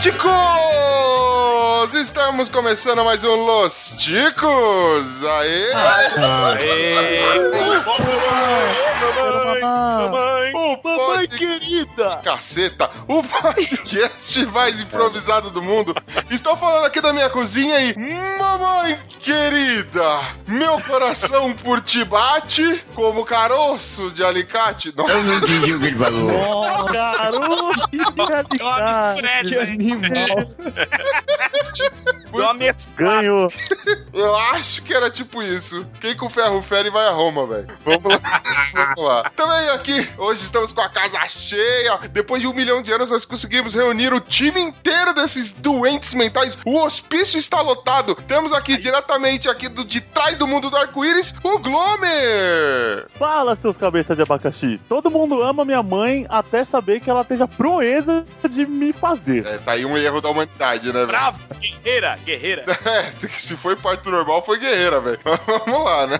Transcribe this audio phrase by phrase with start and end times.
[0.00, 1.92] Ticos!
[1.92, 5.22] Estamos começando mais um Los Ticos!
[5.24, 5.74] Aê!
[6.18, 6.58] Mamãe,
[10.54, 10.89] O mamãe
[11.28, 12.16] pod- querida!
[12.24, 12.90] Caceta!
[13.08, 15.94] O podcast mais improvisado do mundo!
[16.30, 17.94] Estou falando aqui da minha cozinha e...
[18.38, 20.20] Mamãe querida!
[20.46, 24.92] Meu coração por ti bate como caroço de alicate.
[24.96, 26.30] Nossa, Eu não entendi o que ele falou.
[26.30, 27.88] Oh, garoto!
[27.92, 29.92] misturete, Que hein?
[29.92, 30.54] animal!
[32.32, 33.20] Deu uma mesclada.
[33.22, 33.48] Ganhou!
[34.12, 35.84] eu acho que era tipo isso.
[36.00, 37.66] Quem com ferro fere vai a Roma, velho.
[37.84, 38.20] Vamos lá.
[38.94, 39.30] Vamos lá.
[39.30, 41.98] Também aqui, hoje estamos com a casa cheia.
[42.10, 46.56] Depois de um milhão de anos, nós conseguimos reunir o time inteiro desses doentes mentais.
[46.64, 48.14] O hospício está lotado.
[48.14, 53.06] Temos aqui diretamente aqui do, de trás do mundo do arco-íris, o Glomer.
[53.14, 54.78] Fala, seus cabeças de abacaxi!
[54.88, 59.46] Todo mundo ama minha mãe até saber que ela esteja proeza de me fazer.
[59.46, 61.06] É, tá aí um erro da humanidade, né, velho?
[61.08, 62.64] Bravo, guerreira, guerreira.
[62.90, 65.20] É, se foi parto normal, foi guerreira, velho.
[65.46, 66.18] Vamos lá, né?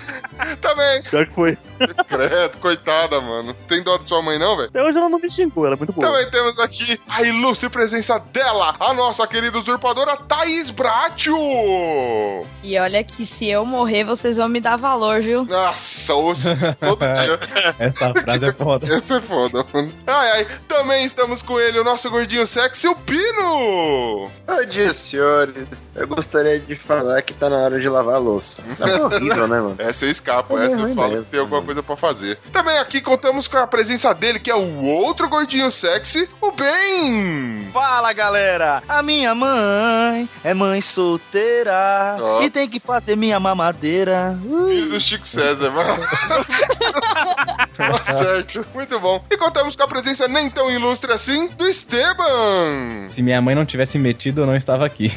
[0.60, 1.58] Também, Pior que foi.
[2.06, 3.54] credo, coitada, mano.
[3.68, 4.68] Tem dó de sua mãe, não, velho?
[4.68, 6.06] Até hoje ela não me xingou, ela é muito boa.
[6.06, 11.36] Também temos aqui a ilustre presença dela, a nossa querida usurpadora Thaís Bratio.
[12.62, 15.44] E olha que se eu morrer, vocês vão me dar valor, viu?
[15.44, 17.40] Nossa, ouço isso todo dia.
[17.78, 18.86] Essa frase é foda.
[18.94, 19.92] Essa é foda, mano.
[20.06, 20.46] Ai, ai.
[20.68, 24.30] Também estamos com ele, o nosso gordinho sexy, o Pino.
[24.46, 25.88] Bom dia, senhores.
[25.94, 28.62] Eu gostaria de falar que tá na hora de lavar a louça.
[28.80, 29.76] É horrível, né, mano?
[29.86, 31.66] Essa eu escapo, É essa eu falo mesmo, que tem alguma né?
[31.66, 32.38] coisa pra fazer.
[32.52, 37.68] Também aqui contamos com a presença dele, que é o outro gordinho sexy, o Ben.
[37.72, 44.38] Fala galera, a minha mãe é mãe solteira e tem que fazer minha mamadeira.
[44.42, 46.02] Filho do Chico César, mano.
[47.76, 48.66] tá certo.
[48.74, 49.22] Muito bom.
[49.30, 53.08] E contamos com a presença nem tão ilustre assim do Esteban.
[53.10, 55.12] Se minha mãe não tivesse metido, eu não estava aqui.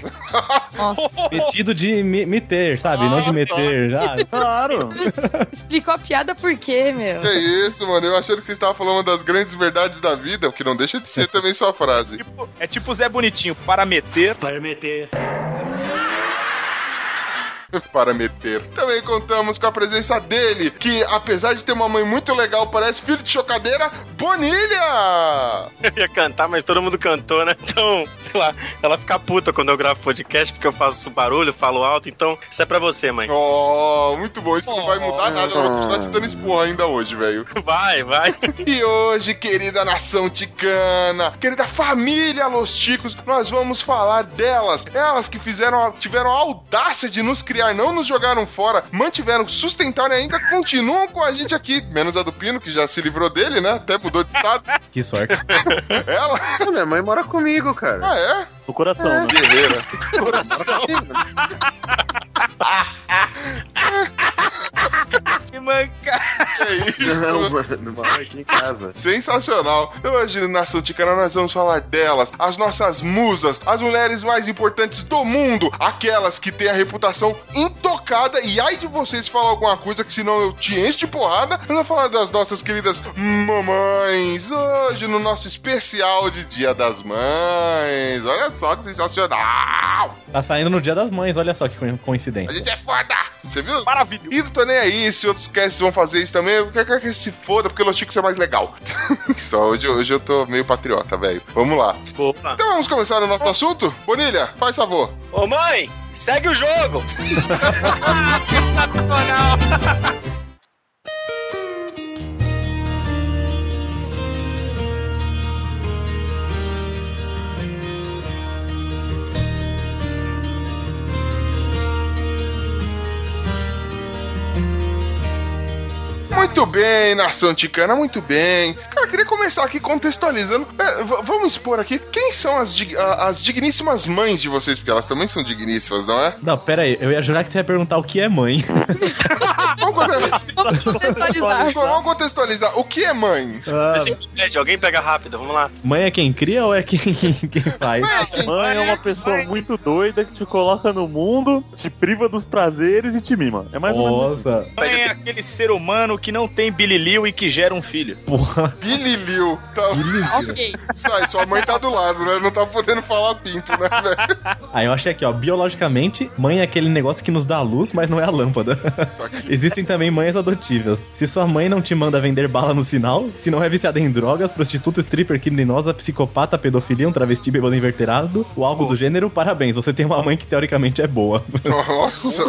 [1.32, 3.04] Metido de me, me ter, sabe?
[3.10, 3.96] não de meter.
[3.96, 4.90] Ah, Claro!
[5.52, 7.22] Explicou a piada por quê, meu?
[7.22, 7.30] Que
[7.68, 8.08] isso, mano.
[8.08, 10.76] Eu achando que você estava falando uma das grandes verdades da vida, o que não
[10.76, 12.18] deixa de ser também sua frase.
[12.18, 14.36] Tipo- é tipo Zé Bonitinho, para meter.
[14.36, 15.10] para meter.
[18.76, 23.02] Também contamos com a presença dele, que apesar de ter uma mãe muito legal, parece
[23.02, 25.70] filho de chocadeira, Bonilha!
[25.82, 27.56] Eu ia cantar, mas todo mundo cantou, né?
[27.64, 28.54] Então, sei lá,
[28.84, 32.10] ela fica puta quando eu gravo podcast porque eu faço barulho, falo alto.
[32.10, 33.30] Então, isso é pra você, mãe.
[33.30, 34.58] Oh, muito bom.
[34.58, 35.54] Isso não vai mudar nada.
[35.54, 37.46] Eu vou continuar te dando esporra ainda hoje, velho.
[37.64, 38.34] Vai, vai.
[38.66, 44.86] E hoje, querida nação ticana, querida família Los Ticos, nós vamos falar delas.
[44.94, 50.16] Elas que fizeram, tiveram a audácia de nos criar, não nos jogaram fora, mantiveram, sustentaram
[50.16, 51.82] e ainda continuam com a gente aqui.
[51.92, 53.72] Menos a do Pino, que já se livrou dele, né?
[53.74, 54.64] Até mudou de estado.
[54.92, 55.34] que sorte.
[56.08, 56.40] Ela?
[56.60, 58.00] Ah, Minha mãe mora comigo, cara.
[58.12, 58.48] Ah, é?
[58.68, 59.28] No coração, né?
[59.28, 59.84] Guerreira.
[60.20, 60.82] Coração.
[65.60, 66.22] Que manca.
[66.96, 67.22] Que isso?
[67.22, 68.92] Não, mano, mora aqui em casa.
[68.94, 69.94] Sensacional!
[69.98, 75.04] Então, Hoje, Nação Ticana, nós vamos falar delas, as nossas musas, as mulheres mais importantes
[75.04, 78.42] do mundo, aquelas que têm a reputação intocada.
[78.42, 81.58] E ai de vocês falar alguma coisa que senão eu te encho de porrada.
[81.58, 88.26] Nós vamos falar das nossas queridas mamães, hoje no nosso especial de Dia das Mães.
[88.26, 90.16] Olha só que sensacional!
[90.32, 92.56] Tá saindo no dia das mães, olha só que co- A coincidência.
[92.56, 93.16] gente é foda!
[93.44, 93.84] Você viu?
[93.86, 94.30] Maravilhoso.
[94.32, 96.56] E não tô nem aí se outros casts vão fazer isso também.
[96.56, 98.74] Eu quero que se foda, porque Los Chicos é mais legal.
[99.36, 101.42] Só hoje, hoje eu tô meio patriota, velho.
[101.54, 101.96] Vamos lá.
[102.18, 102.54] Opa.
[102.54, 103.94] Então vamos começar o nosso assunto?
[104.06, 105.12] Bonilha, faz favor.
[105.32, 107.04] Ô, mãe, segue o jogo.
[126.50, 128.74] Muito bem, nação ticana, muito bem.
[128.74, 130.68] Cara, queria começar aqui contextualizando.
[130.80, 135.06] É, vamos expor aqui quem são as, dig- as digníssimas mães de vocês, porque elas
[135.08, 136.36] também são digníssimas, não é?
[136.42, 138.64] Não, pera aí, eu ia jurar que você ia perguntar o que é mãe.
[139.80, 141.74] Vamos, conte- Vamos contextualizar.
[141.74, 142.78] vamos contextualizar.
[142.80, 143.62] O que é mãe?
[143.96, 145.70] Esse pede, alguém pega rápido, vamos lá.
[145.84, 147.00] Mãe é quem cria ou é quem,
[147.50, 148.02] quem faz?
[148.02, 151.90] Mãe é quem Mãe é uma pessoa muito doida que te coloca no mundo, te
[151.90, 153.66] priva dos prazeres e te mima.
[153.72, 154.50] É mais ou menos isso.
[154.50, 158.18] Nossa, Mãe é aquele ser humano que não tem bililio e que gera um filho.
[158.26, 158.76] porra.
[158.82, 159.58] Billy Liu.
[159.76, 159.90] Tá...
[160.40, 160.74] Ok.
[160.96, 162.40] Isso aí, sua mãe tá do lado, né?
[162.42, 164.60] Não tá podendo falar pinto, né, velho?
[164.74, 167.92] Aí eu achei aqui, ó, biologicamente, mãe é aquele negócio que nos dá a luz,
[167.94, 168.78] mas não é a lâmpada.
[169.50, 171.12] Existem também mães adotivas.
[171.16, 174.10] Se sua mãe não te manda vender bala no sinal, se não é viciada em
[174.12, 179.76] drogas, prostituta, stripper, criminosa, psicopata, pedofilia, um travesti bêbado inverterado, ou algo do gênero, parabéns,
[179.76, 181.44] você tem uma mãe que teoricamente é boa.
[181.64, 182.46] Nossa.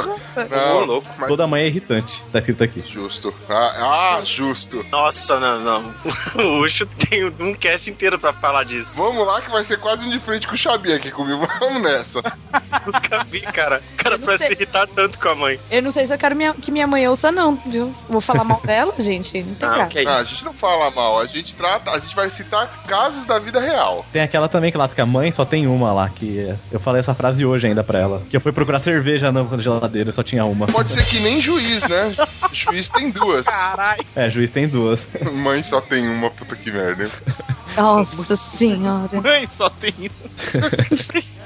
[0.51, 1.09] Não, louco.
[1.19, 2.83] mas Toda mãe é irritante, tá escrito aqui.
[2.87, 3.33] justo.
[3.49, 4.85] Ah, ah, justo.
[4.91, 5.95] Nossa, não, não.
[6.61, 8.97] O Ucho tem um cast inteiro pra falar disso.
[8.97, 11.47] Vamos lá que vai ser quase um de frente com o Xabi aqui comigo.
[11.61, 12.21] Vamos nessa.
[12.87, 13.83] Nunca vi, cara.
[13.97, 14.49] Cara, não pra sei.
[14.49, 15.61] se irritar tanto com a mãe.
[15.71, 17.95] Eu não sei se eu quero minha- que minha mãe ouça, não, viu?
[18.09, 19.43] Vou falar mal dela, gente.
[19.43, 19.91] Não tem Não, graça.
[19.91, 22.67] que é Ah, a gente não fala mal, a gente trata, a gente vai citar
[22.87, 24.05] casos da vida real.
[24.13, 27.67] Tem aquela também clássica, mãe só tem uma lá, que eu falei essa frase hoje
[27.67, 28.23] ainda pra ela.
[28.31, 30.67] Que eu fui procurar cerveja na geladeira, só tinha uma.
[30.67, 32.15] Pode ser que nem juiz, né?
[32.53, 33.47] Juiz tem duas.
[33.71, 34.05] Caralho.
[34.17, 35.09] É, juiz tem duas.
[35.33, 37.09] Mãe só tem uma, puta que merda.
[37.77, 39.21] Nossa senhora.
[39.21, 39.95] Mãe, só tem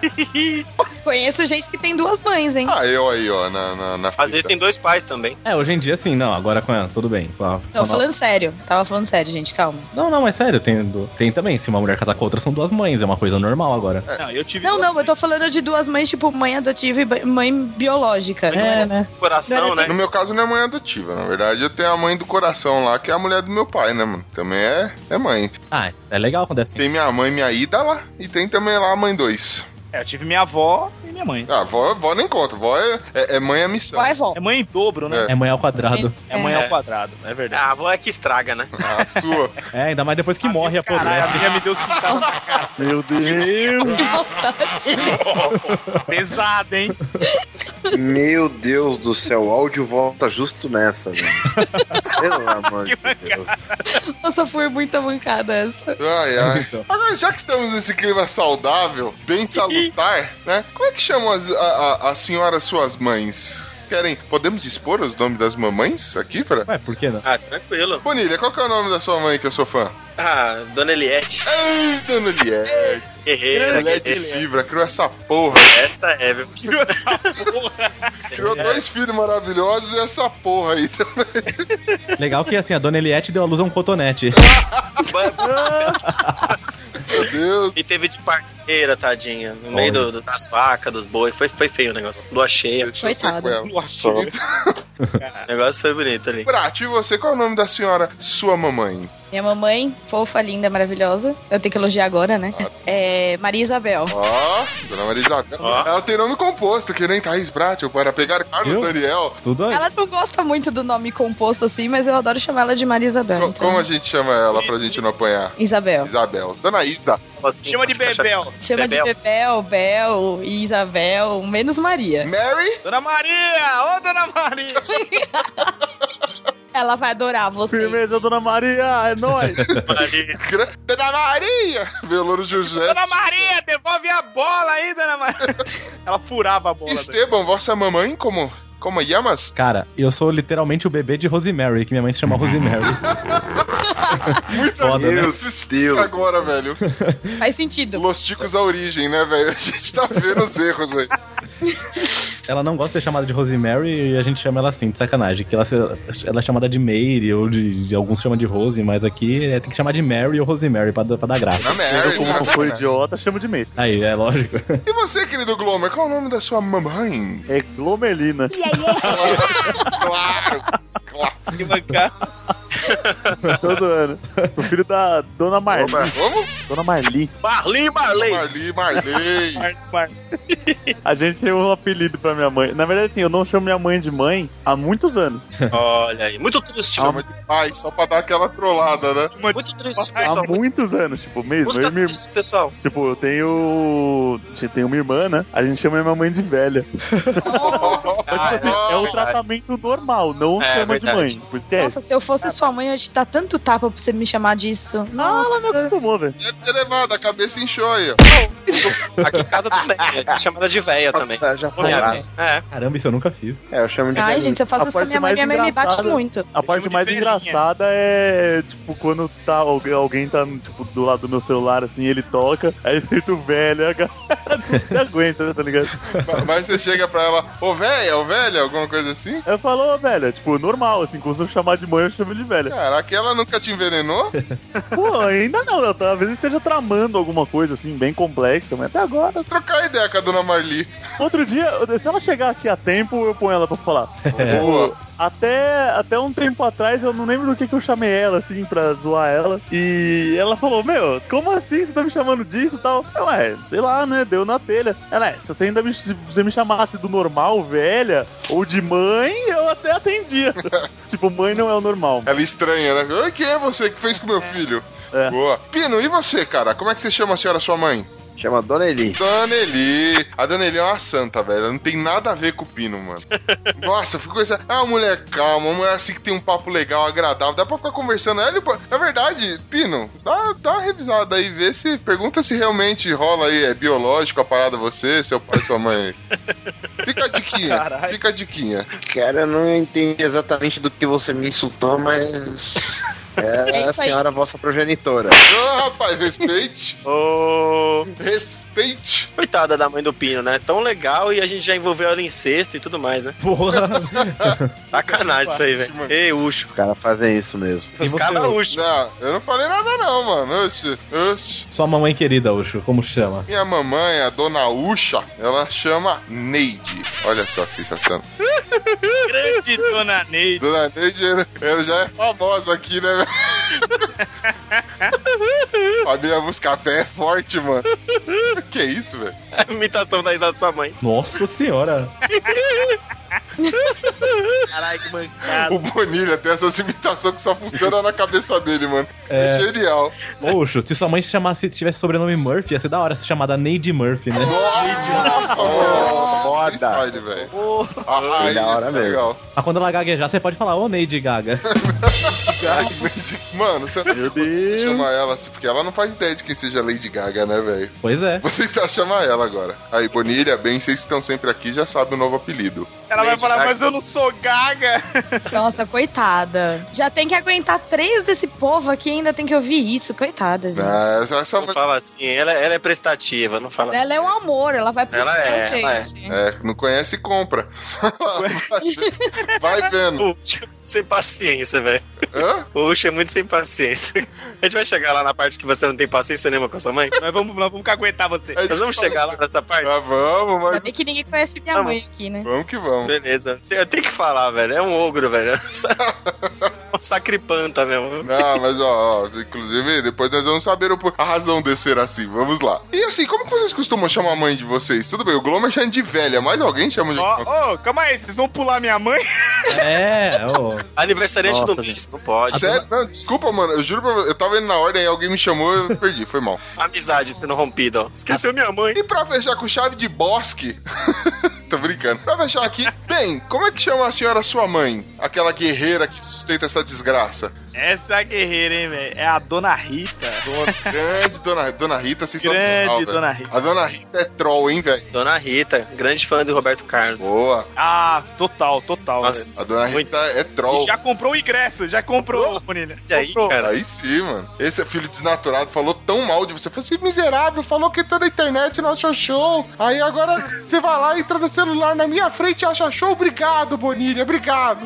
[1.05, 2.67] Conheço gente que tem duas mães, hein?
[2.71, 5.37] Ah, eu aí, ó, na, na, na Às vezes tem dois pais também.
[5.45, 7.29] É, hoje em dia sim, não, agora com ela, tudo bem.
[7.37, 8.55] Com a- com Tô a- falando sério.
[8.67, 9.53] Tava falando sério, gente.
[9.53, 9.79] Calma.
[9.95, 11.59] Não, não, mas sério, tem, do- tem também.
[11.59, 14.03] Se uma mulher casar com outra, são duas mães, é uma coisa normal agora.
[14.19, 14.67] Não, eu tive.
[14.67, 18.47] Não, não, eu tô falando de duas mães, tipo, mãe adotiva e mãe biológica.
[18.47, 19.07] Era- né?
[19.19, 19.87] Coração, né?
[19.87, 22.85] No meu caso não é mãe adotiva, na verdade eu tenho a mãe do coração
[22.85, 24.25] lá, que é a mulher do meu pai, né, mano?
[24.33, 25.51] Também é, é mãe.
[25.71, 26.79] Ah, é legal quando é assim.
[26.79, 29.67] Tem minha mãe, minha ida lá, e tem também lá a mãe dois.
[29.95, 31.47] É, eu tive minha avó e minha mãe.
[31.49, 34.01] Ah, vó, vó nem conta, vó é, é, é mãe a missão.
[34.01, 34.35] Vai, vó.
[34.37, 35.27] É mãe em dobro, né?
[35.29, 36.13] É mãe ao quadrado.
[36.29, 37.63] É, mãe ao quadrado, é verdade.
[37.63, 38.67] A avó é que estraga, né?
[38.99, 39.49] A sua.
[39.73, 41.39] É, ainda mais depois que morre, Caralho, a apodrece.
[41.39, 42.69] minha me deu cintada na cara.
[42.77, 43.85] Meu Deus!
[46.09, 46.91] Pesado, hein?
[47.97, 51.29] Meu Deus do céu, o áudio volta justo nessa, velho.
[52.21, 53.69] Pelo amor de Deus.
[54.21, 55.97] Nossa, foi muita mancada essa.
[56.01, 56.67] Ai, ai.
[56.89, 59.84] Agora, já que estamos nesse clima saudável, bem salutar,
[60.47, 60.65] né?
[60.75, 63.87] Como é que chamam as, a, a, a senhora suas mães?
[63.89, 66.65] Querem, podemos expor os nomes das mamães aqui, pra...
[66.67, 67.21] Ué, por que não?
[67.25, 68.01] Ah, tranquilo.
[68.01, 69.91] Bonilha, qual que é o nome da sua mãe que eu sou fã?
[70.17, 71.43] Ah, Dona Eliette.
[71.49, 73.03] Ai, Dona Liette.
[73.25, 74.21] Guerreira, guerreira.
[74.39, 75.59] fibra, criou essa porra.
[75.79, 76.47] Essa é, viu?
[78.31, 81.27] Criou dois filhos maravilhosos e essa porra aí também.
[82.19, 84.31] Legal que assim, a dona Eliette deu a luz a um cotonete.
[87.11, 87.73] Meu Deus.
[87.77, 89.55] E teve de parteira, tadinha.
[89.65, 91.33] No meio do, do- das vacas, dos boi.
[91.33, 92.29] Foi, foi feio o negócio.
[92.33, 92.91] Lua cheia.
[92.93, 93.63] Coitada.
[93.69, 94.13] Eu achei.
[94.97, 96.45] O negócio foi bonito ali.
[96.45, 99.11] Prati, e você, qual é o nome da senhora, sua mamãe?
[99.35, 101.35] Minha mamãe, fofa, linda, maravilhosa.
[101.51, 102.55] Eu tenho que elogiar agora, né?
[102.87, 104.05] É Maria Isabel.
[104.13, 105.59] Ó, Dona Maria Isabel.
[105.61, 105.81] Ó.
[105.89, 108.81] Ela tem nome composto, que nem Thaís Brat, para pegar Carlos Viu?
[108.83, 109.35] Daniel.
[109.43, 109.75] Tudo aí.
[109.75, 113.09] Ela não gosta muito do nome composto assim, mas eu adoro chamar ela de Maria
[113.09, 113.41] Isabel.
[113.41, 113.67] Co- então.
[113.67, 115.51] Como a gente chama ela pra gente não apanhar?
[115.59, 116.07] Isabel.
[116.07, 116.57] Isabel.
[116.63, 117.19] Dona Isa.
[117.65, 118.53] Chama de Bebel.
[118.61, 119.05] Chama Bebel.
[119.05, 122.25] de Bebel, Bel, Isabel, menos Maria.
[122.25, 122.79] Mary?
[122.85, 123.97] Dona Maria!
[123.97, 124.75] Ô, Dona Maria!
[126.75, 127.79] Ela vai adorar você.
[127.79, 129.57] Firmeza, dona Maria, é nóis!
[129.87, 130.39] Maria.
[130.85, 131.89] Dona Maria!
[132.03, 132.85] Velouro José.
[132.89, 135.57] Dona Maria, devolve a bola aí, Dona Maria.
[136.05, 136.93] Ela furava a bola.
[136.93, 137.01] né?
[137.01, 139.55] Esteban, vossa mamãe, como, como llamas?
[139.55, 142.85] Cara, eu sou literalmente o bebê de Rosemary, que minha mãe se chama Rosemary.
[144.51, 145.23] Muito Foda, né?
[145.69, 145.99] Deus.
[145.99, 146.77] agora, velho.
[147.39, 147.99] Faz sentido.
[148.01, 149.51] Los Ticos a origem, né, velho?
[149.51, 151.09] A gente tá vendo os erros aí.
[152.47, 154.99] Ela não gosta de ser chamada de Rosemary e a gente chama ela assim, de
[154.99, 155.45] sacanagem.
[155.47, 155.65] Que ela,
[156.27, 159.61] ela é chamada de Mary ou de, de alguns chamam de Rose, mas aqui é,
[159.61, 161.63] tem que chamar de Mary ou Rosemary pra, dar- pra dar graça.
[161.69, 162.11] Na Mary.
[162.11, 162.45] Eu, como né?
[162.45, 163.71] sou idiota, chamo de medo.
[163.77, 164.57] Aí, é lógico.
[164.87, 167.43] E você, querido Glomer, qual é o nome da sua mamãe?
[167.49, 168.49] É Glomerlina.
[168.51, 170.63] Claro,
[171.07, 171.35] claro.
[171.57, 172.13] Que mancada.
[173.61, 174.19] Todo ano.
[174.57, 175.91] O filho da Dona Marli.
[175.93, 176.45] Como?
[176.69, 177.31] Dona Marli.
[177.43, 178.31] Marli, Marley.
[178.33, 179.53] Marli, Marley.
[179.55, 180.11] Mar- Mar-
[181.05, 182.73] A gente tem um apelido pra minha mãe.
[182.75, 185.41] Na verdade, assim, eu não chamo minha mãe de mãe há muitos anos.
[185.73, 186.39] Olha aí.
[186.39, 186.95] Muito triste.
[186.95, 189.29] Chama de pai, só pra dar aquela trollada, né?
[189.41, 191.67] Muito triste, Há muitos anos, tipo, mesmo.
[191.67, 192.73] Música Eu minha, triste, pessoal.
[192.81, 194.41] tipo, eu tenho.
[194.63, 195.45] eu Tenho uma irmã, né?
[195.53, 196.85] A gente chama minha mãe de velha.
[198.27, 199.13] Mas, tipo assim, é um verdade.
[199.13, 201.07] tratamento normal, não É, chama verdade.
[201.35, 201.43] de mãe.
[201.51, 201.95] Por esquece.
[201.95, 204.27] Nossa, se eu fosse sua mãe, eu ia te dar tanto tapa pra você me
[204.27, 205.07] chamar disso.
[205.19, 205.79] Ah, ela me Nossa.
[205.79, 206.33] acostumou, velho.
[206.39, 209.25] Deve ter levado, a cabeça inchou aí, ó.
[209.27, 209.97] Aqui em casa também.
[210.27, 211.39] É chamada de véia também.
[211.41, 212.09] Nossa, já lá.
[212.09, 212.25] mãe.
[212.37, 212.63] É.
[212.71, 213.55] Caramba, isso eu nunca fiz.
[213.71, 215.47] É, eu chamo de Ai, gente, eu faço A isso com minha mãe, mais minha
[215.47, 216.47] mãe me bate engraçada- muito.
[216.55, 217.21] A parte mais velhinha.
[217.21, 222.05] engraçada é, tipo, quando tá alguém, alguém tá, tipo, do lado do meu celular, assim,
[222.05, 224.11] ele toca, aí escrito velho, a galera
[224.71, 225.89] não se aguenta, tá ligado?
[226.47, 229.43] Mas você chega pra ela, ô véia, ô velha, alguma coisa assim?
[229.47, 232.35] Eu falo, ô, velha, tipo, normal, assim, como se eu chamar de mãe, eu chamo
[232.35, 232.71] de velha.
[232.71, 234.31] Caraca, ela nunca te envenenou?
[234.95, 239.33] Pô, ainda não, talvez esteja tramando alguma coisa, assim, bem complexa, mas até agora.
[239.33, 240.87] Vamos trocar ideia com a dona Marli.
[241.19, 241.69] Outro dia,
[241.99, 244.09] se ela chegar aqui a tempo, eu ponho ela pra falar.
[244.61, 244.97] Boa.
[245.19, 248.65] Até, até um tempo atrás, eu não lembro do que, que eu chamei ela, assim,
[248.65, 249.61] pra zoar ela.
[249.71, 253.05] E ela falou, meu, como assim você tá me chamando disso e tal?
[253.15, 254.97] Eu, é, sei lá, né, deu na telha.
[255.11, 258.83] Ela, é, se você ainda me, se você me chamasse do normal, velha, ou de
[258.83, 260.53] mãe, eu até atendia.
[261.09, 262.23] tipo, mãe não é o normal.
[262.27, 263.15] Ela estranha, né?
[263.23, 264.83] "Oi, Quem é você que fez com meu filho?
[265.13, 265.31] É.
[265.31, 265.59] Boa.
[265.71, 266.75] Pino, e você, cara?
[266.75, 268.05] Como é que você chama a senhora sua mãe?
[268.37, 269.13] Chama Dona Eli.
[269.13, 270.27] Dona Eli.
[270.37, 271.59] A Dona Eli é uma santa, velho.
[271.61, 273.23] Ela não tem nada a ver com o Pino, mano.
[273.81, 274.65] Nossa, eu fico pensando.
[274.69, 277.55] É uma mulher calma, uma mulher assim que tem um papo legal, agradável.
[277.55, 278.41] Dá pra ficar conversando.
[278.41, 278.59] Ela,
[278.91, 281.97] é verdade, Pino, dá, dá uma revisada aí, vê se.
[281.99, 286.15] Pergunta se realmente rola aí, é biológico a parada você, seu pai e sua mãe.
[287.05, 288.09] Fica a diquinha, Caralho.
[288.13, 288.87] fica a diquinha.
[289.13, 292.75] Cara, eu não entendi exatamente do que você me insultou, mas.
[293.37, 294.09] É, É a isso aí.
[294.09, 295.29] senhora vossa progenitora.
[295.31, 296.97] Ô, rapaz, respeite.
[297.05, 299.29] Ô, Respeite.
[299.35, 300.61] coitada da mãe do Pino, né?
[300.65, 303.35] Tão legal e a gente já envolveu ela em cesto e tudo mais, né?
[303.41, 303.89] Porra.
[304.85, 305.93] Sacanagem isso aí, velho.
[306.09, 306.67] Ei, Ucho.
[306.67, 307.91] Os caras fazem isso mesmo.
[307.99, 308.77] Os caras Ucho.
[308.79, 310.65] Não, eu não falei nada não, mano.
[310.67, 310.99] Oxi,
[311.33, 311.65] oxi.
[311.69, 313.45] Sua mamãe querida, Ucho, como chama?
[313.47, 317.03] Minha mamãe, a dona Ucha, ela chama Neide.
[317.25, 318.23] Olha só que sensação.
[319.29, 320.59] Grande Dona Neide.
[320.61, 321.25] Dona Neide,
[321.61, 323.15] ela já é famosa aqui, né?
[323.17, 323.24] velho?
[326.05, 327.83] Família Buscapé é forte, mano.
[328.71, 329.35] Que isso, velho?
[329.71, 330.95] Imitação da risada da sua mãe.
[331.03, 332.09] Nossa senhora.
[334.71, 335.75] Caralho, que mancada.
[335.75, 339.07] O Bonilha tem essas imitações que só funcionam na cabeça dele, mano.
[339.29, 339.61] É, É.
[339.61, 340.13] genial.
[340.43, 343.57] Ucho, se sua mãe se chamasse, tivesse sobrenome Murphy, ia ser da hora ser chamada
[343.57, 344.45] Neide Murphy, né?
[344.45, 346.43] Nossa, mano.
[346.43, 346.77] Foda.
[346.77, 347.49] Style, velho.
[348.07, 349.09] Ah, aí, da hora isso é mesmo.
[349.09, 349.41] legal.
[349.55, 351.61] Mas quando ela gaguejar, você pode falar, ô Neide Gaga.
[353.55, 354.83] Mano, você não Meu Deus.
[354.83, 357.91] chamar ela assim, porque ela não faz ideia de quem seja Lady Gaga, né, velho?
[358.01, 358.39] Pois é.
[358.39, 359.77] Vou tentar chamar ela agora.
[359.93, 362.87] Aí, Bonilha, bem, vocês que estão sempre aqui já sabem o novo apelido.
[363.09, 363.69] Ela vai Lady falar, Gaga.
[363.71, 365.03] mas eu não sou gaga.
[365.53, 366.85] Nossa, coitada.
[366.93, 370.15] Já tem que aguentar três desse povo aqui ainda tem que ouvir isso.
[370.15, 370.81] Coitada, gente.
[370.85, 374.13] Ah, essa, essa Não fala assim, ela, ela é prestativa, não fala Ela assim.
[374.15, 376.03] é um amor, ela vai pro Ela é, ela é.
[376.03, 376.33] gente.
[376.33, 377.69] É, não conhece, compra.
[378.01, 380.37] vai, vai vendo.
[380.83, 382.03] Sem paciência, velho.
[382.33, 382.67] Hã?
[382.75, 384.27] O Ucho é muito sem paciência.
[384.63, 386.81] A gente vai chegar lá na parte que você não tem paciência nenhuma com a
[386.81, 387.11] sua mãe?
[387.21, 388.55] Nós vamos, nós vamos aguentar você.
[388.55, 389.87] Nós vamos chegar lá nessa parte?
[389.87, 391.93] Ah, vamos, mas bem que ninguém conhece minha Vamos.
[391.93, 392.41] mãe aqui, né?
[392.43, 393.07] vamos que vamos.
[393.07, 393.61] Beleza.
[393.71, 394.75] Eu tenho que falar, velho.
[394.75, 395.53] É um ogro, velho.
[396.95, 398.23] Um sacripanta mesmo.
[398.23, 402.25] Não, mas ó, ó, inclusive depois nós vamos saber a razão de ser assim.
[402.29, 402.81] Vamos lá.
[402.93, 405.09] E assim, como que vocês costumam chamar a mãe de vocês?
[405.09, 407.19] Tudo bem, o Glomer chama de velha, mas alguém chama de.
[407.19, 409.21] Ó, ô, calma aí, vocês vão pular minha mãe?
[409.71, 410.79] É, ô.
[410.95, 412.59] Aniversariante Nossa, do mês, não pode.
[412.59, 412.87] Sério?
[412.91, 413.75] Não, desculpa, mano.
[413.75, 416.25] Eu juro pra você, eu tava indo na ordem aí alguém me chamou eu perdi,
[416.25, 416.61] foi mal.
[416.77, 418.11] Amizade sendo rompida, ó.
[418.15, 418.95] Esqueceu minha mãe.
[418.97, 420.79] E pra fechar com chave de bosque.
[421.75, 422.21] Tô brincando.
[422.21, 425.05] Pra fechar aqui, bem, como é que chama a senhora sua mãe?
[425.19, 427.53] Aquela guerreira que sustenta essa desgraça.
[427.75, 429.19] Essa guerreira, hein, velho?
[429.19, 430.29] É a Dona Rita.
[430.93, 433.05] Grande dona, dona Rita, sensacional, Grande.
[433.07, 433.57] Dona Rita.
[433.57, 435.03] A dona Rita é troll, hein, velho?
[435.11, 437.23] Dona Rita, grande fã do Roberto Carlos.
[437.23, 437.67] Boa.
[437.77, 439.23] Ah, total, total.
[439.25, 439.63] Nossa.
[439.63, 440.07] A dona Muito.
[440.07, 440.85] Rita é troll.
[440.85, 442.97] E já comprou o ingresso, já comprou, Bonilha.
[443.11, 443.49] E aí, Comprou.
[443.49, 443.71] cara?
[443.71, 444.49] Aí sim, mano.
[444.61, 446.71] Esse é filho desnaturado, falou tão mal de você.
[446.71, 449.69] Falou assim, miserável, falou que tá na internet não achou show.
[449.81, 453.13] Aí agora você vai lá, entra no celular na minha frente e acha show.
[453.13, 454.81] Obrigado, Bonilha, obrigado.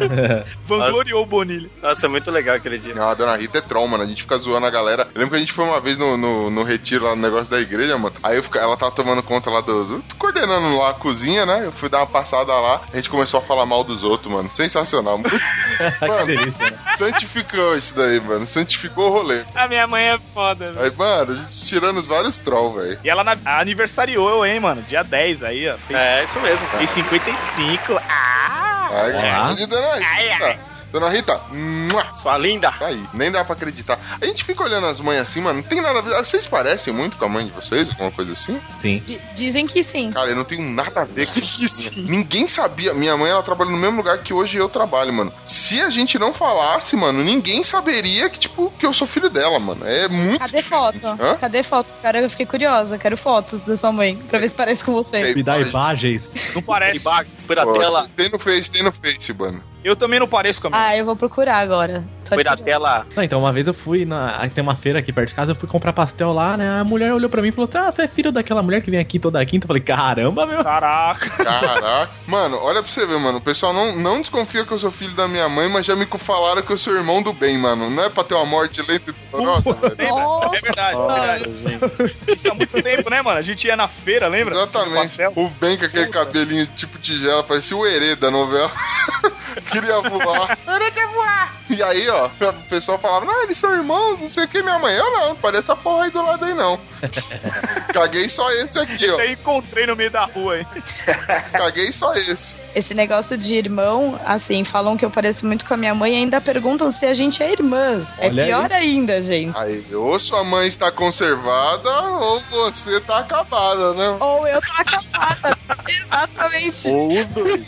[0.66, 1.68] Vangloriou o Bonilha.
[1.82, 2.94] Nossa, é muito legal aquele dia.
[2.94, 4.04] Não, a dona Rita é troll, mano.
[4.04, 5.08] A gente fica zoando a galera.
[5.14, 7.50] Eu lembro que a gente foi uma vez no, no, no retiro lá no negócio
[7.50, 8.14] da igreja, mano.
[8.22, 11.62] Aí fica- ela tava tomando conta lá do, do- coordenando lá a cozinha, né?
[11.66, 12.80] Eu fui dar uma passada lá.
[12.92, 14.50] A gente começou a falar mal dos outros, mano.
[14.50, 15.18] Sensacional.
[15.18, 16.78] Muito- que Mano, delícia, né?
[16.96, 18.46] santificou isso daí, mano.
[18.46, 19.42] Santificou o rolê.
[19.54, 20.84] A minha mãe é foda, velho.
[20.84, 22.98] Aí, mano, a gente tirando os vários trolls, velho.
[23.02, 24.82] E ela na- aniversariou hein, mano?
[24.82, 25.76] Dia 10 aí, ó.
[25.78, 26.78] Fez, É, isso mesmo, cara.
[26.78, 28.00] fez 55.
[28.08, 28.88] Ah!
[28.92, 29.20] Ai, Olá.
[29.46, 30.58] grande dona Rita.
[30.92, 31.83] Dona Rita, mua,
[32.14, 32.72] Sua linda.
[32.72, 33.02] tá aí.
[33.12, 33.98] Nem dá pra acreditar.
[34.20, 35.60] A gente fica olhando as mães assim, mano.
[35.62, 36.14] Não tem nada a ver.
[36.16, 37.88] Vocês parecem muito com a mãe de vocês?
[37.90, 38.60] Alguma coisa assim?
[38.78, 39.02] Sim.
[39.06, 40.10] D- dizem que sim.
[40.12, 41.90] Cara, eu não tenho nada a ver com isso.
[42.02, 42.94] Ninguém sabia.
[42.94, 45.32] Minha mãe, ela trabalha no mesmo lugar que hoje eu trabalho, mano.
[45.46, 49.58] Se a gente não falasse, mano, ninguém saberia que, tipo, que eu sou filho dela,
[49.58, 49.86] mano.
[49.86, 51.00] É muito Cadê diferente.
[51.00, 51.22] foto?
[51.22, 51.36] Hã?
[51.36, 51.90] Cadê foto?
[52.02, 52.98] Cara, eu fiquei curiosa.
[52.98, 55.34] Quero fotos da sua mãe, pra ver se parece com você.
[55.34, 56.30] Me dá imagens.
[56.54, 57.00] Não parece.
[57.00, 58.06] Pô, tela.
[58.16, 59.62] Tem no Face, tem no Face, mano.
[59.82, 60.82] Eu também não pareço com a minha.
[60.82, 61.73] Ah, eu vou procurar agora.
[61.74, 63.06] Só Foi da tela.
[63.14, 64.46] Não, então, uma vez eu fui na.
[64.48, 66.80] Tem uma feira aqui perto de casa, eu fui comprar pastel lá, né?
[66.80, 68.90] A mulher olhou pra mim e falou assim: Ah, você é filho daquela mulher que
[68.90, 69.64] vem aqui toda quinta.
[69.64, 70.62] Eu falei, caramba, meu.
[70.62, 71.28] Caraca.
[71.44, 72.10] Caraca.
[72.26, 73.38] Mano, olha pra você ver, mano.
[73.38, 76.06] O pessoal não, não desconfia que eu sou filho da minha mãe, mas já me
[76.18, 77.90] falaram que eu sou irmão do bem, mano.
[77.90, 80.10] Não é pra ter uma morte lenta e dolorosa, velho.
[80.10, 81.44] Nossa, É verdade, é verdade.
[81.66, 82.36] gente.
[82.36, 83.38] Isso há muito tempo, né, mano?
[83.38, 84.54] A gente ia na feira, lembra?
[84.54, 85.16] Exatamente.
[85.36, 86.18] O Ben com aquele Puta.
[86.24, 88.70] cabelinho tipo tigela, parecia o Herê da novela.
[89.70, 90.58] Queria voar.
[90.66, 91.54] Herê quer voar.
[91.70, 94.78] E aí, ó, o pessoal falava, não, eles são irmãos, não sei o que, minha
[94.78, 94.94] mãe.
[94.96, 96.78] Eu não, parece essa porra aí do lado aí, não.
[97.92, 99.20] Caguei só esse aqui, Isso ó.
[99.20, 100.66] aí encontrei no meio da rua, hein?
[101.52, 102.56] Caguei só esse.
[102.74, 106.16] esse negócio de irmão, assim, falam que eu pareço muito com a minha mãe e
[106.16, 108.04] ainda perguntam se a gente é irmãs.
[108.18, 108.48] É Olha aí.
[108.48, 109.58] pior ainda, gente.
[109.58, 114.16] Aí, ou sua mãe está conservada, ou você tá acabada, né?
[114.20, 115.58] Ou eu tô acabada.
[115.88, 116.88] Exatamente.
[116.88, 117.62] Ou os dois.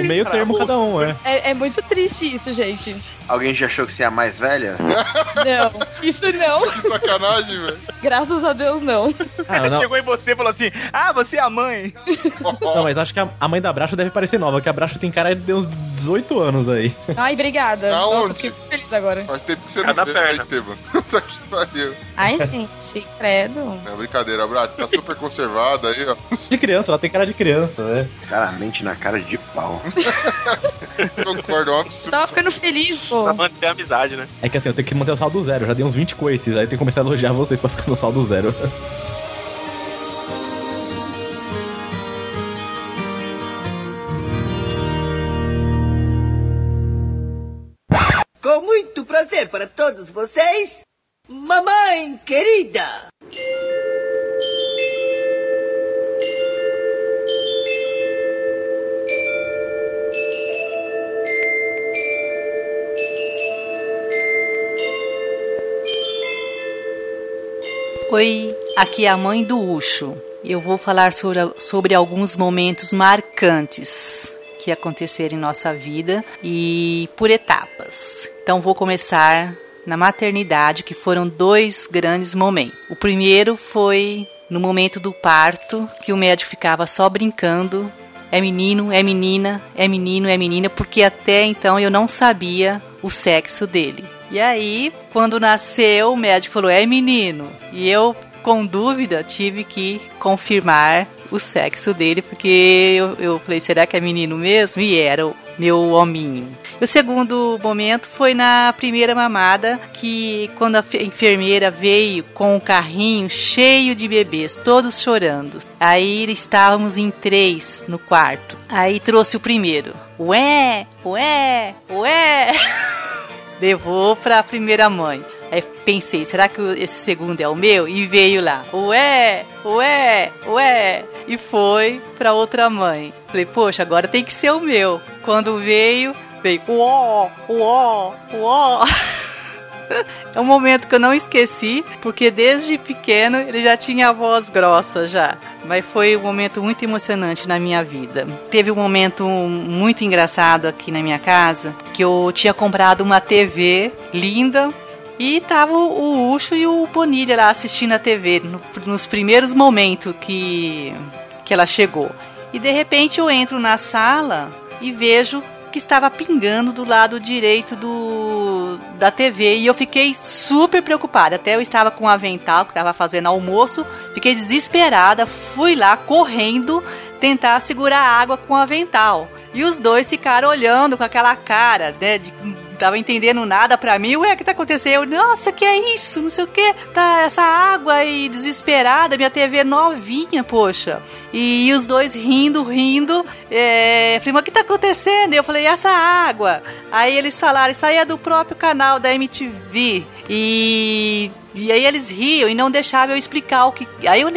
[0.00, 1.16] O meio termo cada um, é.
[1.24, 2.96] É, é muito triste isso, gente.
[3.28, 4.76] Alguém já achou que você é a mais velha?
[5.44, 6.70] Não, isso não.
[6.70, 7.78] Que sacanagem, velho.
[8.02, 9.12] Graças a Deus, não.
[9.48, 11.92] Ah, não, Chegou em você e falou assim: Ah, você é a mãe.
[12.60, 14.98] não, mas acho que a, a mãe da Bracho deve parecer nova, que a Bracho
[14.98, 15.66] tem cara de uns
[15.96, 16.94] 18 anos aí.
[17.16, 17.90] Ai, obrigada.
[17.90, 18.34] Nossa, Aonde?
[18.34, 19.24] fiquei feliz agora.
[19.24, 20.42] Faz tempo que você Cada não vê, né, perna.
[20.42, 20.76] Esteban?
[21.08, 21.94] Tá que pariu.
[22.16, 23.80] Ai, gente, credo.
[23.86, 24.70] É brincadeira, Brat.
[24.72, 26.16] Tá super conservada aí, ó.
[26.50, 28.08] De criança, ela tem cara de criança, né?
[28.28, 29.80] Claramente na cara de pau.
[31.24, 32.10] Concordo, é um absurdo.
[32.10, 33.17] Tava ficando feliz, pô.
[33.24, 34.28] Pra manter a amizade, né?
[34.42, 35.64] É que assim, eu tenho que manter o saldo zero.
[35.64, 37.68] Eu já dei uns 20 coices, aí eu tenho que começar a elogiar vocês pra
[37.68, 38.54] ficar no saldo zero.
[48.42, 50.80] Com muito prazer para todos vocês,
[51.28, 53.08] mamãe querida.
[68.10, 70.16] Oi, aqui é a mãe do Ucho.
[70.42, 74.34] Eu vou falar sobre, sobre alguns momentos marcantes
[74.64, 78.26] que aconteceram em nossa vida e por etapas.
[78.42, 79.54] Então vou começar
[79.86, 82.78] na maternidade, que foram dois grandes momentos.
[82.88, 87.92] O primeiro foi no momento do parto, que o médico ficava só brincando.
[88.32, 93.10] É menino, é menina, é menino, é menina, porque até então eu não sabia o
[93.10, 94.17] sexo dele.
[94.30, 97.48] E aí, quando nasceu, o médico falou: é menino.
[97.72, 103.86] E eu, com dúvida, tive que confirmar o sexo dele, porque eu, eu falei: será
[103.86, 104.80] que é menino mesmo?
[104.82, 106.48] E era o meu hominho.
[106.80, 112.60] O segundo momento foi na primeira mamada, que quando a fe- enfermeira veio com um
[112.60, 115.58] carrinho cheio de bebês, todos chorando.
[115.80, 118.56] Aí estávamos em três no quarto.
[118.68, 119.92] Aí trouxe o primeiro.
[120.20, 122.52] Ué, ué, ué.
[123.60, 125.24] levou para a primeira mãe.
[125.50, 127.88] Aí pensei, será que esse segundo é o meu?
[127.88, 133.12] E veio lá, ué, ué, ué, e foi para outra mãe.
[133.28, 135.00] Falei, poxa, agora tem que ser o meu.
[135.22, 138.84] Quando veio, veio, uó, uó, uó.
[140.34, 144.50] É um momento que eu não esqueci, porque desde pequeno ele já tinha a voz
[144.50, 145.36] grossa já.
[145.66, 148.26] Mas foi um momento muito emocionante na minha vida.
[148.50, 153.90] Teve um momento muito engraçado aqui na minha casa, que eu tinha comprado uma TV
[154.14, 154.70] linda
[155.18, 160.14] e tava o Ucho e o Bonilha lá assistindo a TV no- nos primeiros momentos
[160.20, 160.94] que
[161.44, 162.10] que ela chegou.
[162.52, 164.50] E de repente eu entro na sala
[164.82, 170.82] e vejo que estava pingando do lado direito do da TV e eu fiquei super
[170.82, 171.36] preocupada.
[171.36, 176.82] Até eu estava com um avental que estava fazendo almoço, fiquei desesperada, fui lá correndo
[177.20, 179.28] tentar segurar a água com o avental.
[179.54, 182.32] E os dois ficaram olhando com aquela cara, né, de
[182.78, 184.16] tava entendendo nada pra mim.
[184.16, 184.92] Ué, o que tá acontecendo?
[184.92, 186.20] Eu, nossa, que é isso?
[186.20, 186.74] Não sei o que.
[186.94, 191.02] Tá essa água aí desesperada, minha TV novinha, poxa.
[191.32, 193.24] E, os dois rindo, rindo.
[193.50, 195.34] É, mas o que tá acontecendo?
[195.34, 196.62] Eu falei, essa água.
[196.90, 200.04] Aí eles falaram, isso aí é do próprio canal da MTV.
[200.28, 203.86] E, e aí eles riam e não deixavam eu explicar o que.
[204.06, 204.30] Aí eu,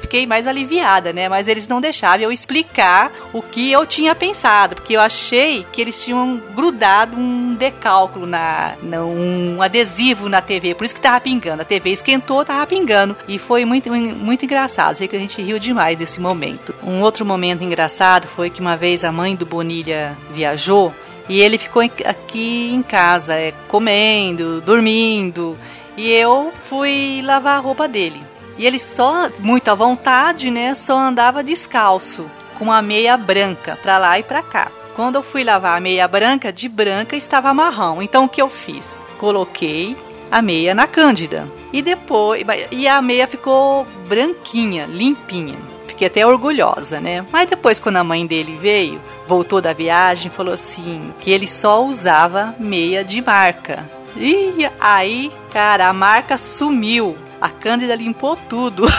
[0.00, 1.28] fiquei mais aliviada, né?
[1.28, 5.80] Mas eles não deixavam eu explicar o que eu tinha pensado, porque eu achei que
[5.80, 11.62] eles tinham grudado um decálculo na, um adesivo na TV, por isso que tava pingando.
[11.62, 13.16] A TV esquentou, tava pingando.
[13.28, 14.96] E foi muito, muito engraçado.
[14.96, 16.74] Sei que a gente riu demais desse momento.
[16.82, 20.94] Um outro momento engraçado foi que uma vez a mãe do Bonilha viajou
[21.28, 25.56] e ele ficou aqui em casa, é, comendo, dormindo.
[25.96, 28.20] E eu fui lavar a roupa dele.
[28.56, 30.74] E ele só, muito à vontade, né?
[30.74, 34.70] Só andava descalço, com uma meia branca pra lá e pra cá.
[34.94, 38.02] Quando eu fui lavar a meia branca, de branca estava marrom.
[38.02, 38.98] Então o que eu fiz?
[39.18, 39.96] Coloquei
[40.30, 41.48] a meia na Cândida.
[41.72, 42.42] E depois.
[42.70, 45.56] E a meia ficou branquinha, limpinha.
[45.86, 47.24] Fiquei até orgulhosa, né?
[47.30, 51.84] Mas depois, quando a mãe dele veio, voltou da viagem, falou assim: que ele só
[51.84, 53.88] usava meia de marca.
[54.16, 57.16] E aí, cara, a marca sumiu.
[57.40, 58.84] A Cândida limpou tudo.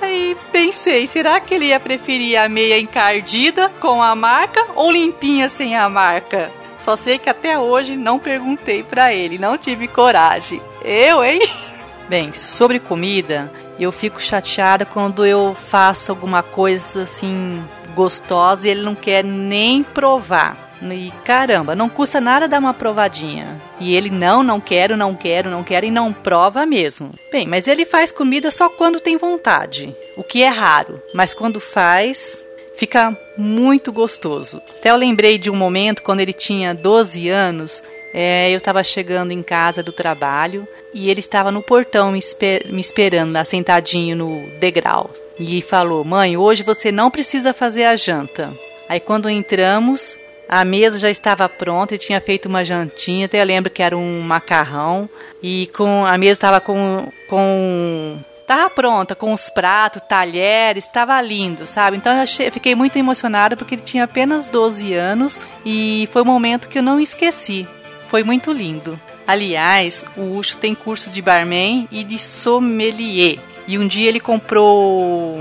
[0.00, 5.48] Aí pensei, será que ele ia preferir a meia encardida com a marca ou limpinha
[5.48, 6.50] sem a marca?
[6.78, 10.62] Só sei que até hoje não perguntei para ele, não tive coragem.
[10.84, 11.40] Eu, hein?
[12.08, 17.62] Bem, sobre comida, eu fico chateada quando eu faço alguma coisa assim
[17.94, 20.67] gostosa e ele não quer nem provar.
[20.82, 23.60] E caramba, não custa nada dar uma provadinha.
[23.80, 27.10] E ele não, não quero, não quero, não quero e não prova mesmo.
[27.30, 31.60] Bem, mas ele faz comida só quando tem vontade, o que é raro, mas quando
[31.60, 32.42] faz,
[32.76, 34.62] fica muito gostoso.
[34.78, 37.82] Até eu lembrei de um momento quando ele tinha 12 anos,
[38.14, 42.66] é, eu estava chegando em casa do trabalho e ele estava no portão me, esper
[42.72, 45.10] me esperando lá sentadinho no degrau.
[45.38, 48.52] E falou: Mãe, hoje você não precisa fazer a janta.
[48.88, 53.70] Aí quando entramos, a mesa já estava pronta, ele tinha feito uma jantinha, até lembro
[53.70, 55.08] que era um macarrão.
[55.42, 61.66] E com a mesa estava com, com estava pronta, com os pratos, talheres, estava lindo,
[61.66, 61.98] sabe?
[61.98, 66.26] Então eu achei, fiquei muito emocionada porque ele tinha apenas 12 anos e foi um
[66.26, 67.68] momento que eu não esqueci.
[68.08, 68.98] Foi muito lindo.
[69.26, 73.38] Aliás, o Ucho tem curso de barman e de sommelier.
[73.66, 75.38] E um dia ele comprou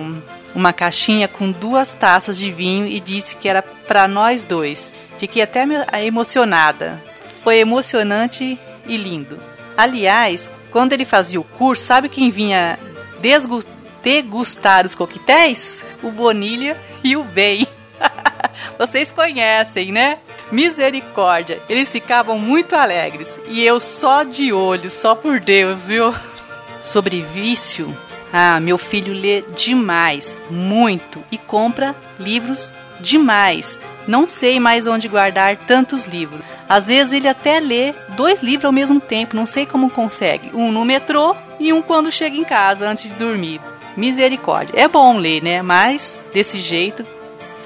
[0.54, 4.94] uma caixinha com duas taças de vinho e disse que era para nós dois.
[5.20, 5.66] Fiquei até
[6.04, 7.02] emocionada.
[7.44, 9.40] Foi emocionante e lindo.
[9.76, 12.78] Aliás, quando ele fazia o curso, sabe quem vinha
[14.02, 15.84] degustar os coquetéis?
[16.04, 17.68] O Bonilha e o Bem.
[18.78, 20.20] Vocês conhecem, né?
[20.52, 26.14] Misericórdia, eles ficavam muito alegres e eu só de olho, só por Deus, viu?
[26.82, 27.94] Sobre vício,
[28.32, 33.80] ah, meu filho lê demais, muito e compra livros demais.
[34.08, 36.42] Não sei mais onde guardar tantos livros.
[36.70, 40.50] Às vezes ele até lê dois livros ao mesmo tempo, não sei como consegue.
[40.54, 43.60] Um no metrô e um quando chega em casa antes de dormir.
[43.96, 44.80] Misericórdia.
[44.80, 45.62] É bom ler, né?
[45.62, 47.06] Mas desse jeito,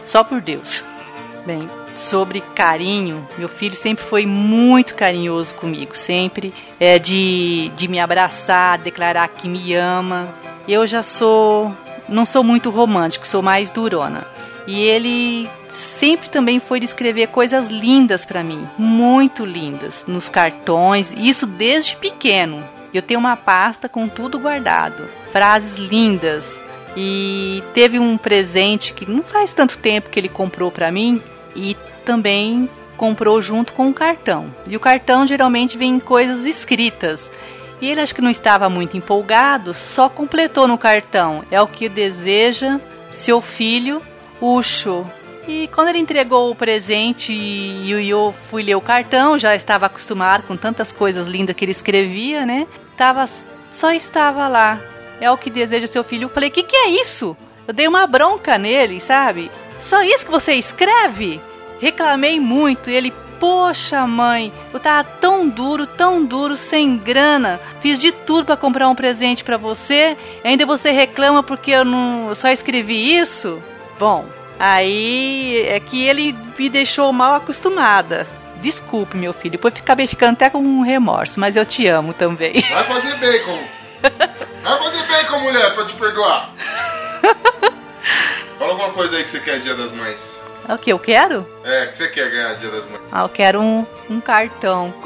[0.04, 0.84] só por Deus.
[1.46, 8.00] Bem, sobre carinho, meu filho sempre foi muito carinhoso comigo, sempre é de, de me
[8.00, 10.28] abraçar, declarar que me ama.
[10.68, 11.76] Eu já sou,
[12.08, 14.26] não sou muito romântico, sou mais durona.
[14.68, 21.14] E ele sempre também foi de escrever coisas lindas para mim, muito lindas, nos cartões,
[21.18, 22.64] isso desde pequeno.
[22.94, 26.62] Eu tenho uma pasta com tudo guardado, frases lindas.
[26.96, 31.22] E teve um presente que não faz tanto tempo que ele comprou para mim
[31.56, 34.54] e também comprou junto com o cartão.
[34.68, 37.32] E o cartão geralmente vem em coisas escritas.
[37.80, 41.44] E ele acho que não estava muito empolgado, só completou no cartão.
[41.50, 42.78] É o que deseja
[43.10, 44.02] seu filho
[44.42, 45.06] Ucho.
[45.48, 50.44] E quando ele entregou o presente e eu fui ler o cartão, já estava acostumado
[50.44, 52.68] com tantas coisas lindas que ele escrevia, né?
[52.96, 53.28] Tava,
[53.72, 54.80] só estava lá.
[55.20, 56.26] É o que deseja seu filho.
[56.26, 57.36] Eu falei, o que, que é isso?
[57.68, 59.52] Eu dei uma bronca nele, sabe?
[59.80, 61.42] Só isso que você escreve?
[61.80, 67.60] Reclamei muito e ele, poxa mãe, eu tava tão duro, tão duro, sem grana.
[67.82, 70.16] Fiz de tudo para comprar um presente para você.
[70.44, 73.62] Ainda você reclama porque eu não eu só escrevi isso?
[74.00, 74.26] Bom,
[74.62, 78.28] aí é que ele me deixou mal acostumada.
[78.58, 79.54] Desculpe, meu filho.
[79.54, 82.62] Depois acabei ficando até com um remorso, mas eu te amo também.
[82.70, 83.60] Vai fazer bacon.
[84.64, 86.52] Vai fazer bacon, mulher, pra te perdoar.
[88.60, 90.40] Fala alguma coisa aí que você quer dia das mães.
[90.70, 91.46] O que eu quero?
[91.66, 93.02] É, que você quer ganhar dia das mães.
[93.12, 94.94] Ah, eu quero um, um cartão.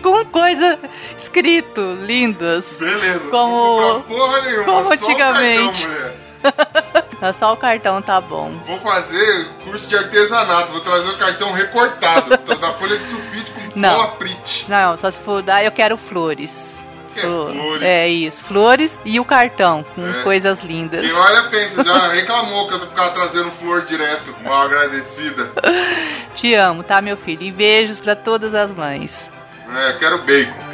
[0.00, 0.78] com coisa
[1.18, 2.76] escrito, lindas.
[2.78, 3.28] Beleza.
[3.30, 5.86] Como, porra nenhuma, como antigamente.
[5.86, 7.32] O cartão, mulher.
[7.34, 8.50] Só o cartão tá bom.
[8.66, 13.80] Vou fazer curso de artesanato, vou trazer o cartão recortado da folha de sulfite com
[13.80, 14.66] cola Prit.
[14.68, 16.72] Não, só se for dar, eu quero flores.
[17.14, 17.82] Que é Flor- flores.
[17.82, 20.22] É isso, flores e o cartão com É.
[20.22, 21.02] coisas lindas.
[21.04, 25.50] Quem olha pensa, já reclamou que eu ficava trazendo flor direto, mal agradecida.
[26.34, 27.42] Te amo, tá, meu filho?
[27.42, 29.28] E beijos pra todas as mães.
[29.74, 30.71] É, quero bacon.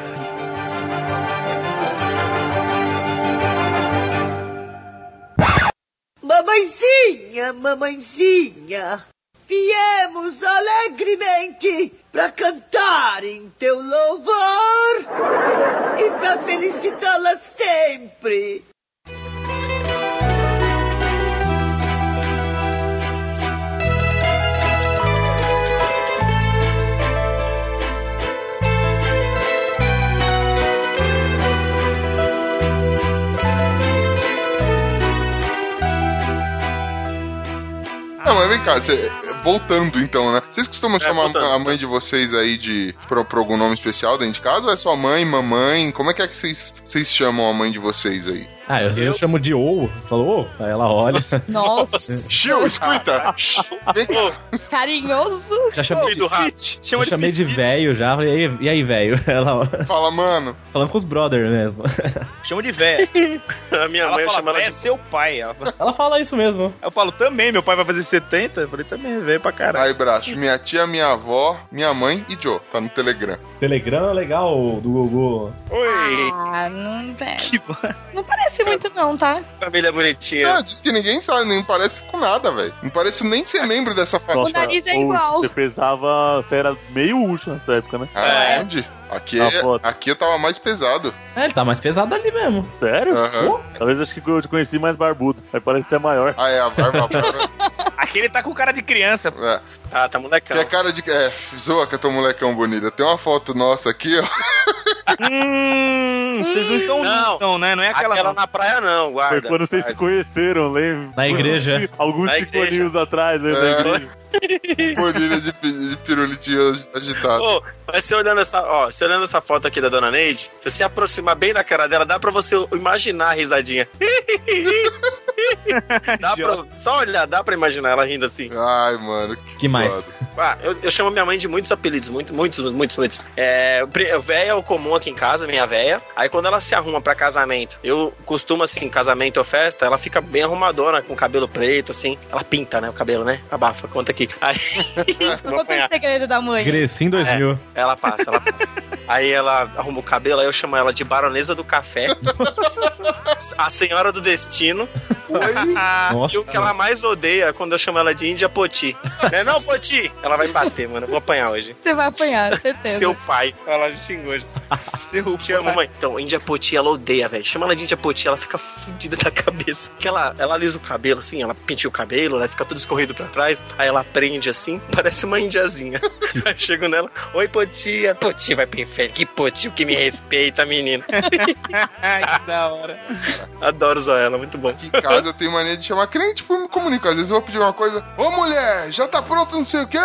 [6.28, 9.02] Mamãezinha, mamãezinha,
[9.48, 14.96] viemos alegremente para cantar em teu louvor
[15.98, 18.62] e para felicitá-la sempre.
[38.34, 39.10] Mas vem cá, cê-
[39.42, 40.40] voltando então, né?
[40.50, 44.34] Vocês costumam chamar voltando, a mãe de vocês aí de por algum nome especial dentro
[44.34, 44.66] de casa?
[44.66, 45.90] Ou é só mãe, mamãe?
[45.92, 48.46] Como é que é que vocês vocês chamam a mãe de vocês aí?
[48.68, 49.88] Ah, eu, eu chamo de ou.
[50.06, 50.62] Falou, ô.
[50.64, 51.18] Aí ela olha.
[51.48, 51.98] Nossa,
[52.30, 53.34] Chiu, escuta!
[54.70, 55.54] Carinhoso.
[55.74, 56.78] Já chamei de, do rato.
[56.82, 58.16] Chama já chamei de velho já.
[58.24, 59.20] E aí, e aí velho?
[59.26, 60.56] Ela Fala, mano.
[60.72, 61.82] falando com os brothers mesmo.
[62.42, 63.08] Chama de véia.
[63.84, 64.74] A minha Ela mãe chamo ela é de.
[64.74, 65.40] seu pai.
[65.40, 66.72] Ela fala- Ela fala isso mesmo.
[66.82, 68.60] Eu falo, também, meu pai vai fazer 70.
[68.60, 69.86] Eu falei, também, é velho pra caralho.
[69.86, 72.60] Aí, Braço, minha tia, minha avó, minha mãe e Joe.
[72.72, 73.36] Tá no Telegram.
[73.60, 75.52] Telegram é legal do Gugu.
[75.70, 77.34] Oi, Ah, não, é.
[77.36, 77.60] Que
[78.14, 79.42] não parece muito não, tá?
[79.60, 80.56] família bonitinha.
[80.56, 82.74] Ah, diz que ninguém sabe, nem parece com nada, velho.
[82.82, 84.48] Não parece nem ser membro dessa família.
[84.48, 85.40] O nariz é igual.
[85.40, 86.36] Você pesava.
[86.36, 88.08] Você era meio útil nessa época, né?
[88.14, 88.86] Ah, onde?
[89.10, 89.38] Aqui,
[89.82, 91.14] aqui eu tava mais pesado.
[91.34, 92.68] É, ele tá mais pesado ali mesmo.
[92.74, 93.16] Sério?
[93.16, 93.46] Aham.
[93.46, 95.42] Pô, Talvez acho que eu te conheci mais barbudo.
[95.52, 96.34] Aí parece ser maior.
[96.36, 97.04] Ah, é, a barba.
[97.04, 97.50] a barba
[97.96, 99.32] Aquele tá com cara de criança.
[99.36, 99.60] é.
[99.90, 100.56] Ah, tá molecão.
[100.56, 101.02] Que é cara de.
[101.10, 102.90] É, zoa que eu tô molecão bonito.
[102.90, 104.24] Tem uma foto nossa aqui, ó.
[105.20, 107.38] Hum, vocês não estão Não.
[107.38, 107.74] não, né?
[107.74, 108.14] Não é aquela.
[108.14, 108.40] Aquela não.
[108.40, 109.48] na praia não, Foi guarda.
[109.48, 109.98] quando vocês se guarda.
[109.98, 111.10] conheceram, lembra?
[111.16, 111.90] Na igreja.
[111.96, 113.50] Alguns chiconinhos atrás, né?
[113.50, 113.54] É.
[113.54, 114.08] Da igreja.
[114.94, 117.42] Bolinha de, de pirulitinho agitado.
[117.42, 120.50] Ô, mas você olhando essa, ó, você olhando essa foto aqui da dona Neide, se
[120.60, 123.88] você se aproximar bem da cara dela, dá pra você imaginar a risadinha.
[126.20, 128.50] dá pra, só olhar, dá pra imaginar ela rindo assim.
[128.54, 129.36] Ai, mano.
[129.36, 129.92] Que, Que mais?
[129.92, 130.04] foda.
[130.36, 133.20] Ah, eu, eu chamo minha mãe de muitos apelidos, muito, muitos, muitos, muitos.
[133.36, 133.84] É,
[134.22, 136.00] véia é o comum aqui em casa, minha véia.
[136.14, 140.20] Aí quando ela se arruma pra casamento, eu costumo assim, casamento ou festa, ela fica
[140.20, 142.16] bem arrumadona, com cabelo preto, assim.
[142.30, 143.40] Ela pinta, né, o cabelo, né?
[143.50, 144.28] Abafa, conta aqui.
[144.40, 144.56] Aí,
[145.42, 146.64] Não conta o segredo da mãe.
[146.64, 147.58] Cresci em 2000.
[147.78, 148.74] Ela passa, ela passa.
[149.06, 152.06] aí ela arruma o cabelo, aí eu chamo ela de baronesa do café.
[153.56, 154.88] a senhora do destino.
[155.76, 156.34] Ah, Nossa.
[156.34, 158.96] E o que ela mais odeia quando eu chamo ela de Índia Poti.
[159.30, 160.12] Não é não, Poti?
[160.22, 161.04] Ela vai bater, mano.
[161.04, 161.76] Eu vou apanhar hoje.
[161.78, 162.98] Você vai apanhar, certeza.
[162.98, 163.54] Seu pai.
[163.66, 164.46] Ela xingou hoje.
[165.10, 165.88] seu Te amo, mãe.
[165.96, 167.44] Então, Índia Poti, ela odeia, velho.
[167.44, 169.90] Chama ela de Índia Poti, ela fica fudida da cabeça.
[169.98, 172.48] Que ela, ela alisa o cabelo, assim, ela penteia o cabelo, né?
[172.48, 173.64] Fica tudo escorrido pra trás.
[173.76, 176.00] Aí ela prende assim, parece uma indiazinha.
[176.44, 177.67] Aí eu chego nela, oi, Poti.
[178.20, 179.14] Poti vai pro inferno.
[179.14, 181.04] Que Poti, o que me respeita, menino.
[182.02, 182.98] Ai, que da hora.
[183.60, 184.68] Adoro zoar ela, muito bom.
[184.68, 187.08] Aqui em casa eu tenho mania de chamar que nem tipo eu me comunico.
[187.08, 189.86] Às vezes eu vou pedir uma coisa, ô mulher, já tá pronto, não sei o
[189.86, 189.98] quê.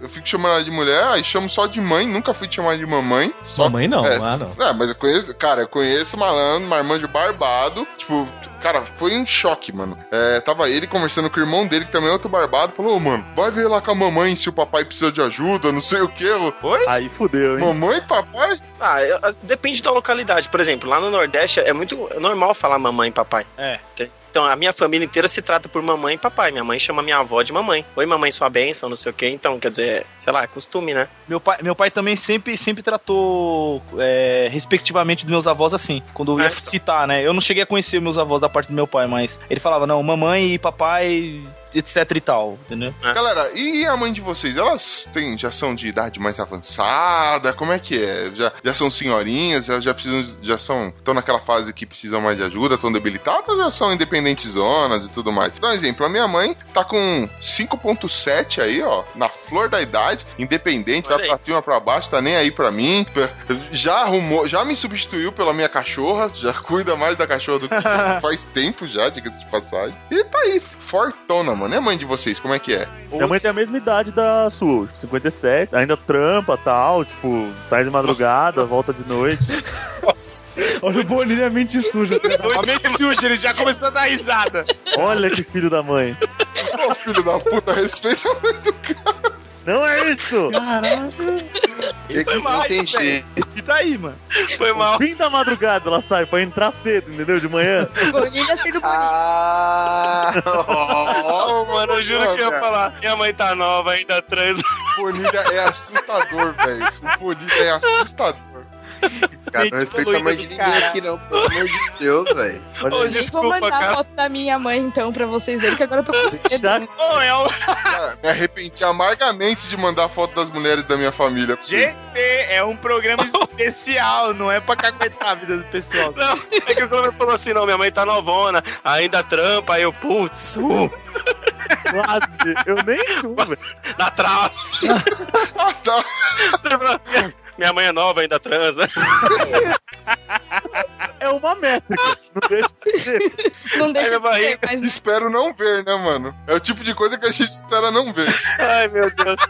[0.00, 2.76] Eu fico chamando ela de mulher, aí chamo só de mãe, nunca fui te chamar
[2.76, 3.32] de mamãe.
[3.46, 4.66] Só Mamãe não, é, ah, não.
[4.66, 7.86] É, mas eu conheço, cara, eu conheço malandro, marmanjo barbado.
[7.96, 8.28] Tipo,
[8.60, 9.98] cara, foi um choque, mano.
[10.10, 13.00] É, tava ele conversando com o irmão dele, que também é outro barbado, falou, ô
[13.00, 16.00] mano, vai ver lá com a mamãe se o papai precisa de ajuda, não sei
[16.00, 16.24] o quê.
[16.24, 16.84] Eu, Oi?
[16.88, 17.64] Aí fudeu, hein?
[17.64, 18.58] Mamãe, papai?
[18.80, 20.48] Ah, eu- depende da localidade.
[20.48, 23.46] Por exemplo, lá no Nordeste é muito normal falar mamãe e papai.
[23.56, 23.78] É.
[24.30, 26.50] Então a minha família inteira se trata por mamãe e papai.
[26.50, 27.84] Minha mãe chama minha avó de mamãe.
[27.94, 29.28] Oi, mamãe, sua bênção, não sei o quê.
[29.28, 31.06] Então, quer dizer, sei lá, é costume, né?
[31.28, 36.02] Meu pai, meu pai também sempre, sempre tratou é, respectivamente dos meus avós assim.
[36.14, 36.60] Quando eu ia É, então.
[36.60, 37.24] citar, né?
[37.24, 39.86] Eu não cheguei a conhecer meus avós da parte do meu pai, mas ele falava,
[39.86, 41.40] não, mamãe e papai,
[41.74, 42.94] etc e tal, entendeu?
[43.02, 44.56] Galera, e a mãe de vocês?
[44.56, 47.52] Elas têm, já são de idade mais avançada?
[47.52, 48.30] Como é que é?
[48.34, 49.64] Já, já são senhorinhas?
[49.66, 52.74] Já, já precisam, já são, estão naquela fase que precisam mais de ajuda?
[52.74, 55.52] Estão debilitadas ou já são independentes zonas e tudo mais?
[55.58, 60.26] Dá um exemplo, a minha mãe tá com 5.7 aí, ó, na flor da idade,
[60.38, 61.30] independente, Olha vai aí.
[61.30, 63.06] pra cima, pra baixo, tá nem aí pra mim.
[63.70, 67.74] Já arrumou, já me substituiu pela minha cachorra, já cuida mais da cachorra do que
[68.20, 69.96] faz tempo já, diga-se de passagem.
[70.10, 71.61] E tá aí, fortona, mano.
[71.70, 72.88] E a mãe de vocês, como é que é?
[73.10, 77.90] Minha mãe tem a mesma idade da sua, 57, ainda trampa tal, tipo, sai de
[77.90, 79.42] madrugada, volta de noite.
[80.82, 82.16] Olha o bolinho é mente suja.
[82.58, 84.64] A mente suja, ele já começou a dar risada.
[84.96, 86.16] Olha que filho da mãe.
[86.88, 89.21] Ô filho da puta, respeita a mãe do cara.
[89.64, 90.50] Não é isso!
[92.08, 93.24] Eu que não entendi.
[93.36, 94.16] E tá aí, mano.
[94.58, 94.98] Foi mal.
[94.98, 97.38] Fim da madrugada ela sai pra entrar cedo, entendeu?
[97.40, 97.88] De manhã.
[98.10, 98.88] Bonilha sendo bonita.
[98.88, 102.98] Ah, Oh, mano, eu juro que eu ia falar.
[103.00, 104.62] Minha mãe tá nova, ainda transa.
[104.96, 106.92] Bonilha é assustador, velho.
[107.02, 108.51] O Bonilha é assustador.
[109.40, 111.18] Esse cara não respeita a mãe de ninguém aqui, não.
[111.18, 112.62] Pelo amor de Deus, velho.
[112.80, 113.94] Ô, Nem vou desculpa, mandar a cara.
[113.94, 116.88] foto da minha mãe, então, pra vocês verem, que agora eu tô com medo.
[116.98, 121.58] Ô, é o Cara, me arrependi amargamente de mandar foto das mulheres da minha família.
[121.62, 126.12] GP é um programa especial, não é pra caguetar a vida do pessoal.
[126.16, 129.82] Não, é que o Cleber falou assim: não, minha mãe tá novona, ainda trampa, aí
[129.82, 130.90] eu, putz, uh,
[131.90, 132.54] Quase.
[132.66, 133.58] Eu nem velho.
[133.98, 134.50] na trava.
[135.56, 136.04] Ah, tá.
[137.58, 138.88] Minha, mãe é nova, ainda transa.
[141.20, 142.02] É uma métrica.
[142.34, 143.78] Não deixa de ser.
[143.78, 144.58] Não deixa de barriga.
[144.64, 146.36] mas Espero não ver, né, mano?
[146.48, 148.26] É o tipo de coisa que a gente espera não ver.
[148.58, 149.40] Ai, meu Deus.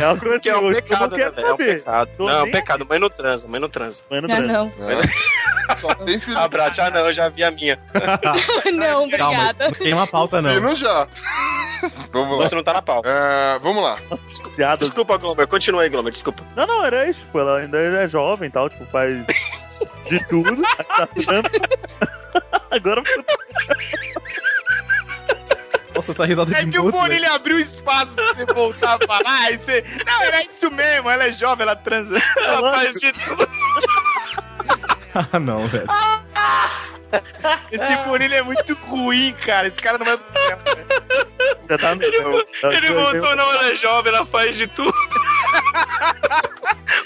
[0.00, 1.46] É o que Que é um eu pecado, não né, quero velho?
[1.46, 1.78] É um saber.
[1.78, 2.10] pecado.
[2.16, 2.86] Tô Não, é um pecado.
[2.86, 4.02] Mãe não transa, mãe não transa.
[4.10, 4.52] Mas não Ah, transa.
[4.52, 4.90] não.
[4.90, 5.76] É.
[5.76, 6.38] Só tem filho.
[6.38, 7.78] Abraço, ah, não, eu já vi a minha.
[8.72, 9.64] Não, Calma, obrigada.
[9.66, 10.50] não queima a pauta, não.
[10.50, 11.06] Pino já.
[12.12, 12.44] Vamos lá.
[12.48, 13.08] Você não tá na pauta.
[13.08, 13.98] É, vamos lá.
[14.56, 14.78] Piada.
[14.78, 15.46] Desculpa, Glomer.
[15.46, 16.12] Continua aí, Glomer.
[16.12, 16.42] Desculpa.
[16.56, 19.16] Não, não, era isso, tipo, ela ainda é jovem e tal, tipo, faz
[20.08, 20.62] de tudo.
[20.96, 21.08] tá.
[22.70, 23.02] Agora
[25.98, 29.52] Nossa, essa risada É de que o ele abriu espaço pra você voltar a falar.
[29.52, 29.84] E você...
[30.06, 31.10] Não, era isso mesmo.
[31.10, 32.22] Ela é jovem, ela transa.
[32.36, 33.48] Ela faz de tudo.
[35.32, 35.86] Ah, não, velho.
[37.72, 39.66] Esse Bonilha é muito ruim, cara.
[39.66, 40.86] Esse cara não vai pro céu, velho.
[41.68, 42.46] já tá meio.
[42.62, 44.92] Ele voltou, não, ela é jovem, ela faz de tudo.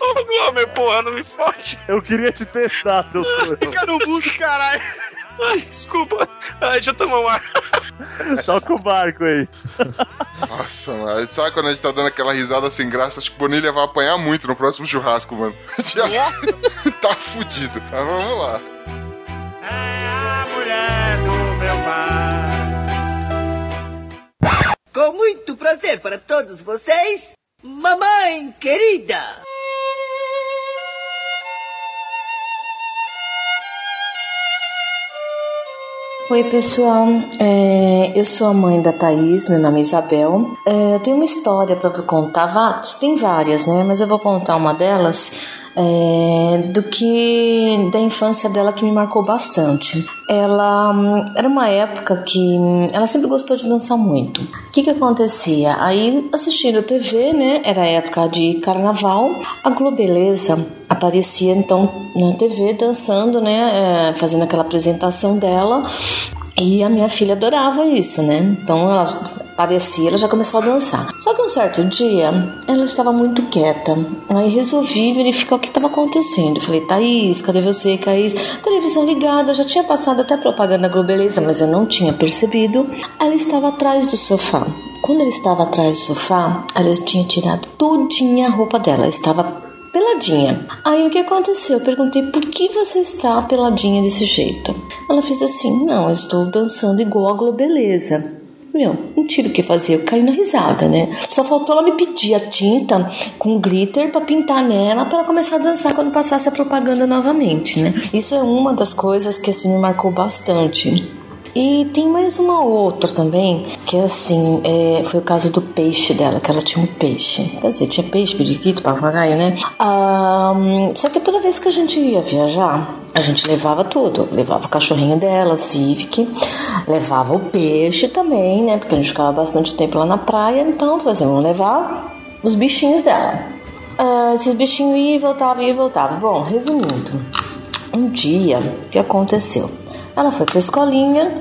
[0.00, 1.78] Ô, Glomer, porra, não me fode.
[1.88, 3.56] Eu queria te testar, seu senhor.
[3.58, 4.82] Fica no mundo, caralho.
[5.40, 6.28] Ai, desculpa.
[6.60, 7.42] Ai, deixa eu tomar um ar.
[8.44, 9.48] Toca o barco aí.
[10.48, 11.26] Nossa, mano.
[11.26, 13.20] Sabe quando a gente tá dando aquela risada sem graça?
[13.20, 15.54] Acho que o Bonilha vai apanhar muito no próximo churrasco, mano.
[15.78, 16.08] Já
[17.00, 17.82] tá fudido.
[17.90, 18.60] Mas vamos lá.
[24.92, 29.42] Com muito prazer para todos vocês, mamãe querida.
[36.32, 37.08] Oi, pessoal.
[37.38, 40.56] É, eu sou a mãe da Thaís, meu nome é Isabel.
[40.64, 43.84] É, eu tenho uma história para contar, tem várias, né?
[43.84, 49.22] Mas eu vou contar uma delas é, do que da infância dela que me marcou
[49.22, 50.04] bastante.
[50.28, 54.40] Ela hum, era uma época que hum, ela sempre gostou de dançar muito.
[54.42, 55.76] O que que acontecia?
[55.80, 57.62] Aí assistindo TV, né?
[57.64, 59.34] Era época de carnaval.
[59.64, 60.58] A Globeleza
[60.88, 64.10] aparecia então na TV dançando, né?
[64.12, 65.84] é, fazendo aquela apresentação dela.
[66.64, 68.56] E a minha filha adorava isso, né?
[68.62, 71.08] Então ela aparecia, ela já começou a dançar.
[71.20, 72.32] Só que um certo dia
[72.68, 73.98] ela estava muito quieta.
[74.28, 76.60] Aí resolvi verificar o que estava acontecendo.
[76.60, 78.32] Falei, Thaís, cadê você, Thaís?
[78.62, 82.86] Televisão ligada, já tinha passado até propaganda Globeleza, mas eu não tinha percebido.
[83.18, 84.64] Ela estava atrás do sofá.
[85.02, 88.98] Quando ela estava atrás do sofá, ela tinha tirado todinha a roupa dela.
[88.98, 90.58] Ela estava peladinha.
[90.84, 91.78] Aí o que aconteceu?
[91.78, 94.74] Eu perguntei por que você está peladinha desse jeito.
[95.08, 98.40] Ela fez assim: Não, eu estou dançando igual a Globeleza.
[98.74, 101.14] Meu, não tive o que fazer, eu caí na risada, né?
[101.28, 103.06] Só faltou ela me pedir a tinta
[103.38, 107.92] com glitter pra pintar nela para começar a dançar quando passasse a propaganda novamente, né?
[108.14, 111.06] Isso é uma das coisas que assim me marcou bastante.
[111.54, 116.14] E tem mais uma outra também, que é assim, é, foi o caso do peixe
[116.14, 117.44] dela, que ela tinha um peixe.
[117.60, 119.54] Quer dizer, tinha peixe, periquito, papagaio, né?
[120.94, 124.26] Só que toda vez que a gente ia viajar, a gente levava tudo.
[124.32, 126.26] Levava o cachorrinho dela, o Civic,
[126.88, 128.78] levava o peixe também, né?
[128.78, 133.02] Porque a gente ficava bastante tempo lá na praia, então fazia, vamos levar os bichinhos
[133.02, 133.38] dela.
[134.32, 136.18] Esses bichinhos iam e voltavam, iam e voltavam.
[136.18, 137.20] Bom, resumindo,
[137.92, 139.81] um dia, o que aconteceu?
[140.14, 141.32] Ela foi pra escolinha,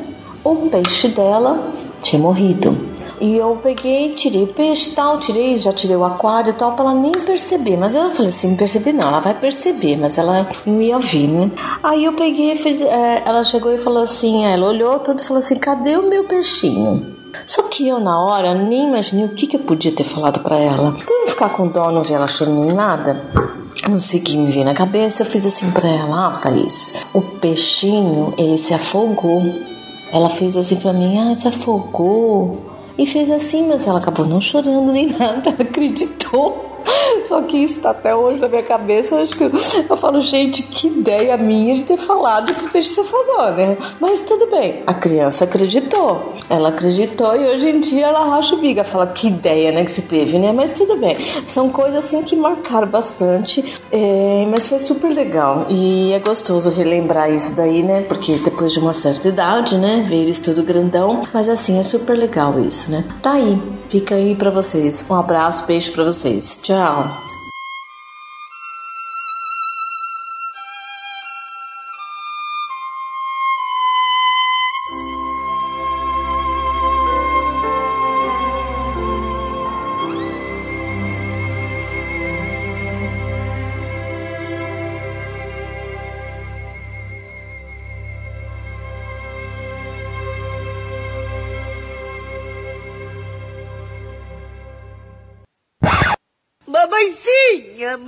[0.43, 2.91] o peixe dela tinha morrido.
[3.19, 6.93] E eu peguei, tirei o peixe tal, tirei, já tirei o aquário tal, pra ela
[6.95, 7.77] nem perceber.
[7.77, 11.51] Mas ela falou assim, perceber não, ela vai perceber, mas ela não ia ouvir, né?
[11.83, 15.37] Aí eu peguei, fiz, é, ela chegou e falou assim, ela olhou tudo e falou
[15.37, 17.15] assim, cadê o meu peixinho?
[17.45, 20.57] Só que eu, na hora, nem imaginei o que, que eu podia ter falado pra
[20.57, 20.97] ela.
[21.07, 23.21] Eu não ficar com dó, não ver ela chorando nem nada,
[23.89, 27.05] não sei o que me veio na cabeça, eu fiz assim pra ela, ah, Thaís,
[27.13, 29.43] o peixinho, ele se afogou.
[30.11, 32.59] Ela fez assim pra mim, ah, se afogou.
[32.97, 36.70] E fez assim, mas ela acabou não chorando nem nada, ela acreditou.
[37.25, 39.15] Só que isso tá até hoje na minha cabeça.
[39.15, 42.89] Eu acho que eu, falo, gente, que ideia minha de ter falado que o peixe
[42.89, 43.77] se afogou, né?
[43.99, 46.33] Mas tudo bem, a criança acreditou.
[46.49, 49.91] Ela acreditou e hoje em dia ela racha o biga, fala que ideia, né, que
[49.91, 50.51] você teve, né?
[50.51, 51.15] Mas tudo bem.
[51.47, 55.67] São coisas assim que marcaram bastante, é, mas foi super legal.
[55.69, 58.01] E é gostoso relembrar isso daí, né?
[58.01, 61.23] Porque depois de uma certa idade, né, ver isso tudo grandão.
[61.33, 63.03] Mas assim, é super legal isso, né?
[63.21, 65.05] Tá aí, fica aí pra vocês.
[65.09, 66.59] Um abraço, beijo pra vocês.
[66.61, 66.70] Tchau.
[66.71, 67.40] Mamãezinha,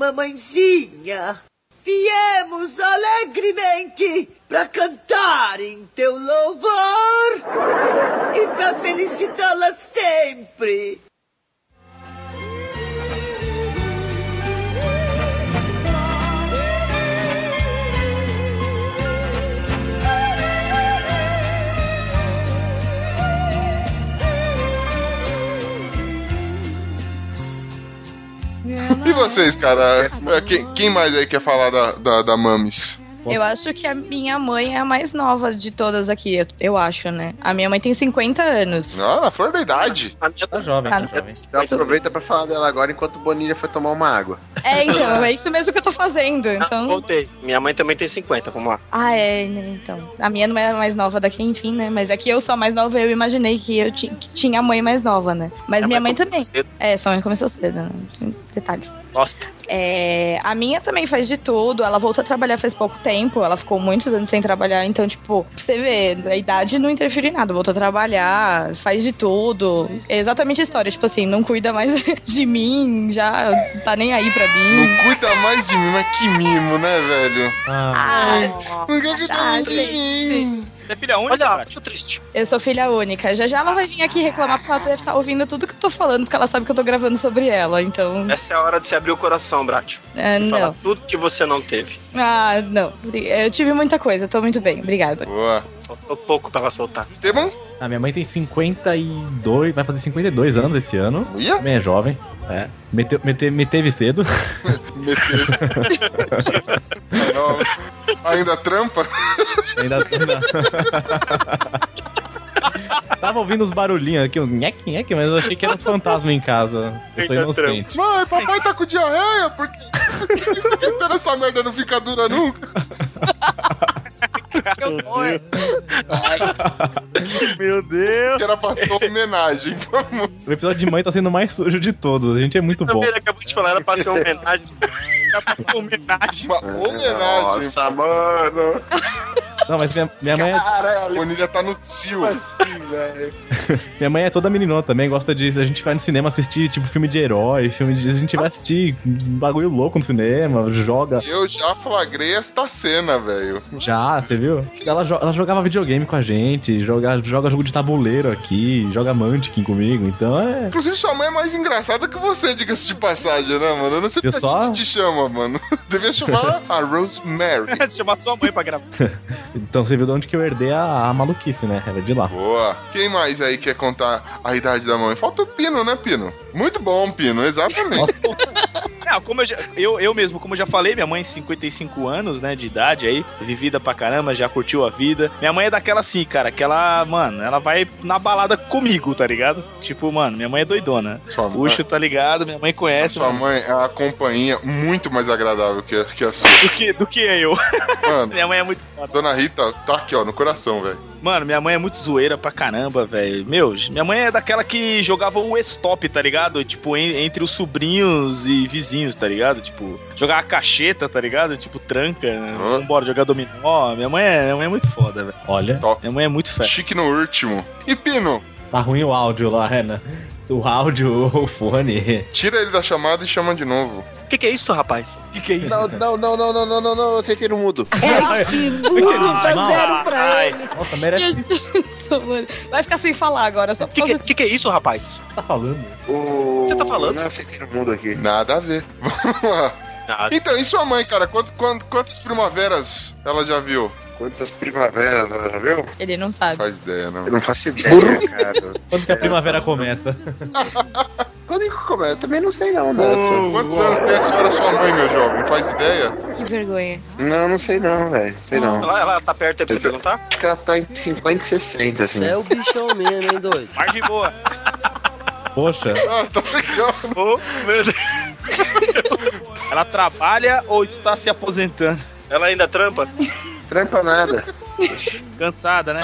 [0.03, 1.39] mamãezinha.
[1.85, 7.41] Viemos alegremente para cantar em teu louvor
[8.35, 11.01] e para felicitá-la sempre.
[29.05, 30.09] E vocês, cara?
[30.45, 32.99] Quem, quem mais aí quer falar da, da, da Mamis?
[33.25, 36.77] Eu acho que a minha mãe é a mais nova de todas aqui, eu, eu
[36.77, 37.33] acho, né?
[37.41, 38.99] A minha mãe tem 50 anos.
[38.99, 40.17] Ah, flor da idade.
[40.19, 40.99] Tá jovem, Tá.
[41.01, 41.33] tá jovem.
[41.47, 44.37] Então aproveita pra falar dela agora enquanto o Bonilha foi tomar uma água.
[44.63, 46.47] É, então, é isso mesmo que eu tô fazendo.
[46.49, 46.87] Então.
[46.87, 47.27] Voltei.
[47.41, 48.79] Minha mãe também tem 50, vamos lá.
[48.91, 49.99] Ah, é, né, então.
[50.19, 51.89] A minha não é a mais nova daqui, enfim, né?
[51.89, 54.63] Mas aqui eu sou a mais nova, eu imaginei que eu ti- que tinha a
[54.63, 55.51] mãe mais nova, né?
[55.67, 56.43] Mas A minha mãe mãe também.
[56.43, 56.67] cedo.
[56.79, 57.89] É, sua mãe começou cedo, né?
[58.53, 58.91] Detalhes.
[59.13, 59.47] Bosta.
[59.67, 61.83] É, a minha também faz de tudo.
[61.83, 63.43] Ela voltou a trabalhar faz pouco tempo.
[63.43, 64.83] Ela ficou muitos anos sem trabalhar.
[64.85, 67.53] Então, tipo, pra você vê, a idade não interfere em nada.
[67.53, 69.89] Voltou a trabalhar, faz de tudo.
[70.09, 70.91] É exatamente a história.
[70.91, 71.93] Tipo assim, não cuida mais
[72.25, 73.51] de mim, já
[73.85, 74.87] tá nem aí pra mim.
[74.87, 77.53] Não cuida mais de mim, mas que mimo, né, velho?
[77.67, 78.49] Ah,
[78.85, 80.67] Por que que tá Ah, muito de mim?
[80.93, 82.21] Você é filha única, Olha, tô triste.
[82.33, 83.35] eu sou filha única.
[83.35, 85.79] Já já ela vai vir aqui reclamar porque ela deve estar ouvindo tudo que eu
[85.79, 87.81] tô falando, porque ela sabe que eu tô gravando sobre ela.
[87.81, 89.97] Então, Essa é a hora de se abrir o coração, Brat.
[90.15, 90.73] é, E falar não.
[90.73, 91.99] tudo que você não teve.
[92.15, 92.93] Ah, não.
[93.13, 94.79] Eu tive muita coisa, tô muito bem.
[94.81, 95.25] Obrigada.
[95.25, 95.63] Boa.
[95.85, 97.07] Faltou pouco pra ela soltar.
[97.09, 97.51] Esteban?
[97.79, 101.27] A minha mãe tem 52, vai fazer 52 anos esse ano.
[101.35, 101.57] Ia?
[101.57, 102.17] Também é jovem.
[102.49, 102.67] É.
[102.91, 104.23] Me teve cedo.
[104.97, 105.45] Meteu.
[107.33, 107.57] Não.
[108.31, 109.05] Ainda trampa?
[109.77, 110.39] Ainda ainda-
[113.19, 116.33] Tava ouvindo os barulhinhos aqui, uns nhec, nhec, mas eu achei que eram os fantasmas
[116.33, 117.01] em casa.
[117.17, 117.97] Eu sou inocente.
[117.97, 119.77] Mãe, papai tá com diarreia, porque
[120.59, 122.69] isso tentando essa merda não fica dura nunca.
[124.75, 124.83] Que.
[127.59, 128.37] Meu Deus.
[128.37, 129.77] Que era pra ser uma homenagem.
[129.91, 130.29] Vamos.
[130.45, 132.35] O episódio de mãe tá sendo o mais sujo de todos.
[132.35, 132.93] A gente é muito bom.
[132.93, 134.75] Também ele acabou de falar, era pra ser uma homenagem.
[135.73, 136.45] Uma homenagem.
[136.45, 137.19] Uma homenagem.
[137.19, 138.81] Nossa, mano.
[139.69, 142.19] Não, mas minha, minha mãe é, A Bonilha tá no cio.
[143.97, 145.47] minha mãe é toda meninona também, gosta de.
[145.59, 148.09] A gente vai no cinema assistir, tipo, filme de herói, filme de.
[148.09, 151.21] A gente vai assistir um bagulho louco no cinema, joga.
[151.25, 153.61] Eu já flagrei esta cena, velho.
[153.77, 154.67] Já, você viu?
[154.85, 159.13] Ela, jo- ela jogava videogame com a gente, joga, joga jogo de tabuleiro aqui, joga
[159.13, 160.67] Mantiquin comigo, então é.
[160.67, 163.95] Inclusive, sua mãe é mais engraçada que você, diga-se de passagem, né, mano?
[163.95, 165.59] Eu não sei Eu porque a só- gente te chama, mano.
[165.89, 167.67] Devia chamar a Rosemary.
[167.93, 168.85] Chamar sua mãe pra gravar.
[169.55, 171.83] Então você viu de onde que eu herdei a, a maluquice, né?
[171.85, 172.27] Era de lá.
[172.27, 172.75] Boa.
[172.91, 175.15] Quem mais aí quer contar a idade da mãe?
[175.15, 176.33] Falta o Pino, né, Pino?
[176.55, 177.97] Muito bom, Pino, exatamente.
[177.97, 178.27] Nossa,
[179.05, 182.41] Não, como eu, já, eu, eu mesmo, como eu já falei, minha mãe, 55 anos,
[182.41, 185.31] né, de idade aí, vivida pra caramba, já curtiu a vida.
[185.39, 189.27] Minha mãe é daquela assim, cara, que ela, mano, ela vai na balada comigo, tá
[189.27, 189.63] ligado?
[189.81, 191.21] Tipo, mano, minha mãe é doidona.
[191.27, 192.43] Sua mãe, Puxo, tá ligado?
[192.43, 193.15] Minha mãe conhece.
[193.15, 193.39] sua mano.
[193.39, 196.49] mãe é uma companhia muito mais agradável que, a- que a sua.
[196.49, 197.53] Do que, do que eu.
[198.01, 199.11] Mano, minha mãe é muito foda.
[199.13, 200.97] Dona Rita tá aqui, ó, no coração, velho.
[201.21, 203.45] Mano, minha mãe é muito zoeira pra caramba, velho.
[203.45, 206.65] Meu, minha mãe é daquela que jogava o stop, tá ligado?
[206.65, 209.61] Tipo, en- entre os sobrinhos e vizinhos, tá ligado?
[209.61, 211.55] Tipo, jogava cacheta, tá ligado?
[211.55, 212.57] Tipo, tranca, né?
[212.59, 212.79] Hã?
[212.79, 213.95] vambora jogar dominó.
[213.95, 215.35] Minha mãe é, minha mãe é muito foda, velho.
[215.47, 216.63] olha, Minha mãe é muito fé.
[216.63, 217.65] Chique no último.
[217.87, 220.01] E Pino, tá ruim o áudio lá, Renan.
[220.49, 222.23] O áudio, o fone.
[222.33, 224.03] tira ele da chamada e chama de novo.
[224.25, 225.21] O que, que é isso, rapaz?
[225.29, 225.69] O que, que é isso?
[225.69, 227.87] Não, não, não, não, não, não, não, não, eu sentei no mudo.
[228.01, 229.69] É que muda Mal.
[229.71, 230.57] zero pra ele.
[230.75, 231.45] Nossa, merece.
[232.69, 235.21] Vai ficar sem falar agora, só que, que, que, que é isso, rapaz?
[235.35, 235.77] tá falando?
[236.07, 236.65] O...
[236.67, 237.15] Você tá falando?
[237.15, 238.15] Não, eu sentei no mudo aqui.
[238.15, 238.83] Nada a ver.
[239.01, 239.73] Vamos lá.
[240.07, 241.27] Ah, Então, e sua mãe, cara?
[241.27, 243.89] Quanto, quanto- quantas primaveras ela já viu?
[244.17, 245.85] Quantas primaveras ela já viu?
[245.99, 246.55] Ele não sabe.
[246.57, 247.25] Faz ideia, não.
[247.25, 248.53] Eu não faço ideia, cara.
[248.89, 250.15] Quando que a primavera começa?
[251.47, 252.11] Quando que começa?
[252.11, 253.29] Eu também não sei não dessa.
[253.51, 255.45] Quantos anos tem a senhora sua mãe, meu jovem?
[255.45, 256.11] Faz ideia?
[256.37, 257.01] Que vergonha.
[257.17, 258.35] Não, não sei não, velho.
[258.43, 258.81] Sei não.
[258.83, 260.19] ela, ela tá perto aí pra você perguntar?
[260.29, 262.19] Acho que ela tá em 50 e 60, assim.
[262.19, 263.69] Você é o bichão mesmo, hein, doido?
[263.75, 264.33] Mar de boa.
[265.53, 267.39] Poxa, Ah, tá legal.
[267.65, 267.95] Meu Deus.
[269.71, 271.99] Ela trabalha ou está se aposentando?
[272.33, 273.07] Ela ainda trampa?
[273.69, 274.43] Trampa nada.
[275.37, 276.01] Cansada, né?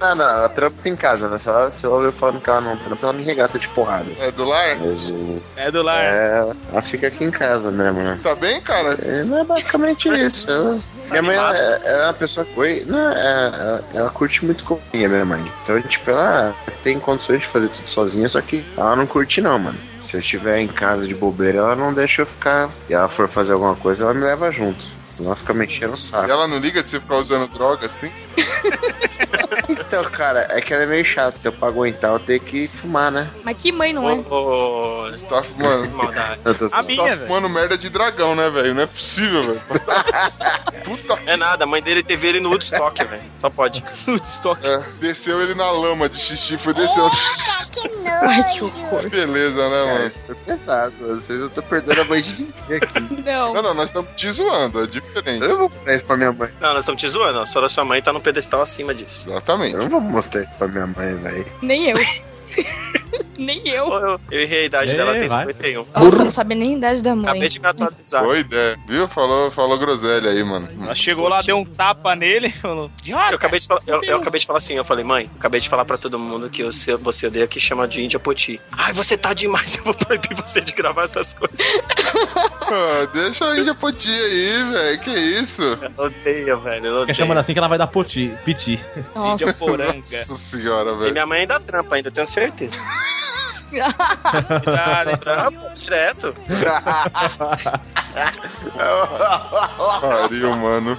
[0.00, 1.38] Não, não, ela trampa em casa, né?
[1.38, 4.06] Só se ela ouvir falando que ela não trampa, ela me regaça de porrada.
[4.18, 4.76] É do lar?
[4.76, 5.42] Mas o.
[5.54, 6.02] É do lar.
[6.02, 8.18] É, ela fica aqui em casa mesmo, né?
[8.22, 8.94] Tá bem, cara?
[9.02, 10.50] É, não é basicamente isso.
[10.50, 10.80] Ela
[11.10, 12.84] Minha mãe, ela, ela é uma pessoa que foi.
[12.86, 15.44] Não, é- ela, ela curte muito comida, minha mãe.
[15.62, 19.58] Então, tipo, ela tem condições de fazer tudo sozinha, só que ela não curte, não,
[19.58, 19.78] mano.
[20.00, 22.70] Se eu estiver em casa de bobeira, ela não deixa eu ficar.
[22.88, 24.86] E ela for fazer alguma coisa, ela me leva junto.
[25.14, 26.28] Senão fica mexendo o E saco.
[26.30, 28.10] ela não liga de você ficar usando droga assim?
[29.68, 31.36] Então, cara, é que ela é meio chata.
[31.40, 33.30] Então, pra aguentar, eu tenho que fumar, né?
[33.44, 34.12] Mas que mãe não é?
[34.14, 35.88] Ô, Você tá fumando.
[35.94, 36.40] maldade.
[36.44, 37.26] Eu tô A Você minha, tá velho.
[37.28, 38.74] fumando merda de dragão, né, velho?
[38.74, 39.62] Não é possível, velho.
[40.84, 43.22] Puta É nada, a mãe dele teve ele no Woodstock, velho.
[43.38, 43.82] Só pode.
[44.06, 44.66] Woodstock.
[44.66, 47.10] É, desceu ele na lama de xixi, foi descendo.
[48.22, 49.08] Ai, que horror.
[49.08, 50.06] Beleza, né, Cara, mano?
[50.06, 50.94] isso foi pesado.
[51.00, 53.22] Vocês eu tô perdendo a mãe de ninguém aqui.
[53.24, 53.54] Não.
[53.54, 55.42] Não, não, nós estamos te zoando, é diferente.
[55.42, 56.50] Eu não vou mostrar isso pra minha mãe.
[56.60, 57.40] Não, nós estamos te zoando.
[57.40, 59.30] A sua da sua mãe tá no pedestal acima disso.
[59.30, 59.74] Exatamente.
[59.74, 61.46] Eu não vou mostrar isso pra minha mãe, velho.
[61.62, 61.96] Nem eu.
[63.38, 63.86] Nem eu.
[63.88, 65.46] Eu, eu, errei a idade Ei, dela, ela tem vai.
[65.46, 65.86] 51.
[65.94, 67.24] Nossa, não sabe nem a idade da mãe.
[67.30, 68.22] Acabei de me atualizar.
[68.22, 68.78] Boa ideia.
[68.86, 69.08] Viu?
[69.08, 70.68] Falou, falou groselha aí, mano.
[70.80, 72.90] Ela chegou lá, deu um tapa nele, falou.
[73.06, 75.68] Eu acabei, de falar, eu, eu acabei de falar assim, eu falei, mãe, acabei de
[75.68, 78.60] falar pra todo mundo que você, você odeia que chama de Índia Poti.
[78.72, 81.58] Ai, você tá demais, eu vou proibir você de gravar essas coisas.
[82.66, 84.98] Ah, deixa a Índia Poti aí, velho.
[85.00, 85.62] Que isso?
[85.62, 87.14] Eu odeio, velho, eu odeio.
[87.14, 88.78] chamando assim que ela vai dar poti, piti.
[89.14, 89.34] Nossa.
[89.34, 89.94] Índia poranga.
[89.94, 91.12] Nossa senhora, E velho.
[91.12, 92.80] minha mãe ainda trampa, ainda tenho certeza.
[93.70, 96.34] Cuidado, Trampa, direto.
[100.00, 100.98] Pariu, mano.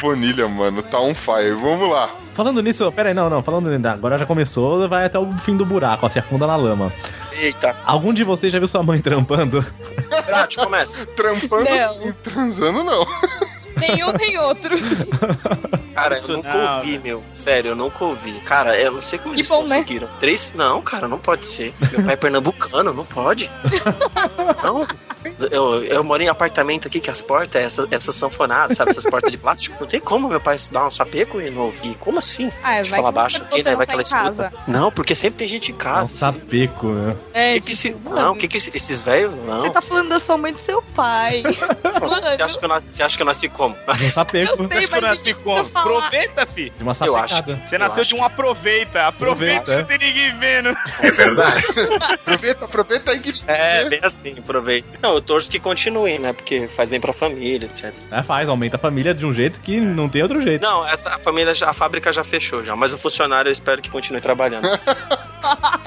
[0.00, 0.82] Bonilha, mano.
[0.82, 1.52] Tá on fire.
[1.52, 2.10] Vamos lá.
[2.34, 5.56] Falando nisso, pera aí, não, não, falando nisso, agora já começou, vai até o fim
[5.56, 6.92] do buraco, ó, se afunda na lama.
[7.32, 7.74] Eita.
[7.86, 9.64] Algum de vocês já viu sua mãe trampando?
[10.26, 11.06] Tati, começa.
[11.06, 11.90] Trampando Não.
[11.90, 13.06] assim, transando não.
[13.76, 14.76] Nenhum nem outro.
[15.94, 17.24] Cara, eu nunca não, ouvi, meu.
[17.28, 18.32] Sério, eu nunca ouvi.
[18.40, 19.76] Cara, eu não sei como Que eles bom, né?
[19.76, 20.08] conseguiram.
[20.20, 20.52] Três?
[20.54, 21.72] Não, cara, não pode ser.
[21.92, 23.50] Meu pai é pernambucano, não pode.
[24.62, 24.86] Não.
[25.50, 28.92] Eu, eu moro em apartamento aqui que as portas, essas, essas sanfonadas, sabe?
[28.92, 29.76] Essas portas de plástico.
[29.80, 31.96] Não tem como meu pai dar um sapeco e não ouvir.
[31.98, 32.52] Como assim?
[32.62, 33.70] Ah, vai falar baixo aqui, né?
[33.70, 34.24] não Vai tá que ela escuta.
[34.50, 34.52] casa.
[34.68, 36.12] Não, porque sempre tem gente em É um casa.
[36.12, 37.16] sapeco, né?
[37.34, 39.32] É, que que esse, não, o que, que esse- esses velhos.
[39.46, 39.62] Não.
[39.62, 41.42] Você tá falando da sua mãe e do seu pai.
[41.42, 43.65] Você acha, que eu, você acha que eu nasci como?
[43.68, 44.62] De um sapeco.
[44.62, 45.70] Eu sei, Acho que eu mas nasci como?
[45.74, 46.70] Aproveita, fi.
[46.70, 47.42] De uma Eu acho.
[47.42, 49.06] Você nasceu de um aproveita.
[49.06, 49.76] Aproveita, é.
[49.78, 50.68] não tem ninguém vendo.
[52.12, 53.32] Aproveita, aproveita aí que.
[53.46, 54.88] É, bem assim, aproveita.
[55.02, 56.32] Não, eu torço que continue, né?
[56.32, 57.92] Porque faz bem pra família, etc.
[58.10, 60.62] É, faz, aumenta a família de um jeito que não tem outro jeito.
[60.62, 63.80] Não, essa a família, já, a fábrica já fechou já, mas o funcionário eu espero
[63.80, 64.68] que continue trabalhando.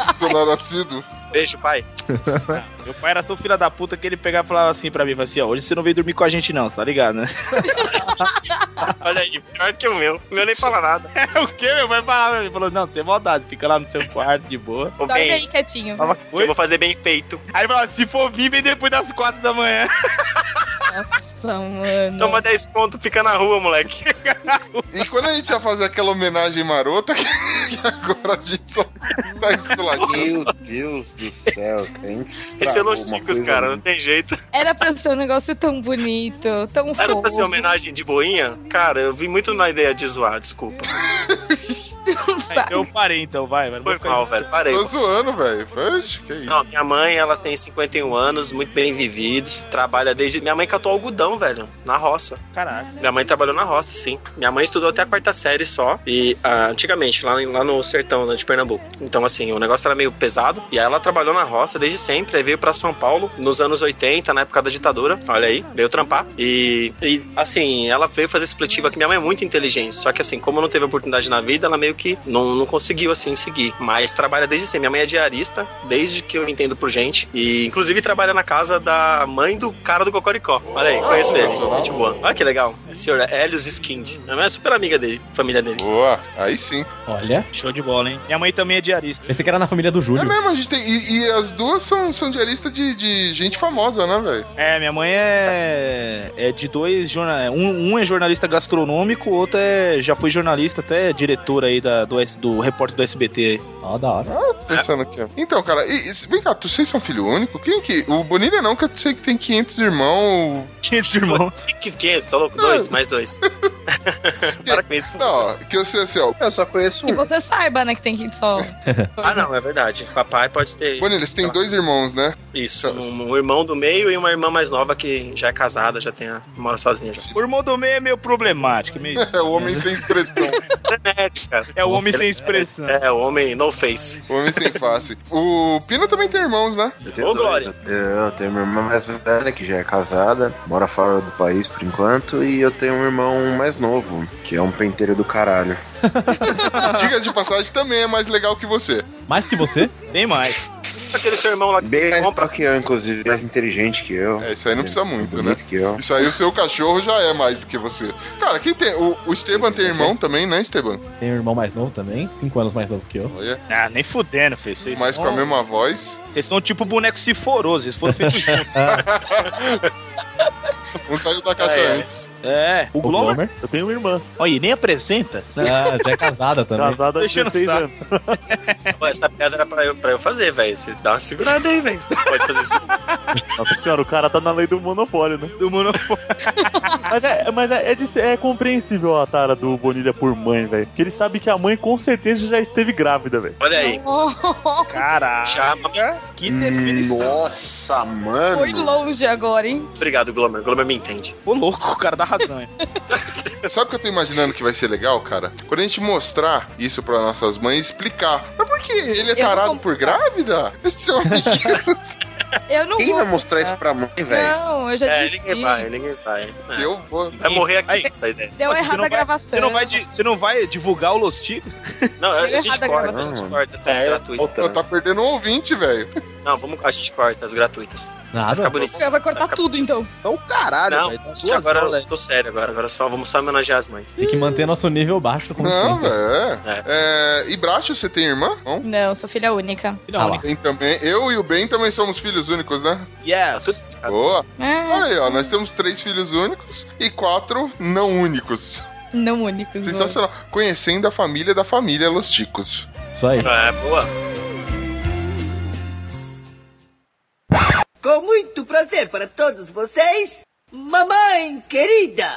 [0.07, 1.03] Funcionário assíduo.
[1.31, 1.83] Beijo, pai.
[2.85, 5.11] Meu pai era tão filha da puta que ele pegava e falava assim pra mim,
[5.11, 7.29] falava assim, ó, hoje você não veio dormir com a gente não, tá ligado, né?
[9.01, 10.21] Olha aí, pior que o meu.
[10.29, 11.09] O meu nem fala nada.
[11.41, 11.73] o quê?
[11.73, 14.91] Meu pai falava, ele falou, não, sem maldade, fica lá no seu quarto de boa.
[14.97, 15.97] Ô, dorme bem, aí quietinho.
[15.97, 17.39] que eu vou fazer bem feito.
[17.53, 19.87] Aí ele falava, se for vir, vem depois das quatro da manhã.
[21.43, 22.17] Nossa, mano.
[22.17, 24.03] Toma 10 conto, fica na rua, moleque.
[24.93, 28.83] E quando a gente ia fazer aquela homenagem marota, que, que agora a gente só
[28.83, 30.43] tá esculadinho.
[30.43, 32.25] Meu Deus do céu, cara.
[32.77, 34.37] Uma Ticos, coisa cara, não tem jeito.
[34.51, 37.21] Era pra ser um negócio tão bonito, tão Era fofo.
[37.21, 38.57] pra ser homenagem de boinha?
[38.69, 40.83] Cara, eu vi muito na ideia de zoar, desculpa.
[42.13, 42.73] sabe?
[42.73, 43.81] Eu parei então, vai, vai.
[43.81, 44.73] Foi mal, velho, parei.
[44.73, 45.67] Tô zoando, velho.
[45.97, 46.45] Oxe, que isso.
[46.45, 50.41] Não, minha mãe, ela tem 51 anos, muito bem vividos, trabalha desde...
[50.41, 52.37] Minha mãe catou algodão, velho, na roça.
[52.53, 52.87] Caraca.
[52.99, 54.19] Minha mãe trabalhou na roça, sim.
[54.37, 55.99] Minha mãe estudou até a quarta série só.
[56.05, 58.83] E ah, antigamente, lá, lá no sertão né, de Pernambuco.
[59.01, 60.61] Então, assim, o negócio era meio pesado.
[60.71, 62.37] E aí ela trabalhou na roça desde sempre.
[62.37, 65.19] Aí veio pra São Paulo nos anos 80, na época da ditadura.
[65.27, 66.25] Olha aí, veio trampar.
[66.37, 68.97] E, e assim, ela veio fazer supletivo aqui.
[68.97, 69.95] Minha mãe é muito inteligente.
[69.95, 73.11] Só que, assim, como não teve oportunidade na vida, ela meio que não, não conseguiu,
[73.11, 73.73] assim, seguir.
[73.79, 74.79] Mas trabalha desde sempre.
[74.79, 77.27] Minha mãe é diarista, desde que eu entendo por gente.
[77.33, 80.61] E, inclusive, trabalha na casa da mãe do cara do Cocoricó.
[80.73, 81.49] Olha aí, conheço ele.
[81.77, 82.17] Gente boa.
[82.21, 82.73] Olha que legal.
[82.87, 84.17] É o senhor Helios Skind.
[84.23, 85.77] Minha mãe é super amiga dele, família dele.
[85.83, 86.85] Boa, aí sim.
[87.07, 88.19] Olha, Show de bola, hein?
[88.27, 89.23] Minha mãe também é diarista.
[89.29, 90.25] esse que era na família do É Júlio.
[90.25, 90.79] mesmo, a gente tem.
[90.81, 94.45] E, e as duas são, são diaristas de, de gente famosa, né, velho?
[94.55, 97.59] É, minha mãe é, é de dois jornalistas.
[97.59, 101.88] Um, um é jornalista gastronômico, o outro é, já foi jornalista, até diretor aí da,
[102.07, 103.61] do, S- do repórter do SBT aí.
[103.81, 104.29] Ó, da hora.
[104.29, 105.27] Tô pensando aqui, ó.
[105.37, 107.57] Então, cara, e, e- vem cá, tu- vocês são filho único?
[107.59, 108.03] Quem que.
[108.07, 110.65] O Bonilha não, que eu sei que tem 500 irmãos.
[110.81, 111.53] 500 irmãos.
[111.81, 112.57] Que 500, tá louco?
[112.57, 113.39] Dois, mais dois.
[114.65, 115.09] Para com isso.
[115.17, 116.33] Não, que eu sei assim, ó.
[116.39, 117.15] Eu só conheço Que um.
[117.15, 118.59] você saiba, né, que tem que só.
[119.17, 120.05] Ah, não, é verdade.
[120.13, 122.33] Papai pode ter Bonilha, você tem dois irmãos, né?
[122.53, 122.87] isso.
[122.89, 126.11] Um, um irmão do meio e uma irmã mais nova que já é casada, já
[126.11, 127.21] tem a, mora sozinha já.
[127.35, 128.99] O irmão do meio é meio problemático.
[128.99, 129.19] Meio...
[129.33, 130.43] É o homem sem expressão.
[131.75, 131.78] É.
[131.79, 132.89] É o homem sem expressão.
[132.89, 134.21] É, o homem no face.
[134.27, 135.17] O homem sem face.
[135.31, 136.91] O Pino também tem irmãos, né?
[137.05, 137.63] Eu tenho Ô, dois.
[137.65, 137.79] Glória.
[137.85, 141.67] Eu, eu tenho uma irmã mais velha que já é casada, mora fora do país
[141.67, 145.77] por enquanto, e eu tenho um irmão mais novo, que é um penteiro do caralho.
[146.99, 149.03] Diga de passagem, também é mais legal que você.
[149.27, 149.89] Mais que você?
[150.11, 150.69] Tem mais.
[151.13, 152.47] Aquele seu irmão lá que Bem mais compra.
[152.47, 154.41] que eu, inclusive, mais inteligente que eu.
[154.43, 155.43] É, isso aí não precisa muito, né?
[155.43, 155.97] bonito que eu.
[155.97, 158.11] Isso aí o seu cachorro já é mais do que você.
[158.39, 158.93] Cara, quem tem.
[158.95, 160.99] O, o Esteban tem irmão também, né, Esteban?
[161.19, 163.31] Tem um irmão mais novo também, 5 anos mais novo que eu.
[163.37, 164.75] Olha, Ah, nem fudendo, filho.
[164.75, 166.19] Vocês mas são, com a mesma voz.
[166.31, 167.85] Vocês são tipo boneco ciforoso.
[167.85, 168.67] Eles foram feitos juntos.
[171.09, 171.91] Um saiu da caixa É, é.
[172.01, 172.28] antes.
[172.43, 173.35] É, o O Glomer.
[173.35, 173.49] Glomer.
[173.61, 175.43] Eu tenho uma irmã, Olha, e nem apresenta.
[175.57, 176.89] Ah, já é casada também.
[176.89, 178.15] casada há Deixando 16 saco.
[178.25, 178.99] anos.
[179.09, 180.75] Essa pedra era pra eu, pra eu fazer, velho.
[180.75, 182.01] Vocês dá uma segurada aí, velho.
[182.01, 182.79] Você pode fazer isso.
[183.57, 185.49] Nossa senhora, o cara tá na lei do monopólio, né?
[185.59, 185.91] Do mundo.
[187.11, 190.85] Mas é, mas é, é, de é compreensível a tara do Bonilha por mãe, velho.
[190.85, 193.55] Porque ele sabe que a mãe com certeza já esteve grávida, velho.
[193.59, 193.99] Olha aí.
[194.91, 195.45] Caraca.
[195.45, 195.75] Já,
[196.35, 197.17] Que definição.
[197.17, 198.57] Nossa, mano.
[198.59, 199.87] Foi longe agora, hein?
[199.95, 200.61] Obrigado, Glomer.
[200.61, 201.35] Glomer me entende.
[201.45, 202.23] Ô, louco, o cara dá
[202.61, 202.69] hein?
[203.69, 205.51] Sabe o que eu tô imaginando que vai ser legal, cara?
[205.67, 208.43] Quando a gente mostrar isso pra nossas mães, explicar.
[208.57, 210.73] Mas por que ele é tarado por grávida?
[210.83, 211.41] Esse homem.
[212.67, 213.17] Eu não Quem vou.
[213.17, 214.57] vai mostrar isso pra mãe, velho?
[214.57, 215.45] Não, eu já É, desisti.
[215.49, 216.41] ninguém vai, ninguém vai.
[216.43, 216.83] É.
[216.83, 217.29] eu vou.
[217.29, 218.51] Vai morrer aqui essa ideia.
[218.57, 219.49] Deu você errado a vai- gravação.
[219.49, 221.71] Você não, vai, você não vai divulgar o Los Ticos?
[222.19, 224.49] Não, a gente a corta, a gente corta essas É, gratuitas.
[224.49, 226.07] Pô, tá perdendo um ouvinte, velho.
[226.43, 228.11] Não, vamos, a gente corta as gratuitas.
[228.33, 228.55] Vai Nada.
[228.55, 229.11] ficar bonitinho.
[229.11, 230.07] Vai cortar tudo, então.
[230.19, 231.19] Então, caralho, Não, velho.
[231.19, 232.71] Tá a gente duas agora aulas, eu tô sério agora.
[232.71, 234.13] Agora só vamos só homenagear as mães.
[234.13, 236.09] Tem que manter nosso nível baixo como Não, sempre.
[236.09, 236.59] velho.
[236.65, 236.83] É.
[236.85, 238.57] É, E Bracho, você tem irmã?
[238.65, 238.79] Não?
[238.81, 239.97] Não, sou filha única.
[240.05, 240.43] filha Ah única.
[240.43, 240.99] Tem também.
[241.01, 242.95] Eu e o Ben também somos filhos únicos, né?
[242.95, 243.63] Tá Yes.
[243.63, 244.13] tudo explicado.
[244.13, 244.45] Boa.
[244.59, 245.29] É, Olha aí, ó.
[245.29, 248.81] Nós temos três filhos únicos e quatro não únicos.
[249.13, 249.83] não únicos.
[249.83, 250.31] Sensacional.
[250.51, 252.87] Conhecendo a família da família Los Ticos.
[253.13, 253.39] Isso aí.
[253.39, 254.05] É, boa.
[258.01, 260.39] Com muito prazer para todos vocês,
[260.71, 262.27] mamãe querida.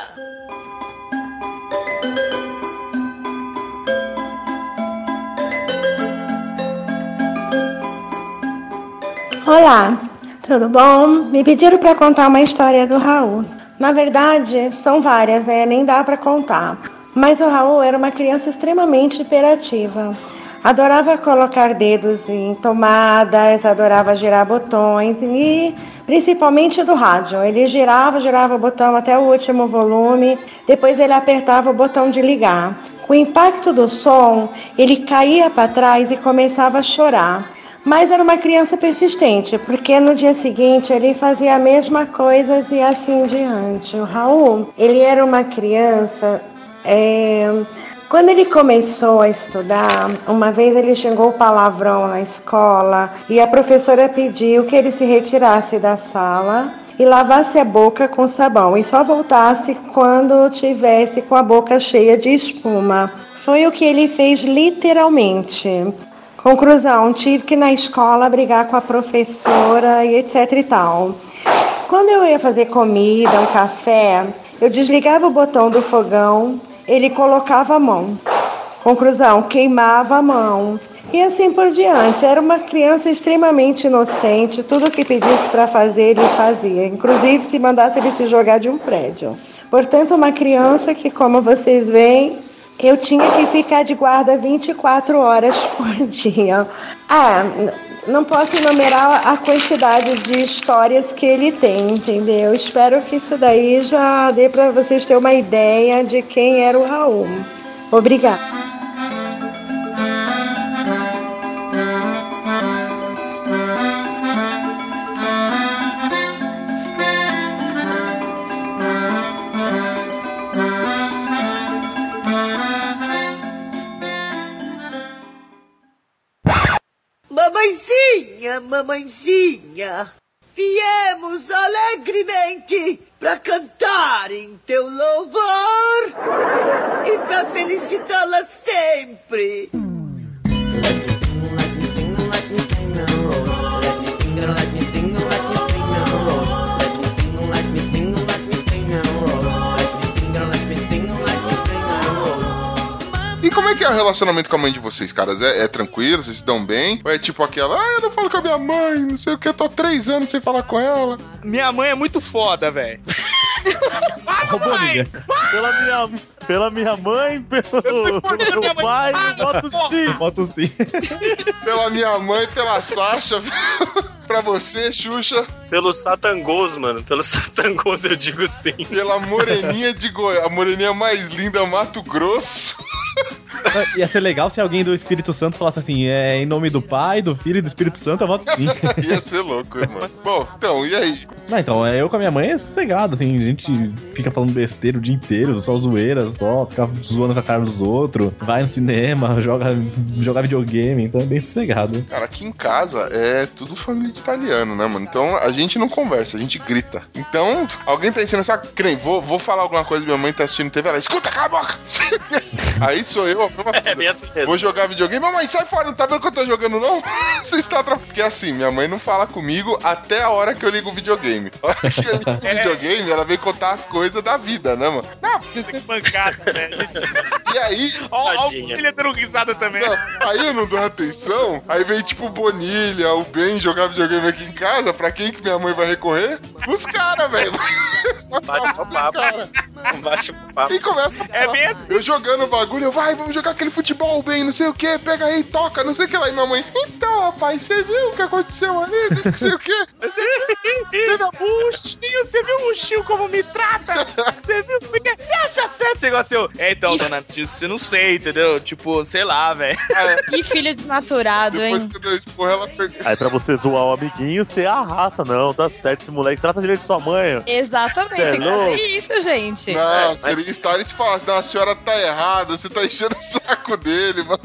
[9.47, 10.01] Olá,
[10.43, 11.07] tudo bom?
[11.31, 13.45] Me pediram para contar uma história do Raul.
[13.79, 15.67] Na verdade, são várias, né?
[15.67, 16.79] Nem dá para contar.
[17.15, 20.15] Mas o Raul era uma criança extremamente hiperativa.
[20.65, 25.75] Adorava colocar dedos em tomadas, adorava girar botões e
[26.07, 27.43] principalmente do rádio.
[27.43, 32.21] Ele girava, girava o botão até o último volume, depois ele apertava o botão de
[32.21, 32.77] ligar.
[33.07, 34.49] Com o impacto do som,
[34.79, 37.51] ele caía para trás e começava a chorar.
[37.85, 42.81] Mas era uma criança persistente, porque no dia seguinte ele fazia a mesma coisa e
[42.81, 43.97] assim diante.
[43.97, 46.41] O Raul, ele era uma criança.
[46.85, 47.51] é,
[48.13, 53.47] Quando ele começou a estudar, uma vez ele xingou o palavrão na escola e a
[53.47, 58.85] professora pediu que ele se retirasse da sala e lavasse a boca com sabão e
[58.85, 63.11] só voltasse quando tivesse com a boca cheia de espuma.
[63.47, 65.87] Foi o que ele fez literalmente.
[66.37, 71.15] Conclusão, tive que ir na escola brigar com a professora e etc e tal.
[71.89, 74.27] Quando eu ia fazer comida, um café,
[74.61, 78.19] eu desligava o botão do fogão, ele colocava a mão.
[78.83, 80.81] Conclusão, queimava a mão.
[81.13, 82.25] E assim por diante.
[82.25, 84.63] Era uma criança extremamente inocente.
[84.63, 86.87] Tudo que pedisse para fazer, ele fazia.
[86.87, 89.37] Inclusive se mandasse ele se jogar de um prédio.
[89.71, 92.39] Portanto, uma criança que, como vocês veem,
[92.79, 96.67] eu tinha que ficar de guarda 24 horas por dia.
[97.09, 97.45] Ah,
[98.07, 102.53] não posso enumerar a quantidade de histórias que ele tem, entendeu?
[102.53, 106.85] Espero que isso daí já dê para vocês terem uma ideia de quem era o
[106.85, 107.29] Raul.
[107.91, 108.82] Obrigada.
[128.61, 130.13] Mamãezinha, mamãezinha,
[130.55, 136.13] viemos alegremente para cantar em teu louvor
[137.07, 139.71] e para felicitá-la sempre.
[139.73, 139.79] E
[145.01, 145.32] como é
[153.83, 155.41] que é o relacionamento com a mãe de vocês, caras?
[155.41, 156.23] É, é tranquilo?
[156.23, 157.01] Vocês se dão bem?
[157.05, 159.39] Ou é tipo aquela, ah, eu não falo com a minha mãe, não sei o
[159.39, 161.19] que, eu tô há três anos sem falar com ela.
[161.43, 163.01] Minha mãe é muito foda, velho.
[165.51, 166.11] Pela minha,
[166.47, 170.13] pela minha mãe, pelo, pelo meu pai, eu voto sim.
[170.19, 170.71] Voto sim.
[171.65, 173.41] Pela minha mãe, pela Sasha,
[174.27, 177.03] pra você, Xuxa, Pelo Satangos, mano.
[177.05, 178.73] Pelo Satangos eu digo sim.
[178.91, 182.77] pela moreninha de Goiás, a moreninha mais linda, Mato Grosso.
[183.97, 187.23] Ia ser legal se alguém do Espírito Santo falasse assim: é em nome do Pai,
[187.23, 188.67] do Filho e do Espírito Santo, eu voto sim.
[189.03, 190.11] Ia ser louco, mano.
[190.25, 191.27] Bom, então, e aí?
[191.49, 193.73] Não, então, é, eu com a minha mãe é sossegado, assim, a gente
[194.15, 197.81] fica falando besteira o dia inteiro, só zoeira, só, fica zoando com a cara dos
[197.81, 199.67] outros, vai no cinema, joga,
[200.21, 202.03] joga videogame, então é bem sossegado.
[202.09, 205.05] Cara, aqui em casa é tudo família de italiano, né, mano?
[205.05, 207.03] Então a gente não conversa, a gente grita.
[207.15, 208.59] Então, alguém tá enchendo essa.
[208.59, 211.49] Crem, vou, vou falar alguma coisa, minha mãe tá assistindo TV, ela escuta, cala a
[211.49, 211.79] boca!
[212.81, 213.42] aí sou eu,
[213.85, 214.47] É bem assim mesmo.
[214.49, 217.03] Vou jogar videogame, mamãe, sai fora, não tá vendo que eu tô jogando, não?
[217.43, 218.07] Você está atrapalhando.
[218.07, 221.51] Porque assim, minha mãe não fala comigo até a hora que eu ligo o videogame.
[221.63, 224.89] A hora que eu ligo o videogame, ela vem contar as coisas da vida, né,
[224.89, 225.05] mano?
[225.21, 225.81] Não, porque você.
[225.81, 226.71] Pancada, né?
[227.55, 229.83] E aí, Ó, ó, o filho dando risada também.
[229.83, 234.29] não, aí eu não dou atenção, aí vem tipo o Bonilha, o Ben jogar videogame
[234.29, 236.39] aqui em casa, pra quem que minha mãe vai recorrer?
[236.69, 237.53] Os caras, velho.
[238.45, 239.19] Bate o papo.
[240.03, 240.73] Baixa o papo.
[240.75, 241.53] E começa a É falar.
[241.53, 241.87] bem assim.
[241.93, 244.99] Eu jogando o bagulho, eu, vai, vamos jogar aquele futebol bem, não sei o que,
[244.99, 246.29] pega aí, toca, não sei o que lá.
[246.29, 249.73] E minha mãe, então, rapaz, você viu o que aconteceu ali, não sei o que.
[249.73, 249.87] O
[252.25, 253.95] você viu o Uchinho como me trata?
[254.43, 254.79] Você viu?
[254.81, 256.51] Porque Você acha certo esse negócio?
[256.59, 258.61] É, então, dona Tio, você não sei, entendeu?
[258.61, 259.79] Tipo, sei lá, velho.
[260.29, 261.89] Que filho desnaturado, Depois hein?
[261.89, 263.01] que eu dei esporro, ela perdeu.
[263.05, 266.85] Aí pra você zoar o amiguinho, você arrasta, não, tá certo, esse moleque trata direito
[266.87, 267.43] sua mãe.
[267.47, 269.73] Exatamente, é tem que fazer isso, gente.
[269.73, 273.17] Não, mas- seria estar e se falasse, não, a senhora tá errada, você tá enchendo
[273.23, 274.41] saco dele, mano.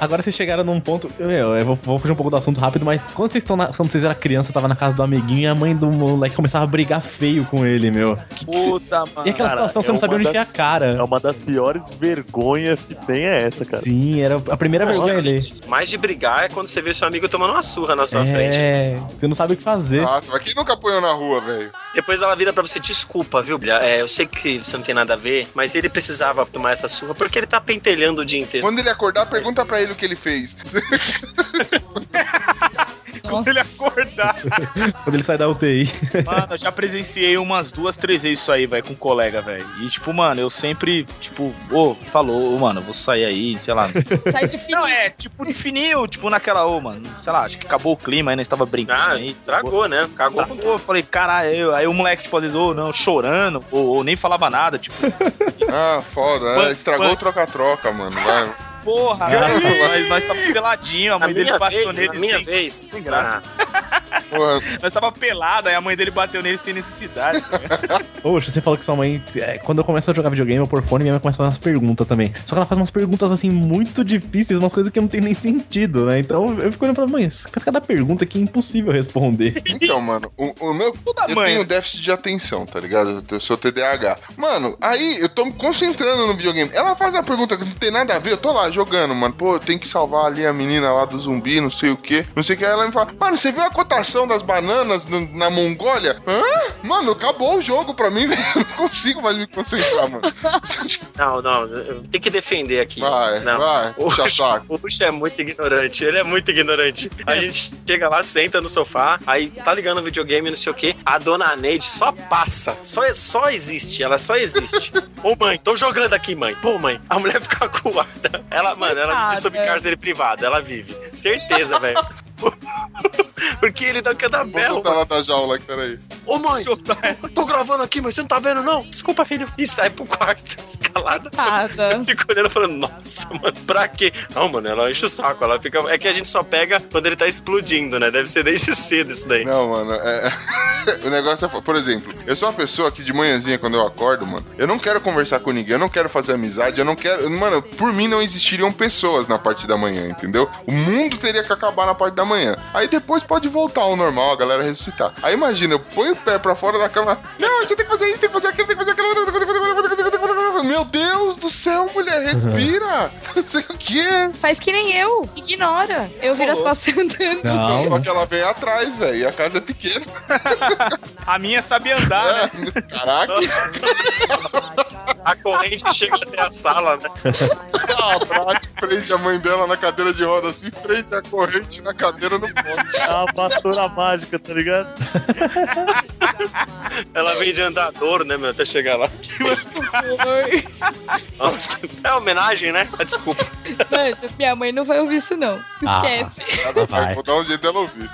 [0.00, 1.10] Agora vocês chegaram num ponto.
[1.18, 3.68] Meu, eu vou, vou fugir um pouco do assunto rápido, mas quando vocês estão na-
[3.68, 6.64] quando vocês eram criança, tava na casa do amiguinho e a mãe do moleque começava
[6.64, 8.18] a brigar feio com ele, meu.
[8.44, 9.26] Puta, mano.
[9.26, 10.86] E aquela Cara, situação, você é não sabia uma onde enfiar a cara.
[10.96, 13.82] É uma das piores vergonhas que tem é essa, cara.
[13.82, 15.38] Sim, era a primeira vergonha ali.
[15.66, 18.56] Mais de brigar é quando você vê seu amigo tomando uma surra na sua frente.
[18.58, 20.02] É, você não sabe o que fazer.
[20.02, 21.70] nossa, mas quem nunca apanhou na rua, velho?
[21.94, 23.58] Depois ela vira pra você, desculpa, viu?
[23.58, 23.78] Bilha?
[23.82, 26.79] É, eu sei que você não tem nada a ver, mas ele precisava tomar essa
[26.88, 28.66] surra porque ele tá pentelhando o dia inteiro.
[28.66, 30.56] Quando ele acordar, pergunta pra ele o que ele fez.
[33.30, 34.36] Quando ele acordar.
[35.04, 35.88] Quando ele sai da UTI.
[36.26, 39.66] Mano, eu já presenciei umas duas, três vezes isso aí, velho, com um colega, velho.
[39.80, 43.74] E, tipo, mano, eu sempre, tipo, ô, falou, ô, mano, eu vou sair aí, sei
[43.74, 43.88] lá.
[44.32, 44.80] Sai de fininho.
[44.80, 47.96] Não, é, tipo, de fininho, tipo, naquela, ô, mano, sei lá, acho que acabou o
[47.96, 49.30] clima aí, nós tava brincando Ah, aí.
[49.30, 50.08] estragou, né?
[50.16, 53.86] Cagou eu falei, caralho, aí, aí o moleque, tipo, às vezes, ô, não, chorando, ou,
[53.96, 54.96] ou nem falava nada, tipo,
[55.70, 58.18] Ah, foda, é, estragou o troca-troca, mano.
[58.20, 58.50] Vai.
[58.84, 62.08] Porra, nós, nós tava peladinho, a Na mãe dele bateu vez, nele.
[62.08, 62.74] na minha sem- vez.
[62.92, 63.42] sem graça.
[64.30, 67.40] Porra, Nós tava pelado, aí a mãe dele bateu nele sem necessidade.
[67.42, 68.04] cara.
[68.22, 69.22] Poxa, você falou que sua mãe.
[69.36, 71.48] é, quando eu começo a jogar videogame ou por fone, minha mãe começa a fazer
[71.48, 72.32] umas perguntas também.
[72.44, 75.34] Só que ela faz umas perguntas assim muito difíceis, umas coisas que não tem nem
[75.34, 76.18] sentido, né?
[76.18, 79.60] Então eu fico olhando pra mãe, faz cada pergunta que é impossível responder.
[79.80, 80.94] Então, mano, o, o meu.
[81.28, 81.46] Eu mãe.
[81.46, 83.24] tenho déficit de atenção, tá ligado?
[83.30, 84.18] Eu sou TDAH.
[84.36, 86.70] Mano, aí eu tô me concentrando no videogame.
[86.72, 89.34] Ela faz a pergunta que não tem nada a ver, eu tô lá jogando, mano.
[89.34, 92.24] Pô, eu tenho que salvar ali a menina lá do zumbi, não sei o que,
[92.34, 92.64] não sei o que.
[92.64, 96.20] Aí ela me fala, mano, você viu a cotação das bananas no- na Mongólia?
[96.26, 96.42] Hã?
[96.82, 98.40] Mano, acabou o jogo pra mim, velho.
[98.56, 100.22] Eu não consigo mais me concentrar, mano.
[101.16, 103.00] Não, não, eu tenho que defender aqui.
[103.00, 103.58] Vai, não.
[103.58, 107.10] vai, O puxa é muito ignorante, ele é muito ignorante.
[107.26, 110.74] A gente chega lá, senta no sofá, aí tá ligando o videogame, não sei o
[110.74, 110.96] que.
[111.04, 114.92] A dona Neide só passa, só, só existe, ela só existe.
[115.22, 116.54] Ô mãe, tô jogando aqui, mãe.
[116.56, 118.42] Pô, mãe, a mulher fica acuada.
[118.50, 120.96] Ela, mano, ela vive sob cárcere privado, ela vive.
[121.12, 122.00] Certeza, velho.
[123.58, 125.98] Porque ele dá cada Vou berro, soltar ela da jaula aqui, peraí.
[126.26, 126.64] Ô mãe,
[127.34, 128.82] tô gravando aqui, mas você não tá vendo, não?
[128.82, 129.46] Desculpa, filho.
[129.56, 131.30] E sai pro quarto, escalada.
[131.92, 134.12] Eu fico olhando e falando, nossa, mano, pra quê?
[134.34, 135.42] Não, mano, ela enche o saco.
[135.42, 135.78] Ela fica.
[135.90, 138.10] É que a gente só pega quando ele tá explodindo, né?
[138.10, 139.44] Deve ser desde cedo isso daí.
[139.44, 140.32] Não, mano, é...
[141.04, 141.60] o negócio é.
[141.60, 144.78] Por exemplo, eu sou uma pessoa que de manhãzinha, quando eu acordo, mano, eu não
[144.78, 147.28] quero conversar com ninguém, eu não quero fazer amizade, eu não quero.
[147.30, 150.48] Mano, por mim não existiriam pessoas na parte da manhã, entendeu?
[150.66, 152.56] O mundo teria que acabar na parte da manhã.
[152.72, 155.12] Aí depois pode voltar ao normal, a galera ressuscitar.
[155.22, 157.18] Aí imagina, eu ponho o pé pra fora da cama.
[157.38, 159.10] Não, você tem que fazer isso, tem que fazer aquilo, tem que fazer aquilo.
[160.64, 163.10] Meu Deus do céu, mulher, respira!
[163.34, 164.04] Não sei o que.
[164.40, 165.28] Faz que nem eu.
[165.34, 166.10] Ignora.
[166.20, 167.42] Eu viro as costas andando.
[167.42, 170.04] Não, Só que ela vem atrás, velho, e a casa é pequena.
[171.26, 172.50] A minha sabe andar, né?
[172.90, 173.34] Caraca.
[175.24, 177.10] A corrente chega até a sala, né?
[178.02, 181.82] Ah, a Brat prende a mãe dela na cadeira de roda assim, prende a corrente
[181.82, 182.96] na cadeira no ponto.
[182.96, 184.88] É uma pastora mágica, tá ligado?
[187.12, 188.50] Ela vem de andador, né, meu?
[188.50, 189.10] Até chegar lá.
[191.38, 192.88] Nossa, é homenagem, né?
[192.98, 193.44] Ah, Desculpa.
[193.90, 195.60] Mano, minha mãe não vai ouvir isso, não.
[195.86, 196.02] Ah.
[196.06, 196.60] Esquece.
[196.62, 197.14] Ela vai.
[197.14, 198.10] Vou dar um jeito dela ouvir.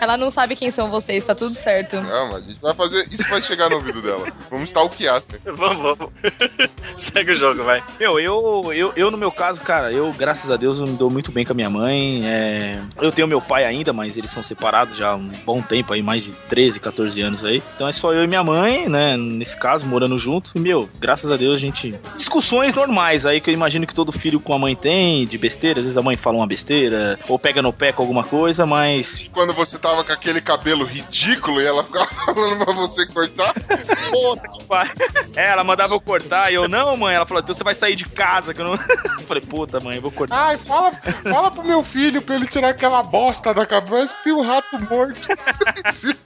[0.00, 2.00] Ela não sabe quem são vocês, tá tudo certo.
[2.00, 3.02] Não, mas a gente vai fazer.
[3.10, 4.26] Isso vai chegar no ouvido dela.
[4.50, 5.38] Vamos stalkear, né?
[5.44, 6.12] Vamos, vamos.
[6.96, 7.82] Segue o jogo, vai.
[7.98, 11.10] Meu, eu, eu, eu no meu caso, cara, eu, graças a Deus, eu me dou
[11.10, 12.22] muito bem com a minha mãe.
[12.26, 15.92] é, Eu tenho meu pai ainda, mas eles são separados já há um bom tempo
[15.92, 17.62] aí, mais de 13, 14 anos aí.
[17.74, 19.16] Então é só eu e minha mãe, né?
[19.16, 20.52] Nesse caso, morando junto.
[20.54, 21.94] E, meu, graças a Deus a gente.
[22.16, 25.80] Discussões normais aí que eu imagino que todo filho com a mãe tem, de besteira.
[25.80, 29.28] Às vezes a mãe fala uma besteira, ou pega no pé com alguma coisa, mas.
[29.32, 33.54] Quando você tava com aquele cabelo ridículo e ela ficava falando pra você cortar.
[33.54, 34.92] Puta que pariu.
[35.36, 37.14] É, ela mandava eu cortar e eu, não, mãe.
[37.14, 38.52] Ela falou, então você vai sair de casa.
[38.54, 38.72] Que eu não.
[39.22, 40.36] Eu falei, puta, mãe, eu vou cortar.
[40.36, 40.90] Ai, fala,
[41.22, 44.66] fala pro meu filho pra ele tirar aquela bosta da cabeça que tem um rato
[44.90, 45.28] morto.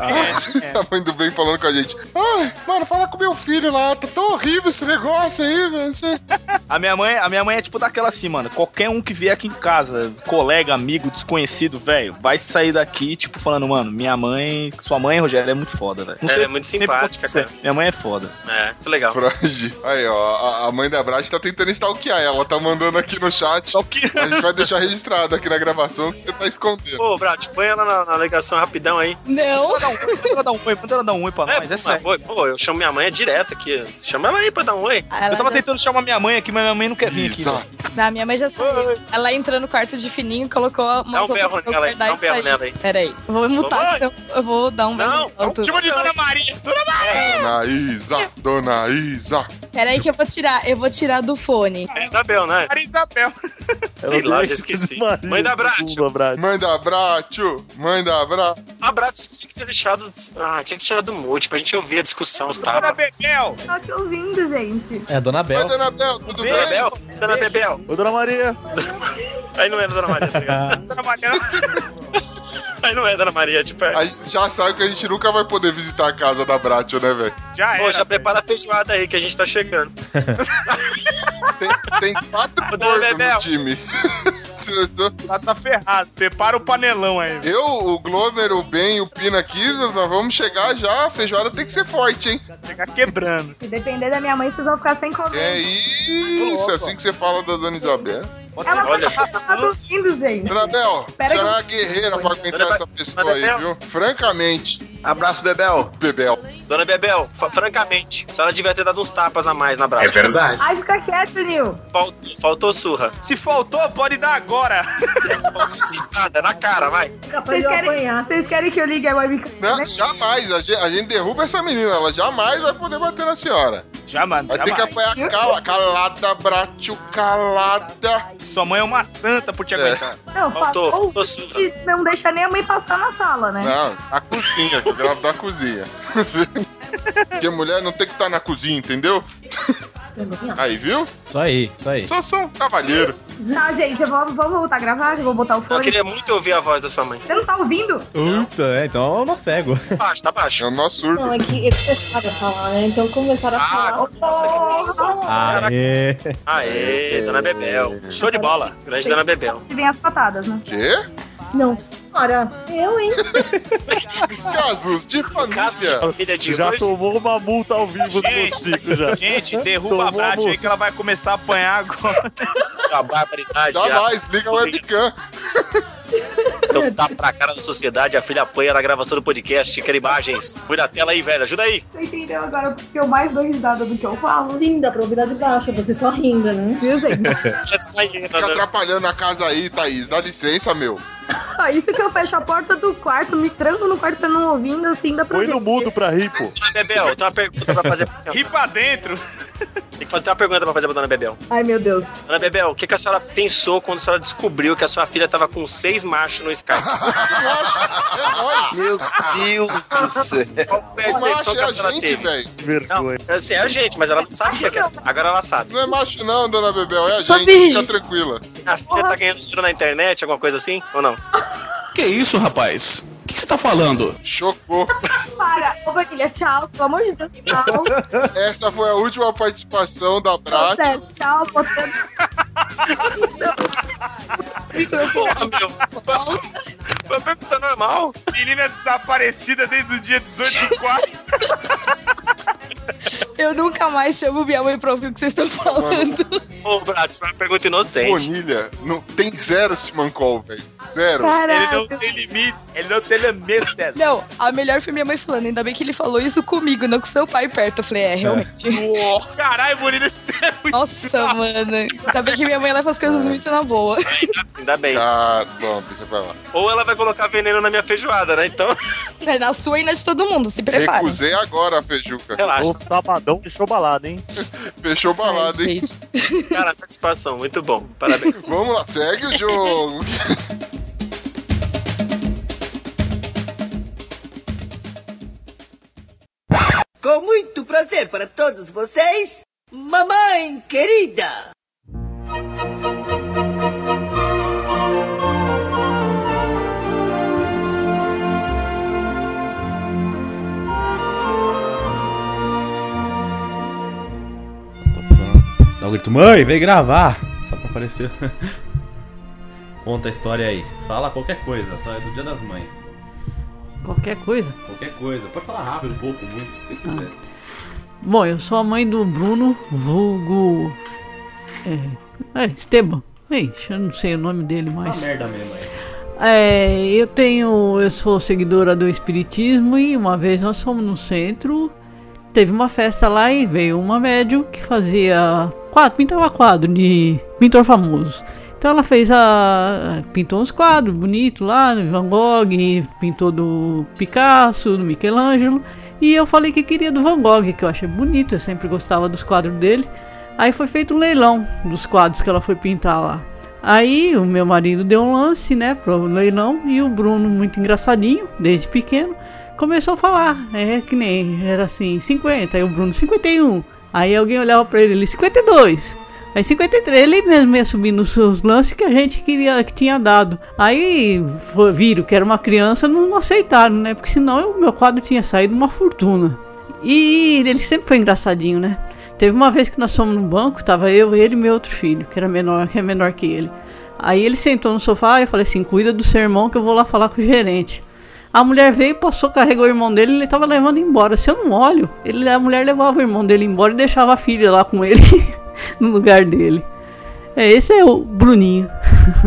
[0.00, 1.96] É, A mãe do bem falando com a gente.
[2.14, 5.92] Ai, mano, fala com meu filho lá, tá tão horrível esse negócio aí, velho.
[5.94, 6.20] Você-
[6.68, 8.50] A minha mãe, a minha mãe é tipo daquela assim, mano.
[8.50, 13.38] Qualquer um que vier aqui em casa, colega, amigo, desconhecido, velho, vai sair daqui, tipo,
[13.38, 16.18] falando, mano, minha mãe, sua mãe, Rogério, é muito foda, velho.
[16.28, 17.48] Sei- é muito simpática, cara.
[17.62, 18.30] Minha mãe é foda.
[18.48, 19.12] É, muito legal.
[19.20, 19.74] Frade.
[19.84, 23.30] Aí, ó, a, a mãe da Brat tá tentando stalkear ela, tá mandando aqui no
[23.30, 23.72] chat.
[23.76, 27.00] A gente vai deixar registrado aqui na gravação que você tá escondendo.
[27.02, 29.16] Ô, Brat, põe ela na, na ligação rapidão aí.
[29.26, 29.68] Não.
[29.68, 29.86] Manda
[30.28, 32.02] ela dar um oi, manda ela dar um oi pra nós, é sério.
[32.02, 33.84] pô, pô, eu chamo minha mãe é direto aqui.
[34.02, 35.04] Chama ela aí pra dar um oi.
[35.10, 37.30] Ela Eu tava já- tentando chamar minha mãe aqui, mas minha mãe não quer vir
[37.30, 37.40] aqui.
[37.42, 37.52] Isa.
[37.52, 37.64] velho.
[37.96, 38.98] Não, minha mãe já saiu.
[39.10, 42.16] Ela entrou no quarto de fininho, colocou uma Dá um berro nela aí, dá um
[42.16, 42.72] berro nela aí.
[42.72, 46.56] Peraí, eu vou mutar, senão eu vou dar um berro Não, chama de Dona Maria.
[46.62, 49.07] Dona Isa, Dona Isa.
[49.72, 51.88] Peraí que eu vou tirar, eu vou tirar do fone.
[51.94, 52.66] É Isabel, né?
[52.68, 53.32] Maria Isabel.
[54.02, 54.98] Sei lá, já esqueci.
[55.24, 55.80] Mãe da Brat.
[56.38, 58.58] Mãe da Bratio, mãe da Brat.
[58.80, 60.04] A Brat tinha que ter deixado.
[60.36, 62.96] Ah, tinha que tirar do mute pra gente ouvir a discussão, os Dona tapas.
[62.96, 63.56] Bebel.
[63.66, 65.02] Tô te ouvindo, gente.
[65.08, 65.60] É, Dona Bel.
[65.60, 66.52] Oi, Dona Bel, tudo bem?
[66.52, 66.92] Bebel?
[67.18, 67.80] Dona Bebel.
[67.88, 68.56] Ô, Dona Maria.
[69.56, 70.86] Aí não é Dona Maria, tá ligado?
[70.86, 71.30] Dona Maria.
[72.82, 73.84] Aí não é Dona Maria, tipo.
[73.84, 73.94] É.
[73.94, 77.00] A gente já sabe que a gente nunca vai poder visitar a casa da Bratio,
[77.00, 77.34] né, velho?
[77.56, 77.92] Já Pô, era.
[77.92, 79.92] já prepara a feijoada aí que a gente tá chegando.
[81.58, 81.68] Tem,
[82.00, 83.34] tem quatro Bebel.
[83.34, 83.78] no time.
[85.26, 86.10] Ela tá ferrado.
[86.14, 87.40] Prepara o panelão aí.
[87.42, 91.06] Eu, o Glover, o Ben e o Pina aqui, nós vamos chegar já.
[91.06, 92.40] A feijoada tem que ser forte, hein?
[92.66, 93.56] Chegar quebrando.
[93.58, 95.38] Se depender da minha mãe, vocês vão ficar sem comer.
[95.38, 98.22] É isso, é assim que você fala da Dona Isabel.
[98.66, 100.44] Ela Olha, tá, ela dormindo, gente.
[100.48, 103.40] Dona Bel, Pera você é que uma guerreira pra aguentar Dona essa Be- pessoa aí,
[103.40, 103.58] Dona Bel.
[103.74, 103.88] viu?
[103.88, 105.90] Francamente, Abraço, Bebel.
[105.98, 106.38] Bebel.
[106.66, 110.04] Dona Bebel, francamente, a senhora devia ter dado uns tapas a mais na Brat.
[110.04, 110.58] É verdade.
[110.60, 111.78] Ai, fica quieto, Nil.
[111.92, 113.12] Faltou, faltou surra.
[113.22, 114.82] Se faltou, pode dar agora.
[115.74, 117.10] Citada, na cara, vai.
[117.46, 119.50] Vocês querem, vocês querem que eu ligue a webcam?
[119.60, 119.84] Não, né?
[119.86, 123.84] jamais, a gente, a gente derruba essa menina, ela jamais vai poder bater na senhora.
[124.08, 124.48] Já, mano.
[124.48, 128.26] Vai ter que apanhar cala, calada, Bratio, calada.
[128.42, 129.76] Sua mãe é uma santa por te É.
[129.78, 130.16] aguentar.
[130.34, 133.62] Não, Faltou, que não deixa nem a mãe passar na sala, né?
[133.62, 135.84] Não, na cozinha, que eu gravo da cozinha.
[137.28, 139.22] Porque mulher não tem que estar na cozinha, entendeu?
[140.56, 141.04] Aí, viu?
[141.26, 142.06] Isso aí, isso aí.
[142.06, 143.14] Só sou um cavalheiro.
[143.52, 145.82] Tá, gente, eu vou, vamos voltar a gravar, eu vou botar o Eu fone.
[145.84, 147.20] queria muito ouvir a voz da sua mãe.
[147.24, 148.00] Você não tá ouvindo?
[148.12, 149.78] Puta, é, então é o nosso cego.
[149.88, 150.64] Tá baixo, tá baixo.
[150.64, 151.20] É o nosso surdo.
[151.20, 152.86] Não, é que eles começaram a falar, né?
[152.86, 154.08] Então começaram a falar.
[154.20, 155.04] Nossa, que isso.
[155.26, 156.16] Aê.
[156.46, 158.00] Aê, Dona Bebel.
[158.10, 158.72] Show de bola.
[158.84, 159.62] Grande Dona Bebel.
[159.68, 160.60] E vem as patadas, né?
[160.64, 161.04] Quê?
[161.54, 161.72] Não,
[162.26, 162.50] senhora.
[162.68, 163.10] Eu, hein?
[164.52, 166.00] Casos de Caso de família.
[166.00, 166.78] família de Já hoje.
[166.78, 169.14] tomou uma multa ao vivo do Gente, Mostico já.
[169.16, 170.50] Gente, derruba a Tomou Brat multa.
[170.50, 172.32] aí que ela vai começar a apanhar agora.
[172.92, 173.78] A barbaridade.
[173.78, 175.12] a- Jamais, liga a webcam.
[176.64, 180.58] São tapa pra cara da sociedade, a filha apanha na gravação do podcast, quer imagens.
[180.66, 181.42] Cuida da tela aí, velho.
[181.42, 181.84] Ajuda aí.
[181.92, 184.50] Você entendeu agora porque eu mais dou risada do que eu falo?
[184.54, 185.70] Sim, dá pra ouvir lá de baixo.
[185.72, 186.78] Você só rindo, né?
[186.80, 187.18] Viu, gente?
[188.22, 190.08] Fica atrapalhando a casa aí, Thaís.
[190.08, 190.98] Dá licença, meu.
[191.58, 194.50] Ah, isso que eu fecho a porta do quarto, me tranco no quarto pra não
[194.52, 195.52] ouvindo, assim dá pra Põe ver.
[195.54, 196.44] no mudo pra rir, pô.
[196.44, 198.08] Dona Bebel, tem uma pergunta pra fazer.
[198.32, 199.18] Ri pra dentro.
[199.98, 201.36] Tem que fazer uma pergunta pra fazer pra Dona Bebel.
[201.50, 202.06] Ai, meu Deus.
[202.26, 205.04] Dona Bebel, o que, que a senhora pensou quando a senhora descobriu que a sua
[205.06, 206.78] filha tava com seis machos no Skype?
[208.70, 208.76] É.
[208.76, 210.66] Meu Deus do céu.
[210.68, 212.22] Qual foi a O macho impressão que é a a senhora gente, teve?
[212.22, 212.50] velho.
[212.58, 213.18] Vergonha.
[213.26, 214.78] Não, assim, é a gente, mas ela não sabia que.
[214.78, 215.72] Agora ela sabe.
[215.72, 217.44] Não é macho não, dona Bebel, é a gente.
[217.68, 218.40] Fica tranquila.
[218.66, 220.82] A filha tá ganhando dinheiro na internet, alguma coisa assim?
[220.94, 221.16] Ou não?
[221.98, 223.02] Que isso, rapaz?
[223.28, 224.18] O que você tá falando?
[224.24, 224.86] Chocou.
[225.36, 226.66] Para, ô Vanilha, tchau.
[226.68, 227.84] Pelo amor de Deus, tchau.
[228.34, 230.76] Essa foi a última participação da Brat.
[230.76, 231.44] Sério, tchau.
[231.52, 231.92] Botando...
[233.38, 233.54] Meu.
[237.06, 238.14] uma pergunta normal.
[238.32, 241.10] Menina desaparecida desde o dia 18 do 4.
[243.36, 246.26] Eu nunca mais chamo minha mãe pra ouvir o que vocês estão falando.
[246.64, 248.10] Ô, Brad, isso foi uma pergunta inocente.
[248.10, 250.62] Bonilha, não, tem zero Simancol, velho.
[250.72, 251.24] Zero.
[251.24, 251.76] Caraca.
[251.76, 253.76] Ele não tem limite, ele não tem limite.
[253.96, 255.46] Não, a melhor foi minha mãe falando.
[255.46, 257.78] Ainda bem que ele falou isso comigo, não com seu pai perto.
[257.78, 258.70] Eu falei, é, realmente.
[258.70, 261.76] Nossa, Caralho, Bonilha, isso é muito Nossa, mano.
[261.76, 263.98] Ainda bem que minha mãe leva as coisas muito na boa.
[264.56, 264.96] Ainda bem.
[264.96, 266.34] Ah, bom, deixa pra lá.
[266.52, 268.46] Ou ela vai colocar veneno na minha feijoada, né?
[268.46, 268.68] Então,
[269.26, 270.98] É na sua e na de todo mundo, se prepare.
[270.98, 272.36] Recusei agora a feijuca.
[272.36, 272.70] relaxa.
[272.70, 274.22] O sabadão fechou balada, hein?
[274.82, 275.82] Fechou balada, hein?
[276.48, 277.86] Cara, participação, muito bom.
[277.98, 278.42] Parabéns.
[278.42, 280.00] Vamos lá, segue o jogo.
[287.08, 289.40] Com muito prazer para todos vocês,
[289.72, 291.24] mamãe querida.
[305.80, 307.18] Dá um grito, mãe, vem gravar!
[307.48, 308.10] Só pra aparecer.
[309.82, 310.62] Conta a história aí.
[310.86, 312.77] Fala qualquer coisa, só é do dia das mães.
[313.88, 314.52] Qualquer coisa.
[314.66, 315.26] Qualquer coisa.
[315.28, 317.08] Pode falar rápido, pouco, muito, se você quiser.
[318.02, 320.70] Bom, eu sou a mãe do Bruno, vulgo.
[321.66, 323.02] É, é Esteban.
[323.30, 324.98] Ixi, eu não sei o nome dele mais.
[324.98, 325.60] Essa merda mesmo aí.
[326.20, 327.80] É, eu tenho.
[327.80, 331.72] Eu sou seguidora do Espiritismo e uma vez nós fomos no centro.
[332.34, 337.64] Teve uma festa lá e veio uma médium que fazia quadro, pintava quadro de pintor
[337.64, 338.22] famoso.
[338.58, 340.02] Então ela fez a.
[340.12, 342.48] pintou uns quadros bonitos lá, Van Gogh,
[343.00, 345.62] pintou do Picasso, do Michelangelo.
[346.00, 349.08] E eu falei que queria do Van Gogh, que eu achei bonito, eu sempre gostava
[349.08, 349.88] dos quadros dele.
[350.36, 353.22] Aí foi feito um leilão dos quadros que ela foi pintar lá.
[353.62, 358.28] Aí o meu marido deu um lance, né, pro leilão e o Bruno, muito engraçadinho,
[358.38, 359.14] desde pequeno,
[359.56, 360.36] começou a falar.
[360.52, 363.62] É que nem era assim, 50, aí o Bruno 51.
[363.92, 365.96] Aí alguém olhava pra ele, ele 52.
[366.38, 369.98] Aí 53, ele mesmo ia subindo os seus lances que a gente queria que tinha
[369.98, 370.38] dado.
[370.56, 371.20] Aí
[371.74, 373.92] viram que era uma criança, não aceitaram, né?
[373.92, 376.38] Porque senão o meu quadro tinha saído uma fortuna.
[376.80, 378.78] E ele sempre foi engraçadinho, né?
[379.18, 382.06] Teve uma vez que nós fomos no banco, tava eu, ele e meu outro filho,
[382.08, 383.50] que era menor, que é menor que ele.
[383.98, 386.62] Aí ele sentou no sofá e eu falei assim: cuida do seu irmão que eu
[386.62, 387.82] vou lá falar com o gerente.
[388.32, 391.16] A mulher veio, passou, carregou o irmão dele e ele tava levando embora.
[391.16, 394.16] Se eu não olho, ele, a mulher levava o irmão dele embora e deixava a
[394.16, 395.00] filha lá com ele
[395.80, 396.64] no lugar dele.
[397.34, 398.68] É, esse é o Bruninho.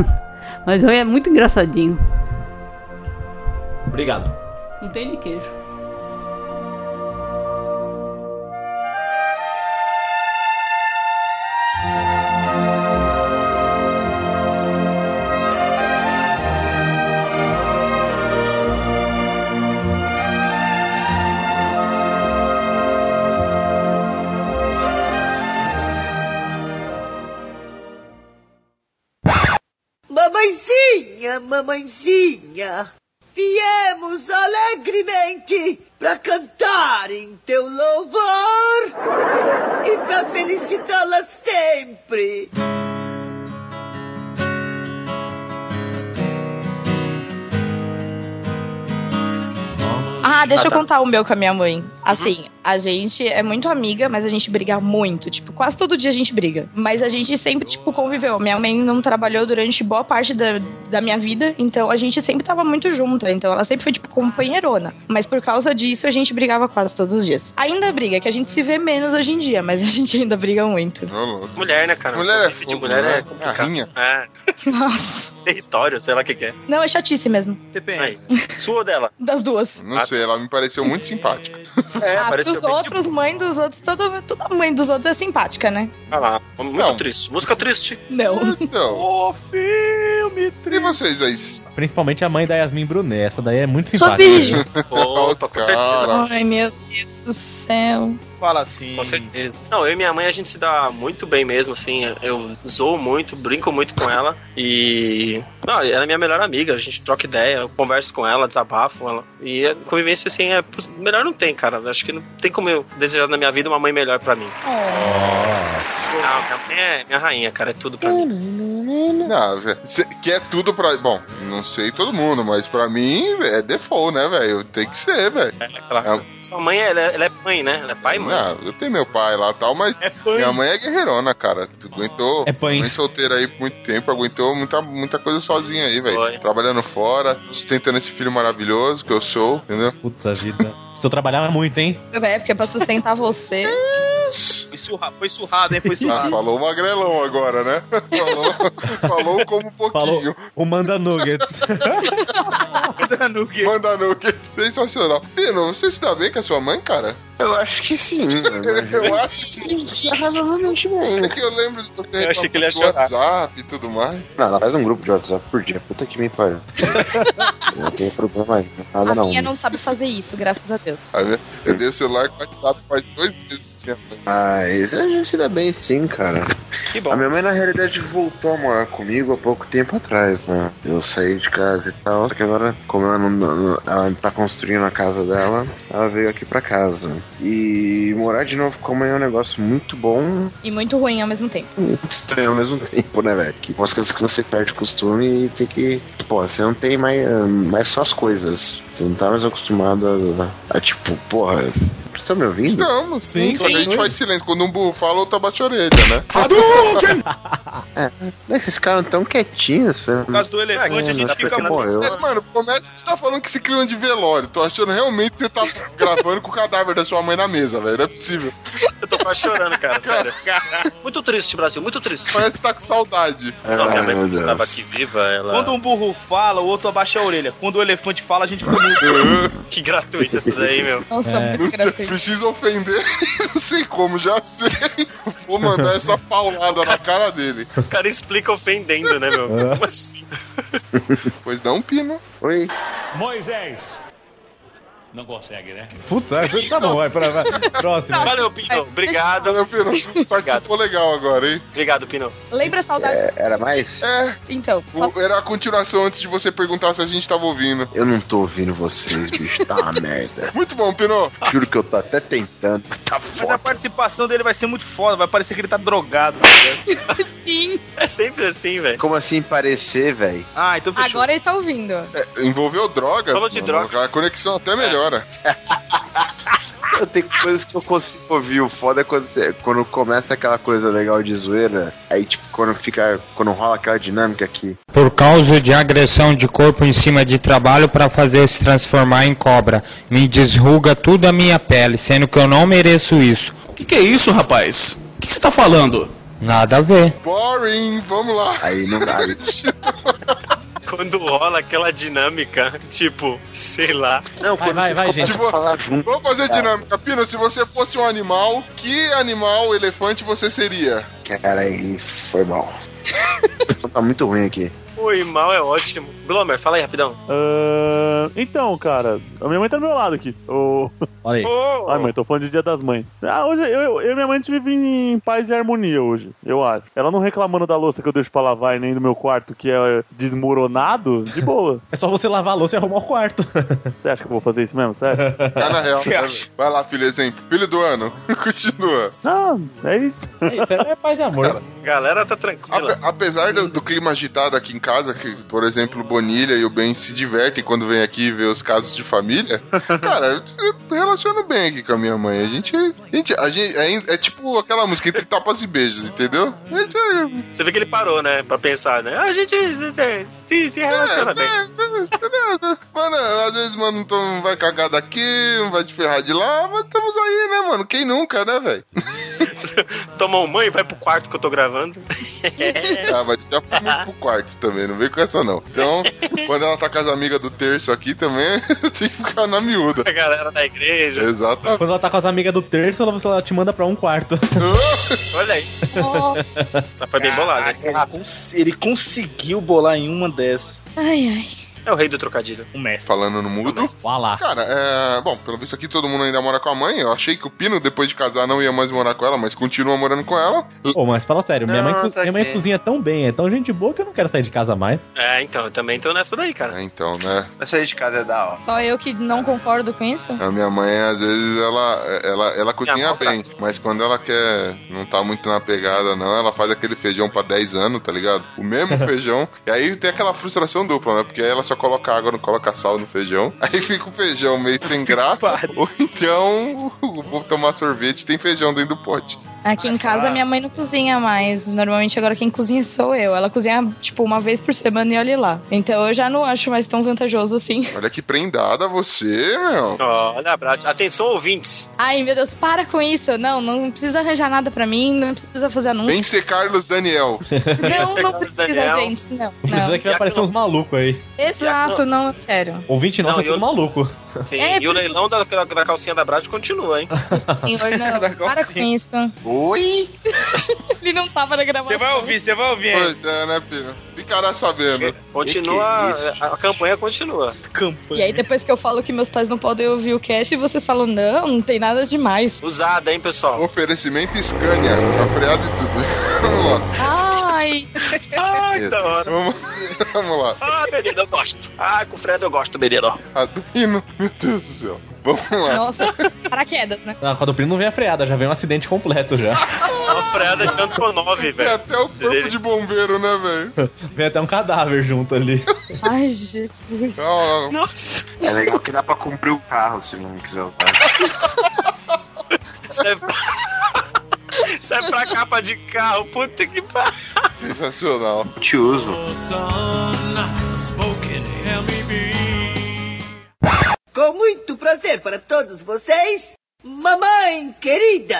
[0.65, 1.97] Mas é muito engraçadinho.
[3.87, 4.31] Obrigado.
[4.81, 5.60] Não tem de queijo.
[31.39, 32.91] Mamãezinha, mamãezinha,
[33.33, 38.91] viemos alegremente para cantar em teu louvor
[39.85, 42.49] e para felicitá-la sempre.
[50.23, 51.83] Ah, deixa eu contar o meu com a minha mãe.
[52.03, 55.29] Assim, a gente é muito amiga, mas a gente briga muito.
[55.29, 56.69] Tipo, quase todo dia a gente briga.
[56.73, 58.39] Mas a gente sempre, tipo, conviveu.
[58.39, 60.59] Minha mãe não trabalhou durante boa parte da,
[60.89, 63.31] da minha vida, então a gente sempre tava muito junta.
[63.31, 64.93] Então ela sempre foi, tipo, companheirona.
[65.07, 67.53] Mas por causa disso, a gente brigava quase todos os dias.
[67.57, 70.37] Ainda briga, que a gente se vê menos hoje em dia, mas a gente ainda
[70.37, 71.07] briga muito.
[71.55, 72.17] Mulher, né, cara?
[72.17, 73.17] Mulher é de mulher né?
[73.17, 73.57] é complicado.
[73.57, 73.89] Rainha.
[73.95, 74.27] É.
[74.69, 75.31] Nossa.
[75.43, 76.53] Território, sei lá o que, que é.
[76.67, 77.57] Não, é chatice mesmo.
[77.99, 78.19] Aí.
[78.55, 79.11] Sua ou dela?
[79.19, 79.81] Das duas.
[79.83, 81.59] Não sei, ela me pareceu muito simpática.
[82.01, 85.71] É, ah, pareceu de outros, mãe dos outros, todo, toda mãe dos outros é simpática,
[85.71, 85.89] né?
[86.09, 87.31] Ah lá, muito triste.
[87.31, 87.97] Música triste.
[88.09, 88.37] Não.
[88.59, 88.95] Então.
[88.95, 91.35] Ô, filme E vocês aí?
[91.75, 93.21] Principalmente a mãe da Yasmin Brunet.
[93.27, 94.29] Essa daí é muito Sou simpática.
[94.29, 94.59] virgem.
[94.89, 96.27] Opa, com certeza.
[96.29, 97.60] Ai, meu Deus do céu.
[98.39, 98.95] Fala assim.
[98.95, 99.59] Com certeza.
[99.69, 102.03] Não, eu e minha mãe a gente se dá muito bem mesmo, assim.
[102.21, 104.37] Eu zoo muito, brinco muito com ela.
[104.57, 105.43] E.
[105.65, 106.73] Não, ela é minha melhor amiga.
[106.73, 109.23] A gente troca ideia, eu converso com ela, desabafo ela.
[109.41, 110.63] E a convivência, assim, é.
[110.97, 111.77] Melhor não tem, cara.
[111.89, 114.47] Acho que não tem como eu desejar na minha vida uma mãe melhor pra mim.
[116.23, 117.71] Ah, minha mãe é minha rainha, cara.
[117.71, 118.25] É tudo pra mim.
[119.27, 120.95] Não, velho, cê- que é tudo pra.
[120.97, 124.63] Bom, não sei todo mundo, mas pra mim é default, né, velho?
[124.65, 125.53] Tem que ser, velho.
[125.59, 127.79] É, Sua mãe, ela, ela é mãe, né?
[127.83, 128.35] Ela é pai e mãe.
[128.35, 131.67] Não, eu tenho meu pai lá e tal, mas minha mãe é guerreirona, cara.
[131.79, 132.45] Tu aguentou.
[132.47, 132.51] É.
[132.61, 136.39] Mãe solteira aí por muito tempo, aguentou muita, muita coisa sozinha aí, velho.
[136.39, 139.93] Trabalhando fora, sustentando esse filho maravilhoso que eu sou, entendeu?
[139.93, 140.73] Puta vida.
[140.95, 141.99] Se eu trabalhar muito, hein?
[142.13, 143.63] É, porque é pra sustentar você.
[144.31, 145.81] Foi, surra, foi surrado, hein?
[145.81, 146.29] Foi Ah, surrado.
[146.29, 147.83] falou magrelão agora, né?
[148.11, 148.53] Falou,
[149.01, 150.35] falou como um pouquinho.
[150.55, 151.59] O Manda Nuggets.
[153.65, 154.39] Manda nugget.
[154.55, 155.21] Sensacional.
[155.35, 157.15] Pino, você se dá bem com a sua mãe, cara?
[157.39, 158.27] Eu acho que sim.
[158.91, 161.25] eu acho que razoavelmente bem.
[161.25, 162.93] É que eu lembro de você Eu achei que ele ia chorar.
[163.11, 164.21] WhatsApp e tudo mais.
[164.37, 165.81] Não, ela faz um grupo de WhatsApp por dia.
[165.87, 166.59] Puta que me pariu.
[167.75, 168.69] não tem problema aí.
[168.93, 169.29] Nada A não.
[169.29, 171.11] minha não sabe fazer isso, graças a Deus.
[171.65, 173.70] Eu dei o celular com o WhatsApp faz dois meses.
[173.83, 176.45] Minha mãe- Mas a gente se dá bem sim, cara.
[176.91, 177.11] Que bom.
[177.11, 180.69] A minha mãe, na realidade, voltou a morar comigo há pouco tempo atrás, né?
[180.85, 184.29] Eu saí de casa e tal, só que agora, como ela não, não- ela tá
[184.31, 187.15] construindo a casa dela, ela veio aqui pra casa.
[187.41, 191.21] E morar de novo com a mãe é um negócio muito bom E muito ruim
[191.21, 191.67] ao mesmo tempo.
[191.79, 193.53] muito estranho ao mesmo tempo, né, velho?
[193.61, 196.01] Que umas coisas que você perde o costume e tem que.
[196.27, 197.25] Pô, você não tem mais,
[197.67, 198.81] mais só as coisas.
[198.93, 200.07] Você não tá mais acostumado
[200.69, 201.63] a, a, tipo, porra.
[202.21, 202.67] Vocês estão me ouvindo?
[202.67, 204.45] Estamos, sim, só que a gente faz silêncio.
[204.45, 206.23] Quando um burro fala, outro bate a orelha, né?
[207.95, 208.09] É,
[208.49, 210.25] esses caras tão quietinhos, velho.
[210.25, 212.03] Por causa do elefante, a gente fica muito.
[212.03, 214.47] É, mano, começa que você tá falando que esse clima de velório.
[214.47, 215.67] Tô achando realmente que você tá
[215.97, 217.97] gravando com o cadáver da sua mãe na mesa, velho.
[217.97, 218.51] Não é possível.
[219.01, 220.33] Eu tô quase chorando, cara, sério.
[221.03, 222.31] Muito triste, Brasil, muito triste.
[222.31, 223.53] Parece que tá com saudade.
[223.65, 225.51] Não, minha mãe meu quando estava aqui viva, ela.
[225.53, 227.53] Quando um burro fala, o outro abaixa a orelha.
[227.59, 229.61] Quando o elefante fala, a gente fica muito.
[229.71, 231.03] Que gratuito isso daí, meu.
[231.09, 231.57] Nossa, É.
[231.57, 232.09] muito gratuito.
[232.09, 233.01] Precisa ofender,
[233.53, 234.69] não sei como, já sei.
[235.47, 237.65] Vou mandar essa paulada na cara dele.
[237.81, 239.47] O cara explica ofendendo, né, meu?
[239.47, 240.25] Como assim?
[241.43, 242.19] Pois não, Pino.
[242.41, 242.67] Oi.
[243.15, 243.99] Moisés.
[245.13, 245.89] Não consegue, né?
[246.07, 247.43] Puta, tá bom, vai pra vai.
[247.69, 248.17] próximo.
[248.23, 248.81] Valeu, Pino.
[248.83, 249.43] Obrigado.
[249.45, 250.25] Valeu, Pino.
[250.25, 251.61] Participou legal agora, hein?
[251.71, 252.31] Obrigado, Pino.
[252.49, 253.15] Lembra a saudade?
[253.15, 254.01] É, era mais?
[254.01, 257.89] É, Então, o- era a continuação antes de você perguntar se a gente tava ouvindo.
[257.93, 259.65] Eu não tô ouvindo vocês, bicho.
[259.65, 260.49] Tá uma merda.
[260.53, 261.29] Muito bom, Pino.
[261.51, 262.83] Juro que eu tô até tentando.
[263.03, 263.59] Tá Mas a foda.
[263.59, 265.17] participação dele vai ser muito foda.
[265.17, 266.37] Vai parecer que ele tá drogado.
[266.39, 266.47] tá
[266.87, 267.25] ligado?
[267.45, 267.79] sim.
[267.97, 268.97] É sempre assim, velho.
[268.97, 270.45] Como assim parecer, velho?
[270.55, 271.19] Ah, então fechou.
[271.19, 271.91] Agora ele tá ouvindo.
[272.13, 273.33] É, envolveu drogas.
[273.33, 273.65] Falou de mano.
[273.67, 274.05] drogas.
[274.05, 275.00] A conexão até melhora.
[276.99, 278.61] Eu tenho coisas que eu consigo ouvir.
[278.61, 281.91] O foda é quando, você, quando começa aquela coisa legal de zoeira.
[282.09, 283.19] Aí, tipo, quando fica.
[283.33, 284.77] Quando rola aquela dinâmica aqui.
[284.93, 289.33] Por causa de agressão de corpo em cima de trabalho para fazer se transformar em
[289.33, 289.83] cobra.
[290.11, 293.51] Me desruga tudo a minha pele, sendo que eu não mereço isso.
[293.67, 294.95] O que, que é isso, rapaz?
[295.17, 296.07] O que, que você tá falando?
[296.39, 297.15] Nada a ver.
[297.23, 298.55] Boring, vamos lá.
[298.61, 299.17] Aí não dá.
[300.91, 304.21] Quando rola aquela dinâmica, tipo, sei lá.
[304.41, 305.31] Não, Vai, vai, vai, gente.
[305.31, 305.49] Tipo.
[306.03, 306.97] Vamos fazer dinâmica.
[306.97, 311.07] Pino, se você fosse um animal, que animal elefante você seria?
[311.41, 312.73] Cara, aí foi mal.
[313.93, 314.69] tá muito ruim aqui.
[314.97, 316.09] Oi, mal é ótimo.
[316.31, 317.13] Glomer, fala aí rapidão.
[317.29, 320.33] Ah, então, cara, a minha mãe tá do meu lado aqui.
[320.47, 320.89] Ô,
[321.23, 321.45] Olha aí.
[321.45, 323.05] Ô, Ai, mãe, tô falando de Dia das Mães.
[323.21, 326.31] Ah, hoje eu, eu e minha mãe a gente vive em paz e harmonia hoje,
[326.45, 326.83] eu acho.
[326.95, 329.53] Ela não reclamando da louça que eu deixo pra lavar e nem do meu quarto
[329.53, 331.79] que é desmoronado, de boa.
[331.91, 333.43] É só você lavar a louça e arrumar o quarto.
[334.01, 334.93] Você acha que eu vou fazer isso mesmo?
[334.93, 335.33] Sério?
[335.53, 335.95] Tá na real.
[335.95, 336.47] Você acha?
[336.57, 337.41] Vai lá, filho, exemplo.
[337.49, 338.11] Filho do ano.
[338.43, 339.11] Continua.
[339.23, 340.27] Não, é isso.
[340.39, 341.61] É isso, é paz e amor.
[341.83, 342.93] galera tá tranquila.
[342.93, 346.63] Ape- apesar do, do clima agitado aqui em casa, que, por exemplo, o Bonilha e
[346.63, 349.59] o Ben se divertem quando vem aqui ver os casos de família,
[350.01, 352.41] cara, eu relaciono bem aqui com a minha mãe.
[352.41, 352.75] A gente.
[352.75, 356.53] A gente, a gente é, é tipo aquela música entre tapas e beijos, entendeu?
[356.69, 358.43] Gente é- Você vê que ele parou, né?
[358.43, 359.17] Pra pensar, né?
[359.17, 359.55] A gente
[360.27, 361.47] se, se, relaciona bem.
[362.93, 363.15] Mano,
[363.47, 365.23] às vezes, mano, não tô- vai cagar daqui,
[365.59, 367.85] não vai se ferrar de lá, mas estamos aí, né, mano?
[367.85, 368.83] Quem nunca, né, velho?
[370.17, 372.01] Toma um banho e vai pro quarto que eu tô gravando.
[373.13, 375.63] Ah, mas já fui muito pro quarto também, não vem com essa não.
[375.71, 376.03] Então,
[376.47, 378.59] quando ela tá com as amigas do terço aqui também,
[378.97, 380.03] tem que ficar na miúda.
[380.05, 381.23] A galera da igreja.
[381.23, 381.61] Exato.
[381.77, 384.37] Quando ela tá com as amigas do terço, ela, ela te manda pra um quarto.
[385.35, 385.65] Olha aí.
[386.93, 387.73] Essa foi bem bolada.
[388.07, 390.81] cons- ele conseguiu bolar em uma dessas.
[390.95, 391.47] Ai, ai.
[391.85, 392.65] É o rei do trocadilho.
[392.73, 393.07] Um mestre.
[393.07, 393.85] Falando no mudo.
[394.03, 394.37] Lá.
[394.37, 395.21] Cara, é.
[395.21, 396.99] Bom, pelo visto aqui todo mundo ainda mora com a mãe.
[396.99, 399.55] Eu achei que o Pino, depois de casar, não ia mais morar com ela, mas
[399.55, 400.65] continua morando com ela.
[400.93, 403.31] Pô, mas fala sério, minha mãe, Não, co- tá minha mãe cozinha tão bem, é
[403.31, 405.09] tão gente boa que eu não quero sair de casa mais.
[405.15, 406.79] É, então, eu também tô nessa daí, cara.
[406.79, 407.47] É, então, né?
[407.57, 408.59] Mas sair de casa é da hora.
[408.65, 410.31] Só eu que não concordo com isso?
[410.39, 414.77] A minha mãe, às vezes, ela, ela, ela cozinha mal bem, mas quando ela quer
[414.89, 418.43] não tá muito na pegada, não, ela faz aquele feijão pra 10 anos, tá ligado?
[418.57, 419.47] O mesmo feijão.
[419.65, 421.23] E aí tem aquela frustração dupla, né?
[421.23, 423.53] Porque aí ela só coloca água, não coloca sal no feijão.
[423.61, 425.59] Aí fica o feijão meio sem graça.
[425.75, 429.39] Ou então, vou tomar sorvete, tem feijão dentro do pote.
[429.63, 431.67] Aqui em casa minha mãe não cozinha mais.
[431.67, 433.35] Normalmente agora quem cozinha sou eu.
[433.35, 435.61] Ela cozinha tipo uma vez por semana e olhe lá.
[435.69, 437.87] Então eu já não acho mais tão vantajoso assim.
[437.95, 439.97] Olha que prendada você, meu.
[439.99, 440.83] Olha, Brat.
[440.85, 441.87] Atenção, ouvintes.
[441.95, 443.37] Ai, meu Deus, para com isso.
[443.37, 446.11] Não, não precisa arranjar nada pra mim, não precisa fazer anúncio.
[446.11, 447.39] Vem ser Carlos Daniel.
[447.51, 448.95] Não, não precisa, Daniel.
[448.95, 449.31] gente.
[449.31, 451.21] Não, Não precisa que vai aparecer uns malucos aí.
[451.65, 452.83] Exato, não eu quero.
[452.87, 454.09] Ouvinte nosso Não, é tudo eu- maluco.
[454.43, 457.07] Sim, É, e o leilão da, da, da calcinha da Brat continua, hein?
[457.61, 459.15] Senhor, não, para com isso.
[459.43, 460.07] Oi?
[461.01, 461.89] Ele não tava na gravação.
[461.89, 462.87] Você vai ouvir, você vai ouvir.
[462.89, 462.95] hein?
[462.97, 463.93] Pois é, né, Pino?
[464.15, 465.13] Ficará sabendo.
[465.33, 465.83] Continua,
[466.39, 467.51] a, a campanha continua.
[468.11, 470.85] E aí depois que eu falo que meus pais não podem ouvir o cast, vocês
[470.85, 472.59] falam, não, não tem nada demais.
[472.63, 473.61] Usada, hein, pessoal?
[473.63, 476.41] Oferecimento Scania, pra freado e tudo.
[476.41, 476.65] Vamos
[476.97, 477.40] lá.
[477.53, 477.85] Ai,
[478.37, 479.29] Ai, da hora.
[479.29, 479.55] Vamos,
[480.13, 480.55] vamos lá.
[480.61, 481.69] Ah, menino, eu gosto.
[481.77, 483.19] Ah, com o Fred eu gosto, menino.
[483.35, 485.01] A do Pino, meu Deus do céu.
[485.21, 485.75] Vamos lá.
[485.75, 486.13] nossa,
[486.49, 487.15] paraquedas, né?
[487.21, 489.51] Ah, com a do primo não vem a freada, já vem um acidente completo já.
[489.51, 491.75] A é tanto por nove, Tem velho.
[491.75, 493.37] até o corpo de bombeiro, né,
[493.75, 493.91] velho?
[494.15, 495.63] Vem até um cadáver junto ali.
[496.09, 497.17] Ai, Jesus.
[497.71, 498.25] Nossa.
[498.41, 500.71] É legal que dá pra cumprir o carro se não quiser usar.
[502.89, 503.07] Isso
[504.79, 507.13] Isso é pra capa de carro, puta que pariu.
[507.59, 508.45] Sensacional.
[508.59, 509.11] Te uso.
[514.13, 518.37] Com muito prazer para todos vocês, mamãe querida.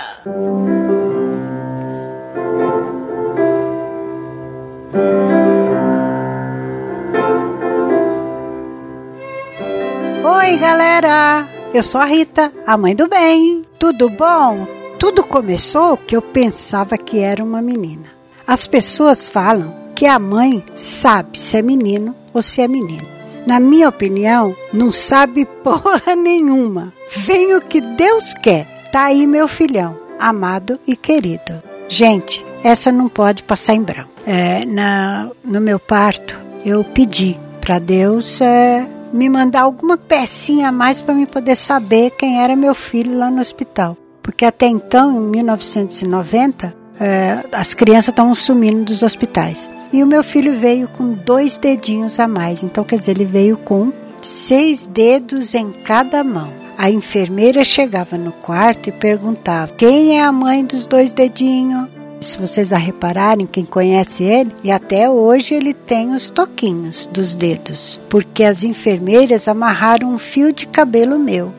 [10.24, 11.48] Oi, galera!
[11.74, 13.64] Eu sou a Rita, a mãe do bem.
[13.80, 14.81] Tudo bom?
[15.02, 18.06] Tudo começou que eu pensava que era uma menina.
[18.46, 23.08] As pessoas falam que a mãe sabe se é menino ou se é menino.
[23.48, 26.94] Na minha opinião, não sabe porra nenhuma.
[27.16, 28.68] Vem o que Deus quer.
[28.92, 31.64] Tá aí meu filhão, amado e querido.
[31.90, 34.12] Gente, essa não pode passar em branco.
[34.24, 40.72] É, na, no meu parto, eu pedi para Deus é, me mandar alguma pecinha a
[40.72, 43.98] mais para me poder saber quem era meu filho lá no hospital.
[44.22, 49.70] Porque até então, em 1990, é, as crianças estavam sumindo dos hospitais.
[49.92, 52.64] E o meu filho veio com dois dedinhos a mais.
[52.64, 53.92] Então, quer dizer, ele veio com
[54.22, 56.50] seis dedos em cada mão.
[56.78, 61.90] A enfermeira chegava no quarto e perguntava: quem é a mãe dos dois dedinhos?
[62.22, 67.34] Se vocês a repararem, quem conhece ele, e até hoje ele tem os toquinhos dos
[67.34, 71.52] dedos, porque as enfermeiras amarraram um fio de cabelo meu.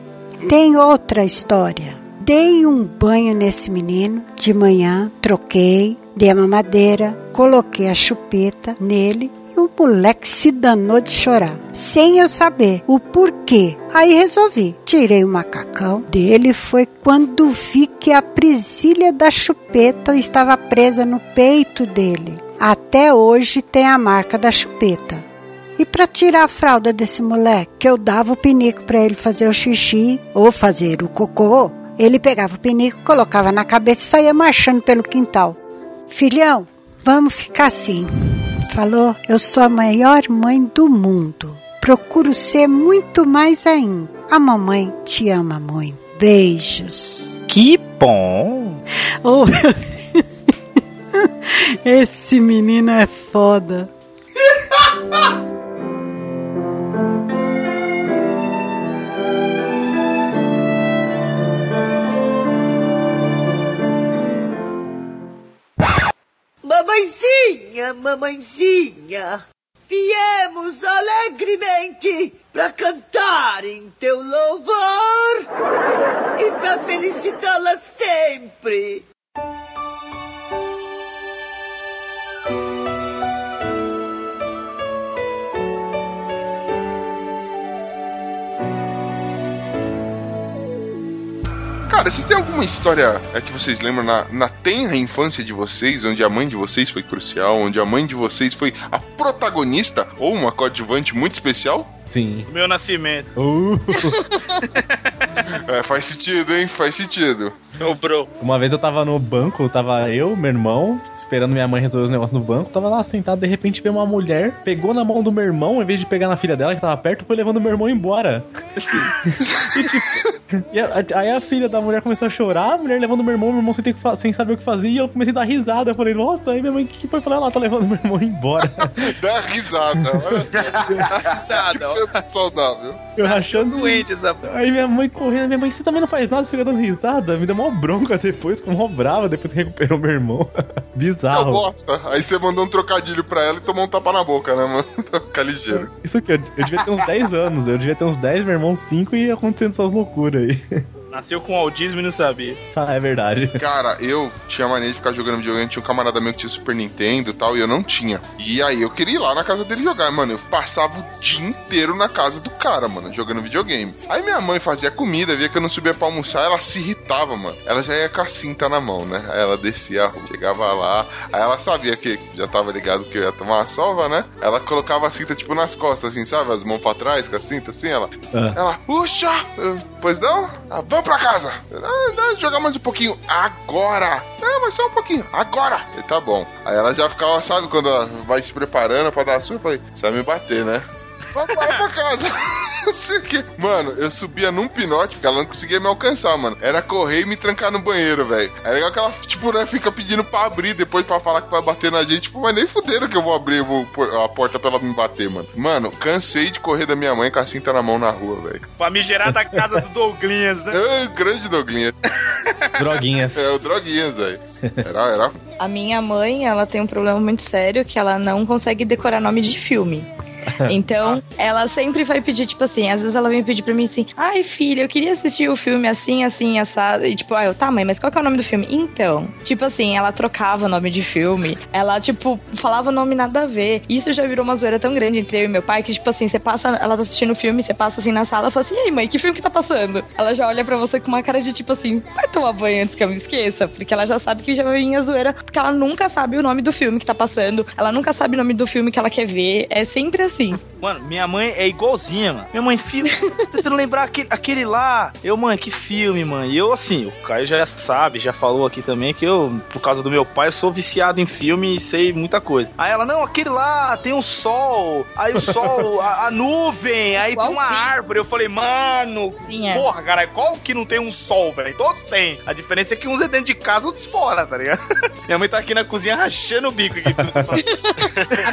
[0.47, 2.02] Tem outra história.
[2.25, 9.29] Dei um banho nesse menino de manhã, troquei, dei a mamadeira, coloquei a chupeta nele
[9.53, 13.75] e o moleque se danou de chorar, sem eu saber o porquê.
[13.93, 16.53] Aí resolvi, tirei o macacão dele.
[16.53, 22.39] Foi quando vi que a presilha da chupeta estava presa no peito dele.
[22.57, 25.21] Até hoje tem a marca da chupeta.
[25.77, 29.49] E para tirar a fralda desse moleque, que eu dava o pinico para ele fazer
[29.49, 34.33] o xixi ou fazer o cocô, ele pegava o pinico, colocava na cabeça e saía
[34.33, 35.55] marchando pelo quintal.
[36.07, 36.67] Filhão,
[37.03, 38.07] vamos ficar assim.
[38.73, 41.55] Falou, eu sou a maior mãe do mundo.
[41.79, 44.09] Procuro ser muito mais ainda.
[44.31, 45.97] A mamãe te ama muito.
[46.19, 47.37] Beijos.
[47.47, 48.63] Que bom!
[49.23, 49.45] Oh.
[51.85, 53.89] Esse menino é foda.
[66.63, 69.45] Mamãezinha, mamãezinha,
[69.89, 75.45] viemos alegremente para cantar em teu louvor
[76.39, 79.03] e para felicitá-la sempre.
[92.13, 96.23] Esses tem alguma história é, que vocês lembram na, na tenra infância de vocês, onde
[96.23, 100.31] a mãe de vocês foi crucial, onde a mãe de vocês foi a protagonista ou
[100.31, 101.87] uma coadjuvante muito especial?
[102.05, 102.45] Sim.
[102.51, 103.31] Meu nascimento.
[103.35, 103.79] Uh.
[105.67, 106.67] É, faz sentido, hein?
[106.67, 107.51] Faz sentido.
[107.81, 108.27] Ô, bro.
[108.41, 112.09] Uma vez eu tava no banco, tava eu, meu irmão, esperando minha mãe resolver os
[112.11, 115.31] negócios no banco, tava lá sentado, de repente veio uma mulher, pegou na mão do
[115.31, 117.71] meu irmão, em vez de pegar na filha dela que tava perto, foi levando meu
[117.71, 118.43] irmão embora.
[119.75, 123.23] e, tipo, e a- aí a filha da mulher começou a chorar, a mulher levando
[123.23, 125.35] meu irmão, meu irmão sem, ter sem saber o que fazer, e eu comecei a
[125.35, 125.91] dar risada.
[125.91, 127.19] Eu falei, nossa, aí minha mãe, o que, que foi?
[127.19, 128.71] Eu falei, ela tá levando meu irmão embora.
[129.21, 129.99] Dá risada.
[130.25, 132.93] Olha Risada, saudável.
[133.17, 133.77] Eu rachando.
[133.77, 134.35] Doente essa.
[134.53, 137.37] Aí minha mãe correndo, minha mãe, você também não faz nada, você fica dando risada.
[137.37, 140.49] Me deu mó bronca depois, ficou mó brava, depois que recuperou meu irmão.
[140.95, 141.51] Bizarro.
[141.51, 141.99] bosta.
[142.05, 144.83] Aí você mandou um trocadilho pra ela e tomou um tapa na boca, né, mano?
[145.09, 145.89] Pra ficar ligeiro.
[146.03, 148.53] Isso aqui, eu, eu devia ter uns 10 anos, eu devia ter uns 10, meu
[148.53, 150.83] irmão 5 e acontecendo essas loucuras aí.
[151.13, 152.57] Nasceu com autismo e não sabia.
[152.75, 153.47] Ah, é verdade.
[153.59, 155.69] Cara, eu tinha mania de ficar jogando videogame.
[155.69, 158.19] Tinha um camarada meu que tinha Super Nintendo e tal, e eu não tinha.
[158.39, 160.11] E aí eu queria ir lá na casa dele jogar.
[160.11, 163.93] Mano, eu passava o dia inteiro na casa do cara, mano, jogando videogame.
[164.09, 167.37] Aí minha mãe fazia comida, via que eu não subia pra almoçar, ela se irritava,
[167.37, 167.55] mano.
[167.67, 169.23] Ela já ia com a cinta na mão, né?
[169.29, 171.05] Aí ela descia a rua, chegava lá.
[171.31, 174.25] Aí ela sabia que já tava ligado que eu ia tomar uma sova, né?
[174.41, 176.51] Ela colocava a cinta, tipo, nas costas, assim, sabe?
[176.51, 178.09] As mãos pra trás com a cinta, assim, ela.
[178.33, 178.53] Ah.
[178.55, 179.31] Ela, puxa!
[179.59, 180.49] Eu, pois não?
[180.71, 181.51] Ah, vamos pra casa!
[181.73, 183.19] Ah, jogar mais um pouquinho.
[183.27, 184.23] Agora!
[184.39, 185.25] Não, mas só um pouquinho.
[185.33, 185.81] Agora!
[185.97, 186.45] E tá bom.
[186.65, 189.59] Aí ela já ficava, sabe, quando ela vai se preparando pra dar a sua, eu
[189.59, 190.81] falei, você vai me bater, né?
[191.33, 192.27] Vamos lá pra casa.
[192.85, 193.43] Não sei o quê.
[193.57, 196.57] Mano, eu subia num pinote, porque ela não conseguia me alcançar, mano.
[196.59, 198.51] Era correr e me trancar no banheiro, velho.
[198.61, 201.61] É legal que ela, tipo, né, fica pedindo pra abrir depois pra falar que vai
[201.61, 202.23] bater na gente.
[202.23, 204.93] Tipo, mas nem fuderam que eu vou abrir vou pôr a porta pra ela me
[204.93, 205.47] bater, mano.
[205.55, 208.61] Mano, cansei de correr da minha mãe com a cinta na mão na rua, velho.
[208.77, 210.73] Famigerada casa do Douglinhas, né?
[210.75, 211.93] É, grande Douglinha.
[212.79, 213.37] Droguinhas.
[213.37, 214.39] É, o Droguinhas, velho.
[214.75, 215.31] Era, era.
[215.59, 219.41] A minha mãe, ela tem um problema muito sério que ela não consegue decorar nome
[219.41, 220.05] de filme.
[220.69, 224.05] Então, ela sempre vai pedir, tipo assim, às vezes ela vem pedir pra mim assim,
[224.17, 227.05] ai filha, eu queria assistir o filme assim, assim, assado.
[227.05, 228.67] E tipo, ah, eu, tá, mãe, mas qual que é o nome do filme?
[228.69, 233.45] Então, tipo assim, ela trocava o nome de filme, ela, tipo, falava nome nada a
[233.45, 233.81] ver.
[233.89, 236.27] Isso já virou uma zoeira tão grande entre eu e meu pai que, tipo assim,
[236.27, 238.79] você passa, ela tá assistindo o filme, você passa assim na sala fala assim, e
[238.79, 240.03] aí, mãe, que filme que tá passando?
[240.17, 242.95] Ela já olha pra você com uma cara de tipo assim, vai tomar banho antes
[242.95, 245.57] que eu me esqueça, porque ela já sabe que já vai vir a zoeira, porque
[245.57, 248.53] ela nunca sabe o nome do filme que tá passando, ela nunca sabe o nome
[248.53, 250.32] do filme que ela quer ver, é sempre assim.
[250.83, 252.47] Mano, minha mãe é igualzinha, mano.
[252.51, 253.09] Minha mãe, filho,
[253.49, 255.13] tentando lembrar aquele, aquele lá.
[255.23, 256.45] Eu, mãe, que filme, mano.
[256.45, 260.03] E eu, assim, o Caio já sabe, já falou aqui também que eu, por causa
[260.03, 262.69] do meu pai, sou viciado em filme e sei muita coisa.
[262.77, 265.05] Aí ela, não, aquele lá tem um sol.
[265.15, 268.19] Aí o sol, a, a nuvem, aí tem uma árvore.
[268.19, 269.73] Eu falei, mano, é.
[269.75, 271.77] porra, cara, qual que não tem um sol, velho?
[271.77, 272.37] Todos têm.
[272.45, 274.81] A diferença é que uns é dentro de casa, outros fora, tá ligado?
[275.27, 277.13] Minha mãe tá aqui na cozinha rachando o bico aqui.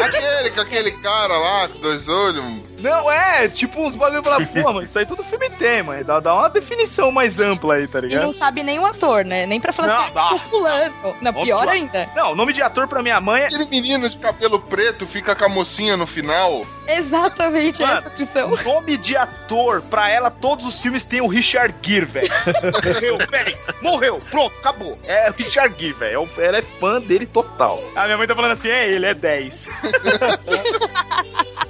[0.01, 2.70] aquele, com aquele cara lá, dois olhos.
[2.83, 6.03] Não, é, tipo uns bagulho pra pô, mas isso aí todo filme tem, mano.
[6.05, 8.23] Dá, dá uma definição mais ampla aí, tá E ligado?
[8.25, 9.47] não sabe nem o ator, né?
[9.47, 10.95] Nem pra falar Não, assim, ah, fulano.
[11.21, 12.09] Não, pior ainda.
[12.15, 13.47] Não, o nome de ator pra minha mãe é.
[13.47, 16.65] Aquele menino de cabelo preto fica com a mocinha no final.
[16.87, 18.53] Exatamente Mano, essa opção.
[18.53, 22.31] O nome de ator, pra ela, todos os filmes tem o Richard Gere, velho.
[22.73, 23.59] Morreu, velho.
[23.81, 24.99] Morreu, pronto, acabou.
[25.07, 26.29] É o Richard Gere, velho.
[26.39, 27.81] Ela é fã dele total.
[27.95, 29.69] A minha mãe tá falando assim: é ele, é 10.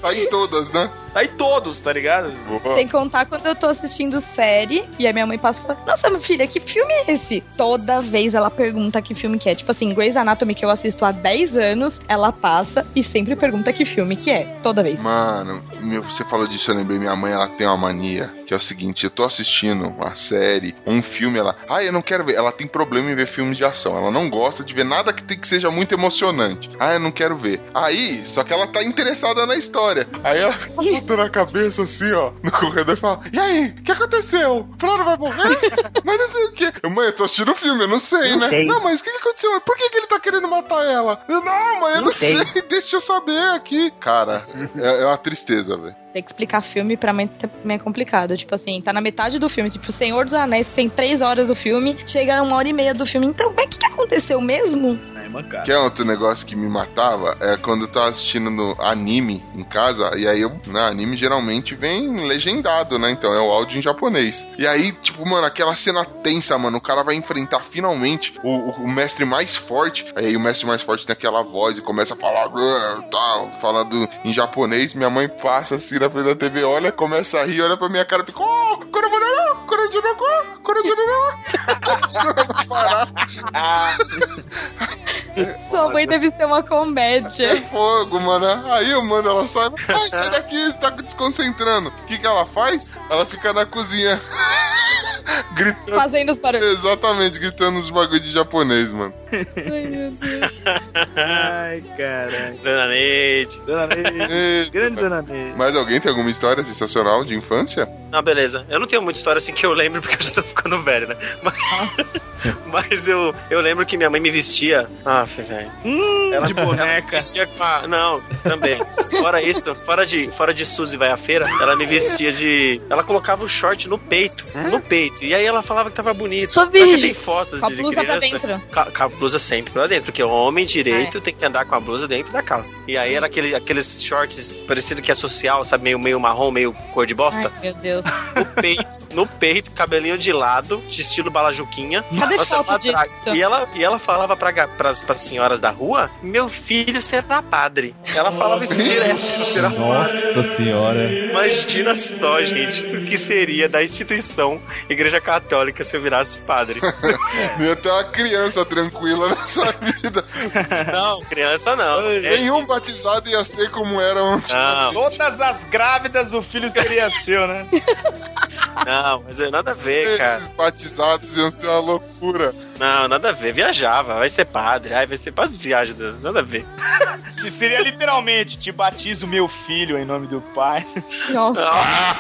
[0.00, 0.90] Tá em todas, né?
[1.14, 2.32] Em todos, tá ligado?
[2.74, 6.08] Sem contar quando eu tô assistindo série e a minha mãe passa e fala: Nossa,
[6.08, 7.42] minha filha, que filme é esse?
[7.56, 9.54] Toda vez ela pergunta que filme que é.
[9.54, 13.72] Tipo assim, Grey's Anatomy, que eu assisto há 10 anos, ela passa e sempre pergunta
[13.72, 14.44] que filme que é.
[14.62, 15.00] Toda vez.
[15.00, 16.98] Mano, meu, você falou disso, eu lembrei.
[16.98, 20.74] Minha mãe, ela tem uma mania, que é o seguinte: eu tô assistindo uma série,
[20.86, 21.56] um filme, ela.
[21.68, 22.34] Ah, eu não quero ver.
[22.34, 23.96] Ela tem problema em ver filmes de ação.
[23.96, 26.70] Ela não gosta de ver nada que, tem, que seja muito emocionante.
[26.78, 27.60] Ah, eu não quero ver.
[27.74, 30.06] Aí, só que ela tá interessada na história.
[30.22, 30.54] Aí ela
[31.00, 34.68] fica botando a cabeça assim, ó, no corredor e fala: E aí, o que aconteceu?
[34.70, 35.58] O Flora vai morrer?
[36.04, 36.72] mas não sei o quê.
[36.82, 38.48] Eu, mãe, eu tô assistindo o filme, eu não sei, Não né?
[38.48, 38.64] sei.
[38.64, 39.60] Não, mas o que, que aconteceu?
[39.60, 41.20] Por que, que ele tá querendo matar ela?
[41.28, 42.38] Eu, não, mãe, eu não, Não sei.
[42.38, 42.62] sei.
[42.68, 43.90] Deixa eu saber aqui.
[44.00, 44.46] Cara,
[44.76, 45.96] é, é uma tristeza, velho.
[46.12, 48.36] Ter que explicar filme pra mim também é complicado.
[48.36, 49.70] Tipo assim, tá na metade do filme.
[49.70, 52.92] Tipo, o Senhor dos Anéis tem três horas o filme, chega uma hora e meia
[52.92, 53.26] do filme.
[53.28, 54.98] Então, mas o que, que aconteceu mesmo?
[55.30, 55.62] Mancada.
[55.64, 57.36] Que é outro negócio que me matava?
[57.40, 61.74] É quando eu tava assistindo no anime em casa, e aí eu, né, anime geralmente
[61.74, 63.10] vem legendado, né?
[63.10, 64.46] Então é o áudio em japonês.
[64.58, 68.70] E aí, tipo, mano, aquela cena tensa, mano, o cara vai enfrentar finalmente o, o-
[68.84, 70.06] o mestre mais forte.
[70.16, 72.48] Aí o mestre mais forte tem aquela voz e começa a falar,
[73.10, 74.94] tal, falando em japonês.
[74.94, 78.04] Minha mãe passa assim na frente da TV, olha, começa a rir, olha pra minha
[78.04, 80.24] cara e fica, oh, Korobororó, Korojunoko,
[80.62, 81.00] Korojunoko.
[85.68, 87.46] Sua mãe deve ser uma comédia.
[87.46, 88.46] É fogo, mano.
[88.72, 89.70] Aí eu mando ela sai.
[89.88, 91.88] Ai, sai daqui, você tá desconcentrando.
[91.88, 92.90] O que, que ela faz?
[93.10, 94.20] Ela fica na cozinha.
[95.52, 95.96] gritando.
[95.96, 96.66] Fazendo os barulhos.
[96.66, 99.14] Exatamente, gritando os bagulho de japonês, mano.
[99.32, 100.50] Ai, meu Deus.
[101.16, 102.56] Ai, caralho.
[102.62, 103.60] Dona Neide.
[103.66, 104.32] Dona Neide.
[104.32, 104.96] Eita, Grande.
[104.96, 105.54] Dona Neide.
[105.56, 107.88] Mas alguém tem alguma história sensacional de infância?
[108.10, 108.66] Não, beleza.
[108.68, 111.08] Eu não tenho muita história assim que eu lembro porque eu já tô ficando velho,
[111.08, 111.16] né?
[111.42, 111.54] Mas,
[112.66, 114.88] mas eu, eu lembro que minha mãe me vestia.
[115.12, 115.70] Ah, velho.
[115.84, 116.82] Hum, Ela- de boneca.
[116.84, 117.86] Ela me vestia com a...
[117.88, 118.78] Não, também.
[119.10, 122.80] Fora isso, fora de, fora de Suzy vai à feira, ela me vestia de.
[122.88, 124.46] Ela colocava o short no peito.
[124.70, 125.24] No peito.
[125.24, 126.52] E aí ela falava que tava bonito.
[126.52, 128.38] Sou Só que tem fotos Com a de blusa pra criança.
[128.48, 128.62] dentro.
[128.72, 131.64] Com a, com a blusa sempre pra dentro, porque o homem direito tem que andar
[131.64, 132.76] com a blusa dentro da calça.
[132.86, 135.84] E aí era aquele, aqueles shorts parecido que é social, sabe?
[135.84, 137.50] Meio, meio marrom, meio cor de bosta.
[137.56, 138.04] Ai, meu Deus.
[138.36, 142.04] No peito, no peito, cabelinho de lado, de estilo balajuquinha.
[142.18, 142.96] Cadê Nossa, foto disso?
[143.34, 144.68] E ela, e ela falava pra, ga-
[145.00, 147.94] pras, pras senhoras da rua: Meu filho será padre.
[148.14, 149.20] Ela falava isso direto.
[149.20, 149.68] será.
[149.70, 151.04] Nossa senhora.
[151.10, 156.80] Imagina só, gente, o que seria da instituição Igreja Católica se eu virasse padre.
[157.58, 160.24] Não ia ter uma criança tranquila nessa vida.
[160.92, 162.00] Não, criança não.
[162.10, 164.20] É Nenhum batizado ia ser como era.
[164.20, 167.66] Não, Todas as grávidas, o filho seria seu, né?
[168.86, 170.38] não, mas é nada a ver, cara.
[170.38, 172.54] Esses batizados iam ser uma loucura.
[172.80, 173.52] Não, nada a ver.
[173.52, 174.94] Viajava, vai ser padre.
[174.94, 176.64] Ai, vai ser para as viagens, nada a ver.
[177.38, 180.86] Se seria literalmente, te batizo meu filho em nome do pai.
[181.28, 181.62] Nossa,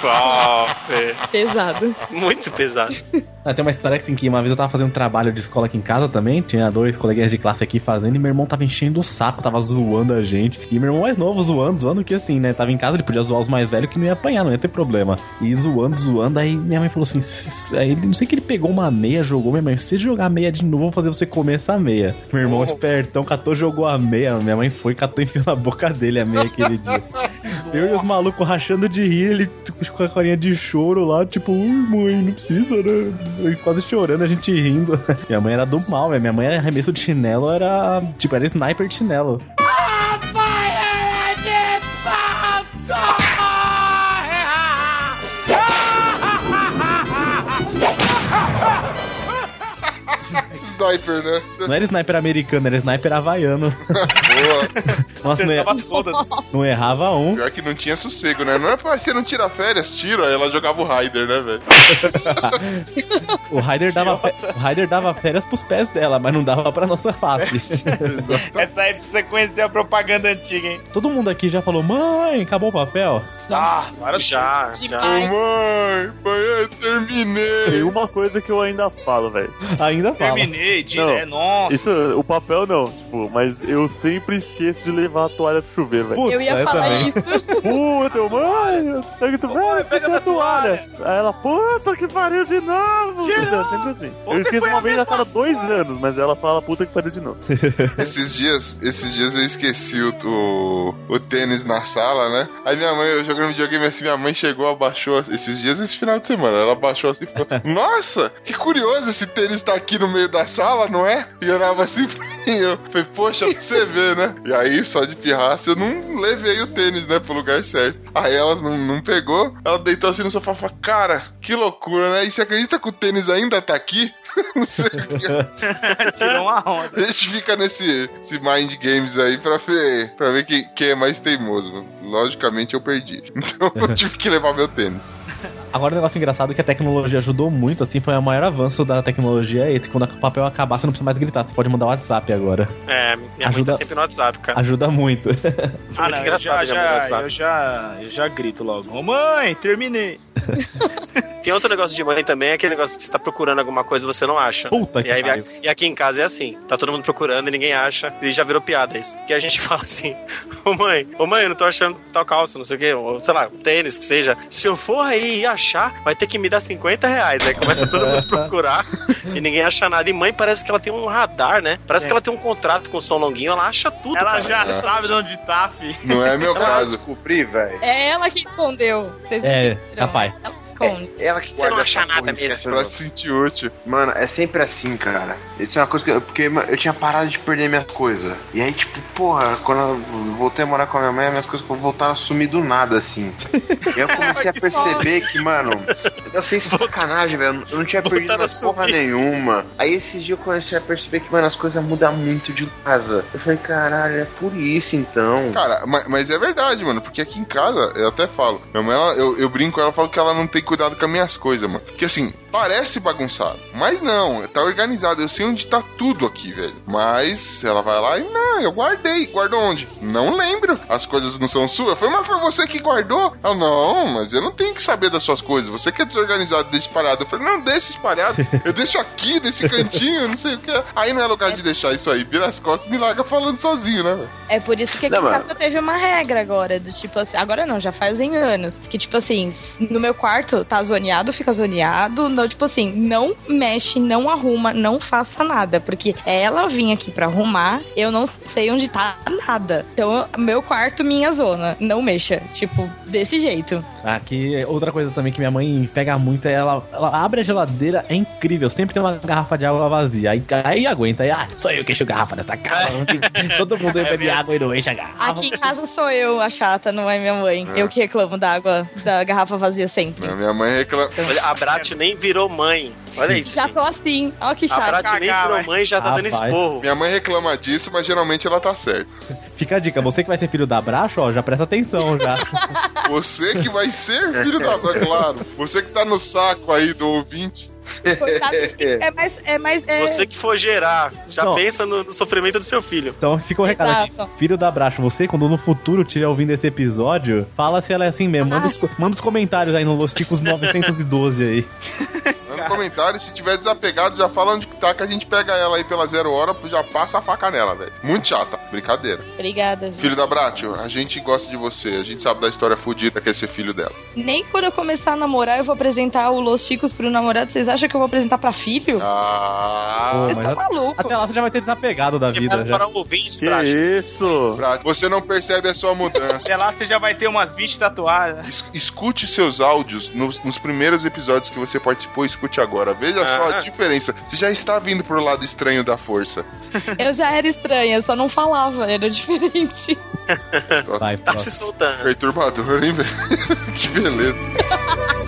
[0.04, 1.14] Ah, é.
[1.32, 1.96] pesado.
[2.10, 2.94] Muito pesado.
[3.42, 5.40] Ah, tem uma história que, assim, que uma vez eu tava fazendo um trabalho de
[5.40, 8.44] escola aqui em casa também, tinha dois coleguinhas de classe aqui fazendo, e meu irmão
[8.44, 10.60] tava enchendo o saco, tava zoando a gente.
[10.70, 12.52] E meu irmão mais novo zoando, zoando que assim, né?
[12.52, 14.58] Tava em casa, ele podia zoar os mais velhos que não ia apanhar, não ia
[14.58, 15.18] ter problema.
[15.40, 18.70] E zoando, zoando, aí minha mãe falou assim: "S- aí não sei que ele pegou
[18.70, 21.08] uma meia, jogou, minha mãe, se você jogar a meia de novo, eu vou fazer
[21.08, 22.14] você comer essa meia.
[22.30, 24.34] Meu irmão espertão catou, jogou a meia.
[24.38, 27.02] Minha mãe foi, catou e enfiou na boca dele a meia aquele dia.
[27.72, 31.24] Eu e os malucos rachando de rir, ele tipo, com a carinha de choro lá,
[31.24, 33.12] tipo, ui, mãe, não precisa, né?
[33.62, 34.98] Quase chorando, a gente rindo.
[35.28, 36.10] Minha mãe era do mal.
[36.10, 38.02] Minha mãe era arremesso de chinelo, era.
[38.18, 39.40] Tipo, era sniper de chinelo.
[50.80, 51.42] Sniper, né?
[51.60, 53.70] Não era sniper americano, era sniper havaiano.
[53.88, 54.68] Boa.
[55.22, 56.14] Nossa, não, Tava er- todas.
[56.52, 57.34] não errava um.
[57.34, 58.56] Pior que não tinha sossego, né?
[58.58, 60.26] Não é pra você não tirar férias, tira.
[60.26, 61.62] Aí ela jogava o Raider, né, velho?
[63.50, 66.86] O Raider dava, fe- o Raider dava férias pros pés dela, mas não dava pra
[66.86, 67.82] nossa face.
[68.54, 70.80] Essa aí precisa conhecer a propaganda antiga, hein?
[70.92, 73.22] Todo mundo aqui já falou, mãe, acabou o papel?
[73.50, 75.00] Ah, para Já, Ô, já.
[75.00, 77.82] mãe, pai, eu Tem terminei.
[77.82, 79.52] uma coisa que eu ainda falo, velho.
[79.80, 80.34] Ainda fala.
[80.34, 81.28] Terminei, direto.
[81.28, 81.74] Nossa.
[81.74, 86.08] Isso, o papel não, tipo, mas eu sempre esqueço de levar a toalha pro chuveiro,
[86.08, 86.32] velho.
[86.32, 87.08] Eu ia falar também.
[87.08, 87.22] isso.
[87.60, 90.88] Puta, eu, mãe, eu tu vai, esqueci a toalha.
[91.00, 93.30] Aí ela, puta que pariu de novo.
[93.30, 94.12] É sempre assim.
[94.26, 97.20] Eu esqueço uma vez a cada dois anos, mas ela fala puta que pariu de
[97.20, 97.38] novo.
[97.98, 102.48] Esses dias, esses dias eu esqueci o, o, o tênis na sala, né?
[102.64, 106.18] Aí minha mãe, eu jogando videogame assim, minha mãe chegou, abaixou esses dias, esse final
[106.18, 106.56] de semana.
[106.58, 110.46] Ela abaixou assim e falou: Nossa, que curioso esse tênis tá aqui no meio da
[110.46, 110.59] sala,
[110.90, 111.26] não é?
[111.40, 114.34] E eu olhava assim pra mim, eu falei, poxa, pra você ver, né?
[114.44, 118.00] E aí, só de pirraça, eu não levei o tênis, né, pro lugar certo.
[118.14, 122.10] Aí ela não, não pegou, ela deitou assim no sofá e falou: Cara, que loucura,
[122.10, 122.24] né?
[122.24, 124.12] E você acredita que o tênis ainda tá aqui?
[124.54, 126.12] não sei o que.
[126.16, 126.90] Tirou uma onda.
[126.94, 130.94] A gente fica nesse esse mind games aí pra ver, pra ver quem, quem é
[130.94, 131.84] mais teimoso.
[132.02, 133.22] Logicamente eu perdi.
[133.60, 135.12] Então eu tive que levar meu tênis.
[135.72, 138.84] Agora, um negócio engraçado é que a tecnologia ajudou muito, assim, foi o maior avanço
[138.84, 139.88] da tecnologia é esse.
[139.88, 142.68] Quando o papel acabar, você não precisa mais gritar, você pode mandar WhatsApp agora.
[142.88, 144.58] É, minha Ajuda- mãe tá sempre no WhatsApp, cara.
[144.60, 145.30] Ajuda muito.
[145.30, 147.22] Ah, muito não, eu engraçado já, mãe no já, WhatsApp.
[147.22, 148.90] eu já, eu já grito logo.
[148.90, 150.18] Ô mãe, terminei.
[151.42, 154.04] Tem outro negócio de mãe também, é aquele negócio que você tá procurando alguma coisa
[154.04, 154.68] e você não acha.
[154.68, 155.44] Puta e, que aí, pariu.
[155.62, 158.44] e aqui em casa é assim, tá todo mundo procurando e ninguém acha, e já
[158.44, 159.16] virou piada isso.
[159.26, 160.14] Que a gente fala assim,
[160.64, 163.20] ô mãe, ô mãe, eu não tô achando tal calça, não sei o quê, ou
[163.20, 164.36] sei lá, tênis que seja.
[164.48, 167.46] Se eu for aí e achar, vai ter que me dar 50 reais.
[167.46, 168.84] Aí começa todo mundo a procurar
[169.34, 170.08] e ninguém acha nada.
[170.08, 171.78] E mãe parece que ela tem um radar, né?
[171.86, 172.08] Parece É.
[172.08, 174.16] que ela tem um contrato com o Som Longuinho, ela acha tudo.
[174.16, 174.40] Ela cara.
[174.42, 175.96] já sabe de onde tá, fi.
[176.04, 176.96] Não é meu Ela caso.
[176.96, 177.78] Descobri, velho.
[177.82, 179.12] É ela que escondeu.
[179.26, 179.96] Vocês É, viram?
[179.96, 180.32] capaz.
[180.44, 181.10] Ela esconde.
[181.18, 182.70] Ela que Você não acha nada mesmo.
[182.70, 182.86] negócio.
[182.98, 183.70] se sentir útil.
[183.86, 185.36] Mano, é sempre assim, cara.
[185.58, 186.10] Isso é uma coisa que.
[186.10, 188.36] eu- Porque eu tinha parado de perder minhas coisas.
[188.54, 189.96] E aí, tipo, porra, quando eu
[190.36, 193.32] voltei a morar com a minha mãe, minhas coisas voltaram a sumir do nada, assim.
[193.52, 195.70] E aí eu comecei a perceber que, mano,
[196.32, 197.64] eu sei sacanagem, velho.
[197.70, 199.64] Eu não tinha perdido porra nenhuma.
[199.78, 203.24] Aí esses dias eu comecei a perceber que, mano, as coisas mudam muito de casa.
[203.32, 205.50] Eu falei, caralho, é por isso então.
[205.52, 208.94] Cara, mas, mas é verdade, mano, porque aqui em casa, eu até falo, minha mãe,
[208.94, 211.36] ela- eu, eu brinco com ela, falo que ela não tem cuidado com as minhas
[211.36, 211.84] coisas, mano.
[211.84, 216.74] Porque assim, parece bagunçado, mas não, tá organizado, eu sei onde tá tudo aqui, velho.
[216.86, 219.26] Mas ela vai lá e, não, eu guardei.
[219.26, 219.88] Guardou onde?
[220.00, 220.78] Não lembro.
[220.88, 221.98] As coisas não são suas.
[221.98, 223.34] Falei, mas foi você que guardou?
[223.42, 225.70] Ela, não, mas eu não tenho que saber das suas coisas.
[225.70, 227.22] Você que é desorganizado, deixa espalhado.
[227.22, 228.36] Eu falei, não, deixa espalhado.
[228.64, 230.84] Eu deixo aqui, nesse cantinho, não sei o que.
[230.94, 232.24] Aí não é lugar de deixar isso aí.
[232.24, 234.28] Vira as costas e me larga falando sozinho, né?
[234.48, 237.36] É por isso que aqui Não, em casa teve uma regra agora, do tipo assim,
[237.36, 238.78] agora não, já fazem anos.
[238.78, 242.28] Que tipo assim, no meu quarto tá zoneado, fica zoneado.
[242.40, 245.78] Não, tipo assim, não mexe, não arruma, não faça nada.
[245.78, 249.84] Porque ela vinha aqui pra arrumar, eu não sei onde tá nada.
[249.92, 251.76] Então, meu quarto, minha zona.
[251.78, 252.40] Não mexa.
[252.54, 253.84] Tipo, desse jeito.
[254.02, 258.06] Aqui, outra coisa também que minha mãe pega muito é ela, ela abre a geladeira,
[258.08, 258.70] é incrível.
[258.70, 260.30] Sempre tem uma garrafa de água vazia.
[260.30, 262.90] Aí, aí aguenta, aí, ah, só eu que encho garrafa nessa casa.
[263.58, 265.32] Todo mundo É bebe água e não enche a garrafa.
[265.32, 267.68] Aqui em casa sou eu a chata, não é minha mãe.
[267.76, 270.26] Eu que reclamo da água, da garrafa vazia sempre.
[270.26, 271.10] Não, minha mãe reclama.
[271.28, 272.92] Olha, a Brat nem virou mãe.
[273.16, 273.54] Olha isso.
[273.54, 273.74] Já gente.
[273.74, 274.32] tô assim.
[274.40, 274.86] Ó que A chato.
[274.86, 276.52] Brat nem Cagar, virou mãe e já tá dando Rapaz.
[276.52, 276.80] esporro.
[276.80, 279.10] Minha mãe reclama disso, mas geralmente ela tá certa.
[279.56, 282.36] Fica a dica, você que vai ser filho da Bracho, ó, já presta atenção já.
[283.08, 285.38] Você que vai ser filho da claro.
[285.56, 287.68] Você que tá no saco aí do ouvinte.
[288.18, 289.38] Coitado é mais.
[289.44, 290.00] É mais é...
[290.06, 291.54] Você que for gerar, já Não.
[291.54, 293.14] pensa no, no sofrimento do seu filho.
[293.16, 294.12] Então fica o recado aqui.
[294.38, 298.08] Filho da Bracho, você, quando no futuro estiver ouvindo esse episódio, fala se ela é
[298.08, 298.50] assim mesmo.
[298.50, 301.64] Manda, os, co- manda os comentários aí no Losticos 912 aí.
[302.64, 305.76] Um comentário, se tiver desapegado, já fala onde que tá, que a gente pega ela
[305.76, 307.92] aí pela zero hora, já passa a faca nela, velho.
[308.02, 309.20] Muito chata, brincadeira.
[309.34, 309.92] Obrigada.
[309.92, 313.28] Filho da Bratio, a gente gosta de você, a gente sabe da história fodida que
[313.28, 313.92] é ser filho dela.
[314.16, 317.50] Nem quando eu começar a namorar, eu vou apresentar o Los Chicos pro namorado.
[317.52, 319.00] Vocês acham que eu vou apresentar pra filho?
[319.02, 320.98] Ah, Vocês estão a- malucos.
[320.98, 322.76] Até lá você já vai ter desapegado da vida já.
[322.78, 323.66] Para o ouvinte, Que Brat.
[323.66, 324.54] isso?
[324.56, 326.40] Bratio, você não percebe a sua mudança.
[326.40, 328.46] Sei lá, você já vai ter umas 20 tatuadas.
[328.48, 332.94] Es- escute seus áudios nos, nos primeiros episódios que você participou, escute agora.
[332.94, 333.60] Veja só a Ah.
[333.60, 334.14] diferença.
[334.26, 336.42] Você já está vindo pro lado estranho da força.
[336.98, 339.98] Eu já era estranha, eu só não falava, era diferente.
[340.98, 342.02] Vai, Tá se soltando.
[342.02, 343.08] perturbador, hein, velho?
[343.76, 344.38] que beleza.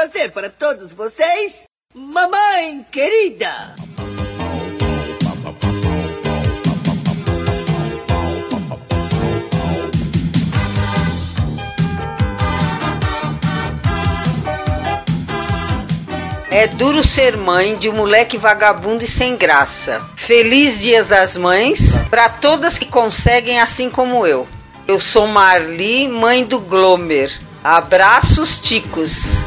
[0.00, 1.64] muito prazer para todos vocês,
[1.94, 3.74] mamãe querida.
[16.50, 20.00] É duro ser mãe de um moleque vagabundo e sem graça.
[20.16, 24.48] Feliz Dias das Mães para todas que conseguem assim como eu.
[24.88, 27.30] Eu sou Marli, mãe do Glomer.
[27.62, 29.44] Abraços, ticos.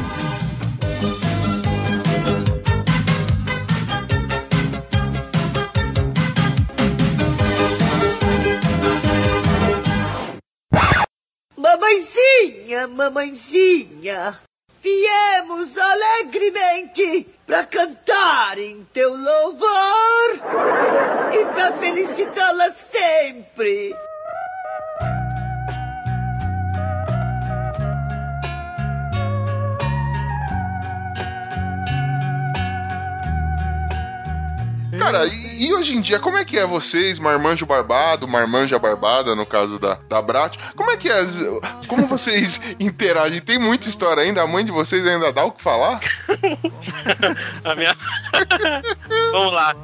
[11.94, 14.40] Mamãezinha, mamãezinha,
[14.82, 20.32] viemos alegremente para cantar em teu louvor
[21.32, 23.95] e para felicitá-la sempre.
[35.04, 39.36] Cara, e, e hoje em dia, como é que é vocês, marmanjo barbado, marmanja barbada,
[39.36, 40.56] no caso da, da Brat?
[40.78, 41.26] Como é que é?
[41.90, 43.42] Como vocês interagem?
[43.42, 44.42] Tem muita história ainda?
[44.42, 46.00] A mãe de vocês ainda dá o que falar?
[47.66, 47.94] A minha.
[49.34, 49.76] Vamos lá.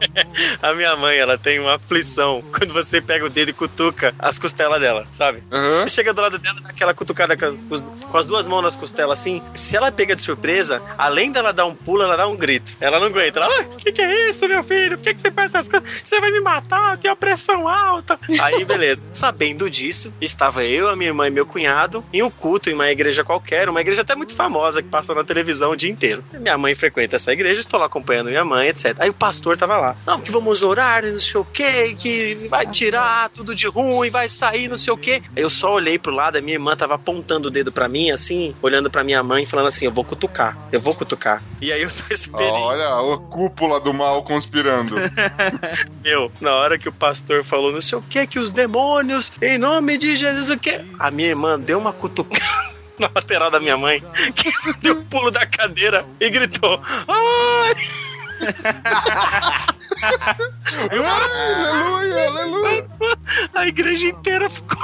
[0.61, 4.39] A minha mãe, ela tem uma aflição quando você pega o dedo e cutuca as
[4.39, 5.43] costelas dela, sabe?
[5.83, 9.41] Você chega do lado dela, dá aquela cutucada com as, duas mãos nas costelas assim.
[9.53, 12.77] Se ela pega de surpresa, além dela dar um pulo, ela dá um grito.
[12.79, 13.41] Ela não aguenta.
[13.41, 14.97] Ela, o que, que é isso, meu filho?
[14.97, 15.89] Por que, que você faz essas coisas?
[16.03, 18.19] Você vai me matar, eu tenho a pressão alta.
[18.39, 19.05] Aí, beleza.
[19.11, 22.89] Sabendo disso, estava eu, a minha irmã e meu cunhado em um culto em uma
[22.89, 26.23] igreja qualquer, uma igreja até muito famosa que passa na televisão o dia inteiro.
[26.33, 28.95] Minha mãe frequenta essa igreja, estou lá acompanhando minha mãe, etc.
[28.99, 29.95] Aí o pastor tava lá.
[30.05, 34.29] Não, que vamos orar, não sei o que, que vai tirar tudo de ruim, vai
[34.29, 35.21] sair, não sei o que.
[35.35, 38.11] Aí eu só olhei pro lado, a minha irmã tava apontando o dedo pra mim,
[38.11, 41.43] assim, olhando pra minha mãe, falando assim: eu vou cutucar, eu vou cutucar.
[41.61, 42.49] E aí eu só esperei.
[42.49, 44.98] Olha, a cúpula do mal conspirando.
[46.03, 49.57] Meu, na hora que o pastor falou não sei o que, que os demônios, em
[49.57, 50.81] nome de Jesus, o que?
[50.99, 52.43] A minha irmã deu uma cutucada
[52.99, 54.03] na lateral da minha mãe,
[54.35, 54.51] que
[54.81, 57.75] deu um pulo da cadeira e gritou: Ai!
[60.91, 62.89] Eu, aleluia, aleluia!
[63.53, 64.77] A igreja inteira ficou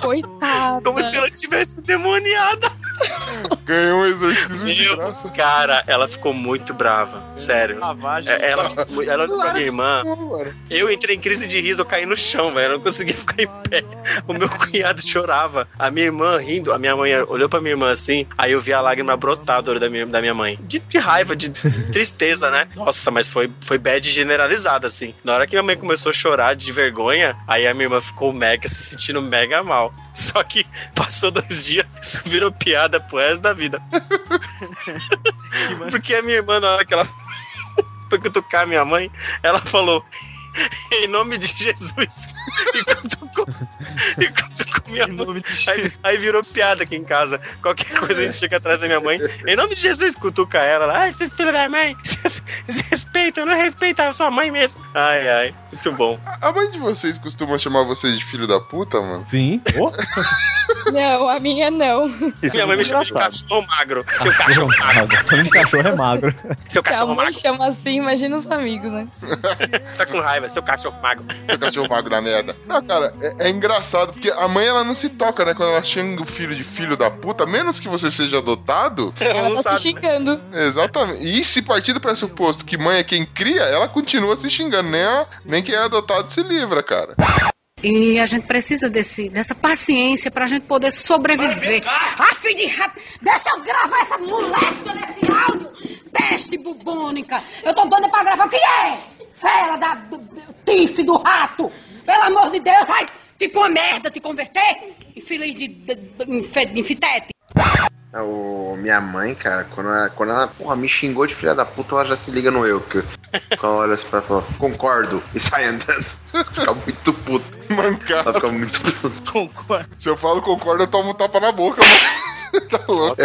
[0.00, 0.82] Coitada.
[0.82, 2.70] como se ela tivesse demoniada.
[3.64, 5.28] Ganhou um exorcismo de graça.
[5.30, 7.22] Cara, ela ficou muito brava.
[7.34, 7.78] Sério.
[8.30, 8.70] É, Ela,
[9.06, 10.02] ela com a minha irmã.
[10.70, 12.66] Eu entrei em crise de riso, eu caí no chão, velho.
[12.66, 13.82] Eu não conseguia ficar em pé.
[14.26, 15.68] O meu cunhado chorava.
[15.78, 16.72] A minha irmã rindo.
[16.72, 18.26] A minha mãe olhou pra minha irmã assim.
[18.38, 20.58] Aí eu vi a lágrima brotar do olho da minha, da minha mãe.
[20.62, 21.50] De, de raiva, de
[21.90, 22.68] tristeza, né?
[22.74, 25.14] Nossa, mas foi, foi bad generalizada, assim.
[25.24, 28.32] Na hora que minha mãe começou a chorar de vergonha, aí a minha irmã ficou
[28.32, 29.92] mega, se sentindo mega mal.
[30.14, 30.64] Só que
[30.94, 33.82] passou dois dias, isso virou piada pro resto da vida.
[35.90, 37.08] Porque a minha irmã, na hora que ela
[38.08, 39.10] foi cutucar minha mãe,
[39.42, 40.04] ela falou.
[40.92, 42.28] Em nome de Jesus.
[42.74, 43.46] E cutucou,
[44.18, 45.42] e cutucou minha mãe.
[45.66, 47.40] Aí, aí virou piada aqui em casa.
[47.62, 49.18] Qualquer coisa a gente chega atrás da minha mãe.
[49.46, 50.84] Em nome de Jesus, cutuca ela.
[50.84, 51.96] ela, Ai, vocês filhos da mãe.
[52.66, 54.84] Vocês respeitam, não respeitam a sua mãe mesmo.
[54.94, 55.54] Ai, ai.
[55.72, 56.18] Muito bom.
[56.24, 59.24] A mãe de vocês costuma chamar vocês de filho da puta, mano?
[59.26, 59.60] Sim.
[60.92, 62.08] Não, a minha não.
[62.08, 64.04] Minha mãe me chama de cachorro magro.
[64.20, 65.42] Seu cachorro magro.
[65.42, 66.34] De cachorro é magro.
[66.68, 67.40] Seu Se a cachorro mãe magro.
[67.40, 69.04] chama assim, imagina os amigos, né?
[69.96, 71.24] Tá com raiva, seu cachorro magro.
[71.46, 72.56] Seu cachorro mago da merda.
[72.66, 75.54] Não, cara, é, é engraçado, porque a mãe ela não se toca, né?
[75.54, 79.12] Quando ela xinga o filho de filho da puta, menos que você seja adotado.
[79.20, 80.40] Ela tá se xingando.
[80.52, 81.22] Exatamente.
[81.22, 84.88] E se partir do pressuposto que mãe é quem cria, ela continua se xingando.
[84.90, 87.14] Nem, a- nem quem é adotado se livra, cara.
[87.82, 91.82] E a gente precisa desse, dessa paciência pra gente poder sobreviver.
[92.18, 95.70] Ah, filho de rato, deixa eu gravar essa moléstia desse áudio.
[96.12, 97.38] Peste bubônica.
[97.62, 98.46] Eu tô doida pra gravar.
[98.46, 98.98] O que é?
[99.36, 99.94] Fera da...
[99.94, 100.18] Do,
[100.64, 101.70] tife do rato.
[102.04, 103.06] Pelo amor de Deus, ai,
[103.38, 104.96] tipo uma merda te converter.
[105.14, 105.68] Infeliz de...
[105.68, 106.98] de, de.
[107.02, 107.35] É,
[108.22, 111.96] O, minha mãe, cara, quando ela, quando ela porra, me xingou de filha da puta,
[111.96, 112.80] ela já se liga no eu.
[112.80, 113.02] Que,
[113.58, 116.06] quando ela olha assim pra ela, fala, concordo, e sai andando.
[116.52, 117.58] Fica muito puto.
[117.68, 118.30] Mancada.
[118.30, 119.32] Ela fica muito puto.
[119.32, 119.88] Concordo.
[119.98, 122.00] Se eu falo concordo, eu tomo um tapa na boca, mano.
[122.70, 123.16] tá louco.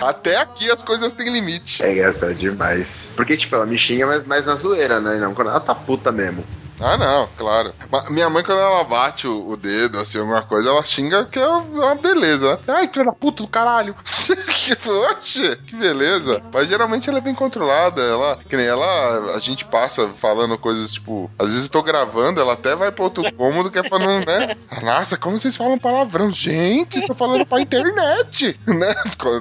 [0.00, 1.82] Até aqui as coisas têm limite.
[1.82, 3.08] É engraçado demais.
[3.14, 5.18] Porque, tipo, ela me xinga, mas mais na zoeira, né?
[5.18, 6.44] Não, quando ela tá puta mesmo.
[6.80, 7.74] Ah, não, claro.
[7.90, 11.38] Mas minha mãe, quando ela bate o, o dedo, assim, alguma coisa, ela xinga que
[11.38, 12.56] é uma beleza.
[12.66, 12.74] né?
[12.74, 13.94] Ai, filha da puta do caralho.
[15.10, 16.42] Oxe, que beleza.
[16.52, 18.00] Mas geralmente ela é bem controlada.
[18.00, 22.40] Ela, que nem ela, a gente passa falando coisas, tipo, às vezes eu tô gravando,
[22.40, 24.56] ela até vai pra outro cômodo que é pra não, né?
[24.82, 26.30] Nossa, como vocês falam palavrão?
[26.32, 28.94] Gente, estão falando pra internet, né?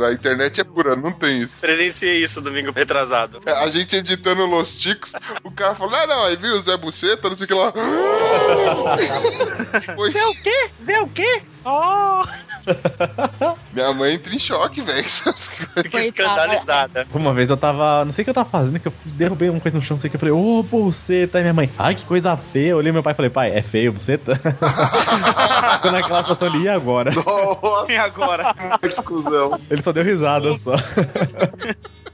[0.07, 1.61] A internet é pura, não tem isso.
[1.61, 3.39] Presenciei isso domingo retrasado.
[3.45, 5.13] É, A gente editando Los Ticos,
[5.43, 7.73] o cara falou: Ah, não, aí viu o Zé Buceta, não sei o que lá.
[9.95, 10.69] Foi- Zé o quê?
[10.81, 11.41] Zé o quê?
[11.65, 12.23] Oh!
[13.73, 15.03] Minha mãe entra em choque, velho.
[15.03, 17.07] Fica escandalizada.
[17.13, 18.05] Uma vez eu tava.
[18.05, 20.01] Não sei o que eu tava fazendo, que eu derrubei uma coisa no chão, não
[20.01, 20.15] sei o que.
[20.15, 21.37] Eu falei, ô, buceta.
[21.37, 22.69] Aí minha mãe, ai, que coisa feia.
[22.69, 24.39] Eu olhei meu pai e falei, pai, é feio, buceta?
[25.81, 27.11] Tô naquela situação ali, e agora?
[27.87, 28.53] E agora?
[28.79, 29.59] que cuzão.
[29.69, 30.73] Ele só deu risada só.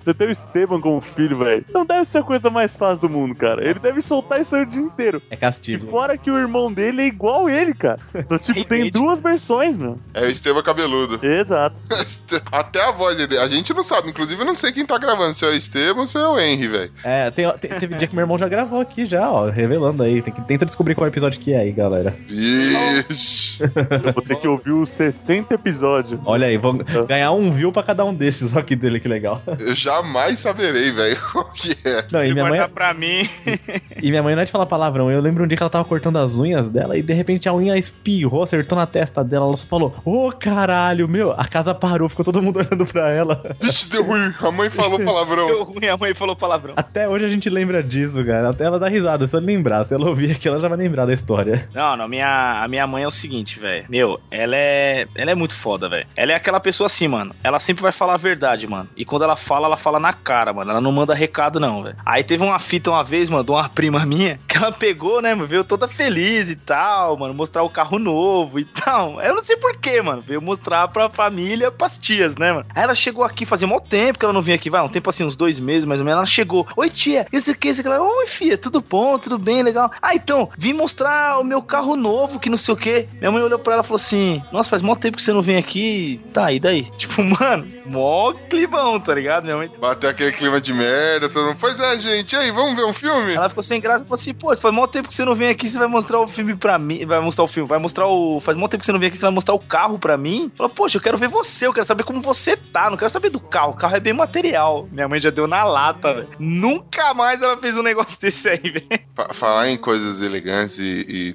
[0.06, 1.66] Você tem o Esteban como filho, velho.
[1.74, 3.68] Não deve ser a coisa mais fácil do mundo, cara.
[3.68, 5.22] Ele deve soltar isso aí o dia inteiro.
[5.32, 5.88] É E castigo.
[5.90, 7.98] fora que o irmão dele é igual ele, cara.
[8.14, 9.98] Então, tipo, tem duas versões, meu.
[10.14, 11.20] É o Esteban Cabeludo.
[11.26, 11.76] Exato.
[12.52, 13.38] Até a voz dele.
[13.40, 14.10] A gente não sabe.
[14.10, 15.34] Inclusive, eu não sei quem tá gravando.
[15.34, 16.92] Se é o Esteban ou se é o Henry, velho.
[17.04, 20.22] É, tem, tem- teve dia que meu irmão já gravou aqui já, ó, revelando aí.
[20.22, 22.14] Tem que, tenta descobrir qual episódio que é aí, galera.
[22.28, 23.64] Vixe.
[23.64, 26.20] Eu vou ter que ouvir os 60 episódios.
[26.26, 26.74] Olha aí, vou
[27.08, 28.54] ganhar um view pra cada um desses.
[28.54, 29.42] Olha que dele, que legal.
[29.74, 32.06] Já jamais saberei, velho, o que é.
[32.12, 33.30] Não, e minha mãe, pra mim.
[34.02, 35.12] e minha mãe não é de falar palavrão.
[35.12, 37.54] Eu lembro um dia que ela tava cortando as unhas dela e de repente a
[37.54, 39.46] unha espirrou, acertou na testa dela.
[39.46, 43.56] Ela só falou: Ô caralho, meu, a casa parou, ficou todo mundo olhando pra ela.
[43.62, 44.34] Vixe, deu ruim.
[44.40, 45.48] A mãe falou palavrão.
[45.48, 46.74] Deu ruim, a mãe falou palavrão.
[46.78, 48.50] Até hoje a gente lembra disso, cara.
[48.50, 49.86] Até ela dá risada, se ela lembrar.
[49.86, 51.68] Se ela ouvir aqui, ela já vai lembrar da história.
[51.74, 53.86] Não, não, minha, a minha mãe é o seguinte, velho.
[53.90, 55.08] Meu, ela é.
[55.16, 56.08] Ela é muito foda, velho.
[56.16, 57.36] Ela é aquela pessoa assim, mano.
[57.44, 58.90] Ela sempre vai falar a verdade, mano.
[58.96, 60.72] E quando ela fala, ela fala na cara, mano.
[60.72, 61.96] Ela não manda recado, não, velho.
[62.04, 65.36] Aí teve uma fita uma vez, mano, de uma prima minha, que ela pegou, né,
[65.36, 69.22] mano, veio toda feliz e tal, mano, mostrar o carro novo e tal.
[69.22, 70.22] Eu não sei porquê, mano.
[70.22, 72.66] Veio mostrar pra família, pras tias, né, mano.
[72.74, 75.08] Aí ela chegou aqui, fazia mó tempo que ela não vinha aqui, vai, um tempo
[75.08, 76.18] assim, uns dois meses mais ou menos.
[76.18, 77.90] Ela chegou, oi tia, isso aqui, isso aqui.
[77.90, 79.92] Ela, Oi, filha, tudo bom, tudo bem, legal.
[80.02, 83.08] Ah, então, vim mostrar o meu carro novo, que não sei o quê.
[83.20, 85.42] Minha mãe olhou pra ela e falou assim: Nossa, faz mó tempo que você não
[85.42, 86.20] vem aqui.
[86.34, 86.90] Tá, e daí?
[86.98, 89.44] Tipo, mano, mó climão, tá ligado?
[89.44, 89.70] Minha mãe.
[89.80, 91.58] Bateu aquele clima de merda, todo mundo.
[91.60, 93.34] Pois é, gente, e aí, vamos ver um filme?
[93.34, 95.50] Ela ficou sem graça e falou assim: Pô, faz mó tempo que você não vem
[95.50, 97.06] aqui, você vai mostrar o filme pra mim.
[97.06, 98.40] Vai mostrar o filme, vai mostrar o.
[98.40, 100.52] Faz mó tempo que você não vem aqui, você vai mostrar o carro pra mim.
[100.56, 103.30] Falou, poxa, eu quero ver você, eu quero saber como você tá, não quero saber
[103.30, 103.72] do carro.
[103.72, 104.88] O carro é bem material.
[104.92, 106.30] Minha mãe já deu na lata, velho.
[106.40, 108.86] Nunca mais ela fez um negócio desse aí, velho.
[109.16, 110.84] Fa- Falar em coisas elegantes e,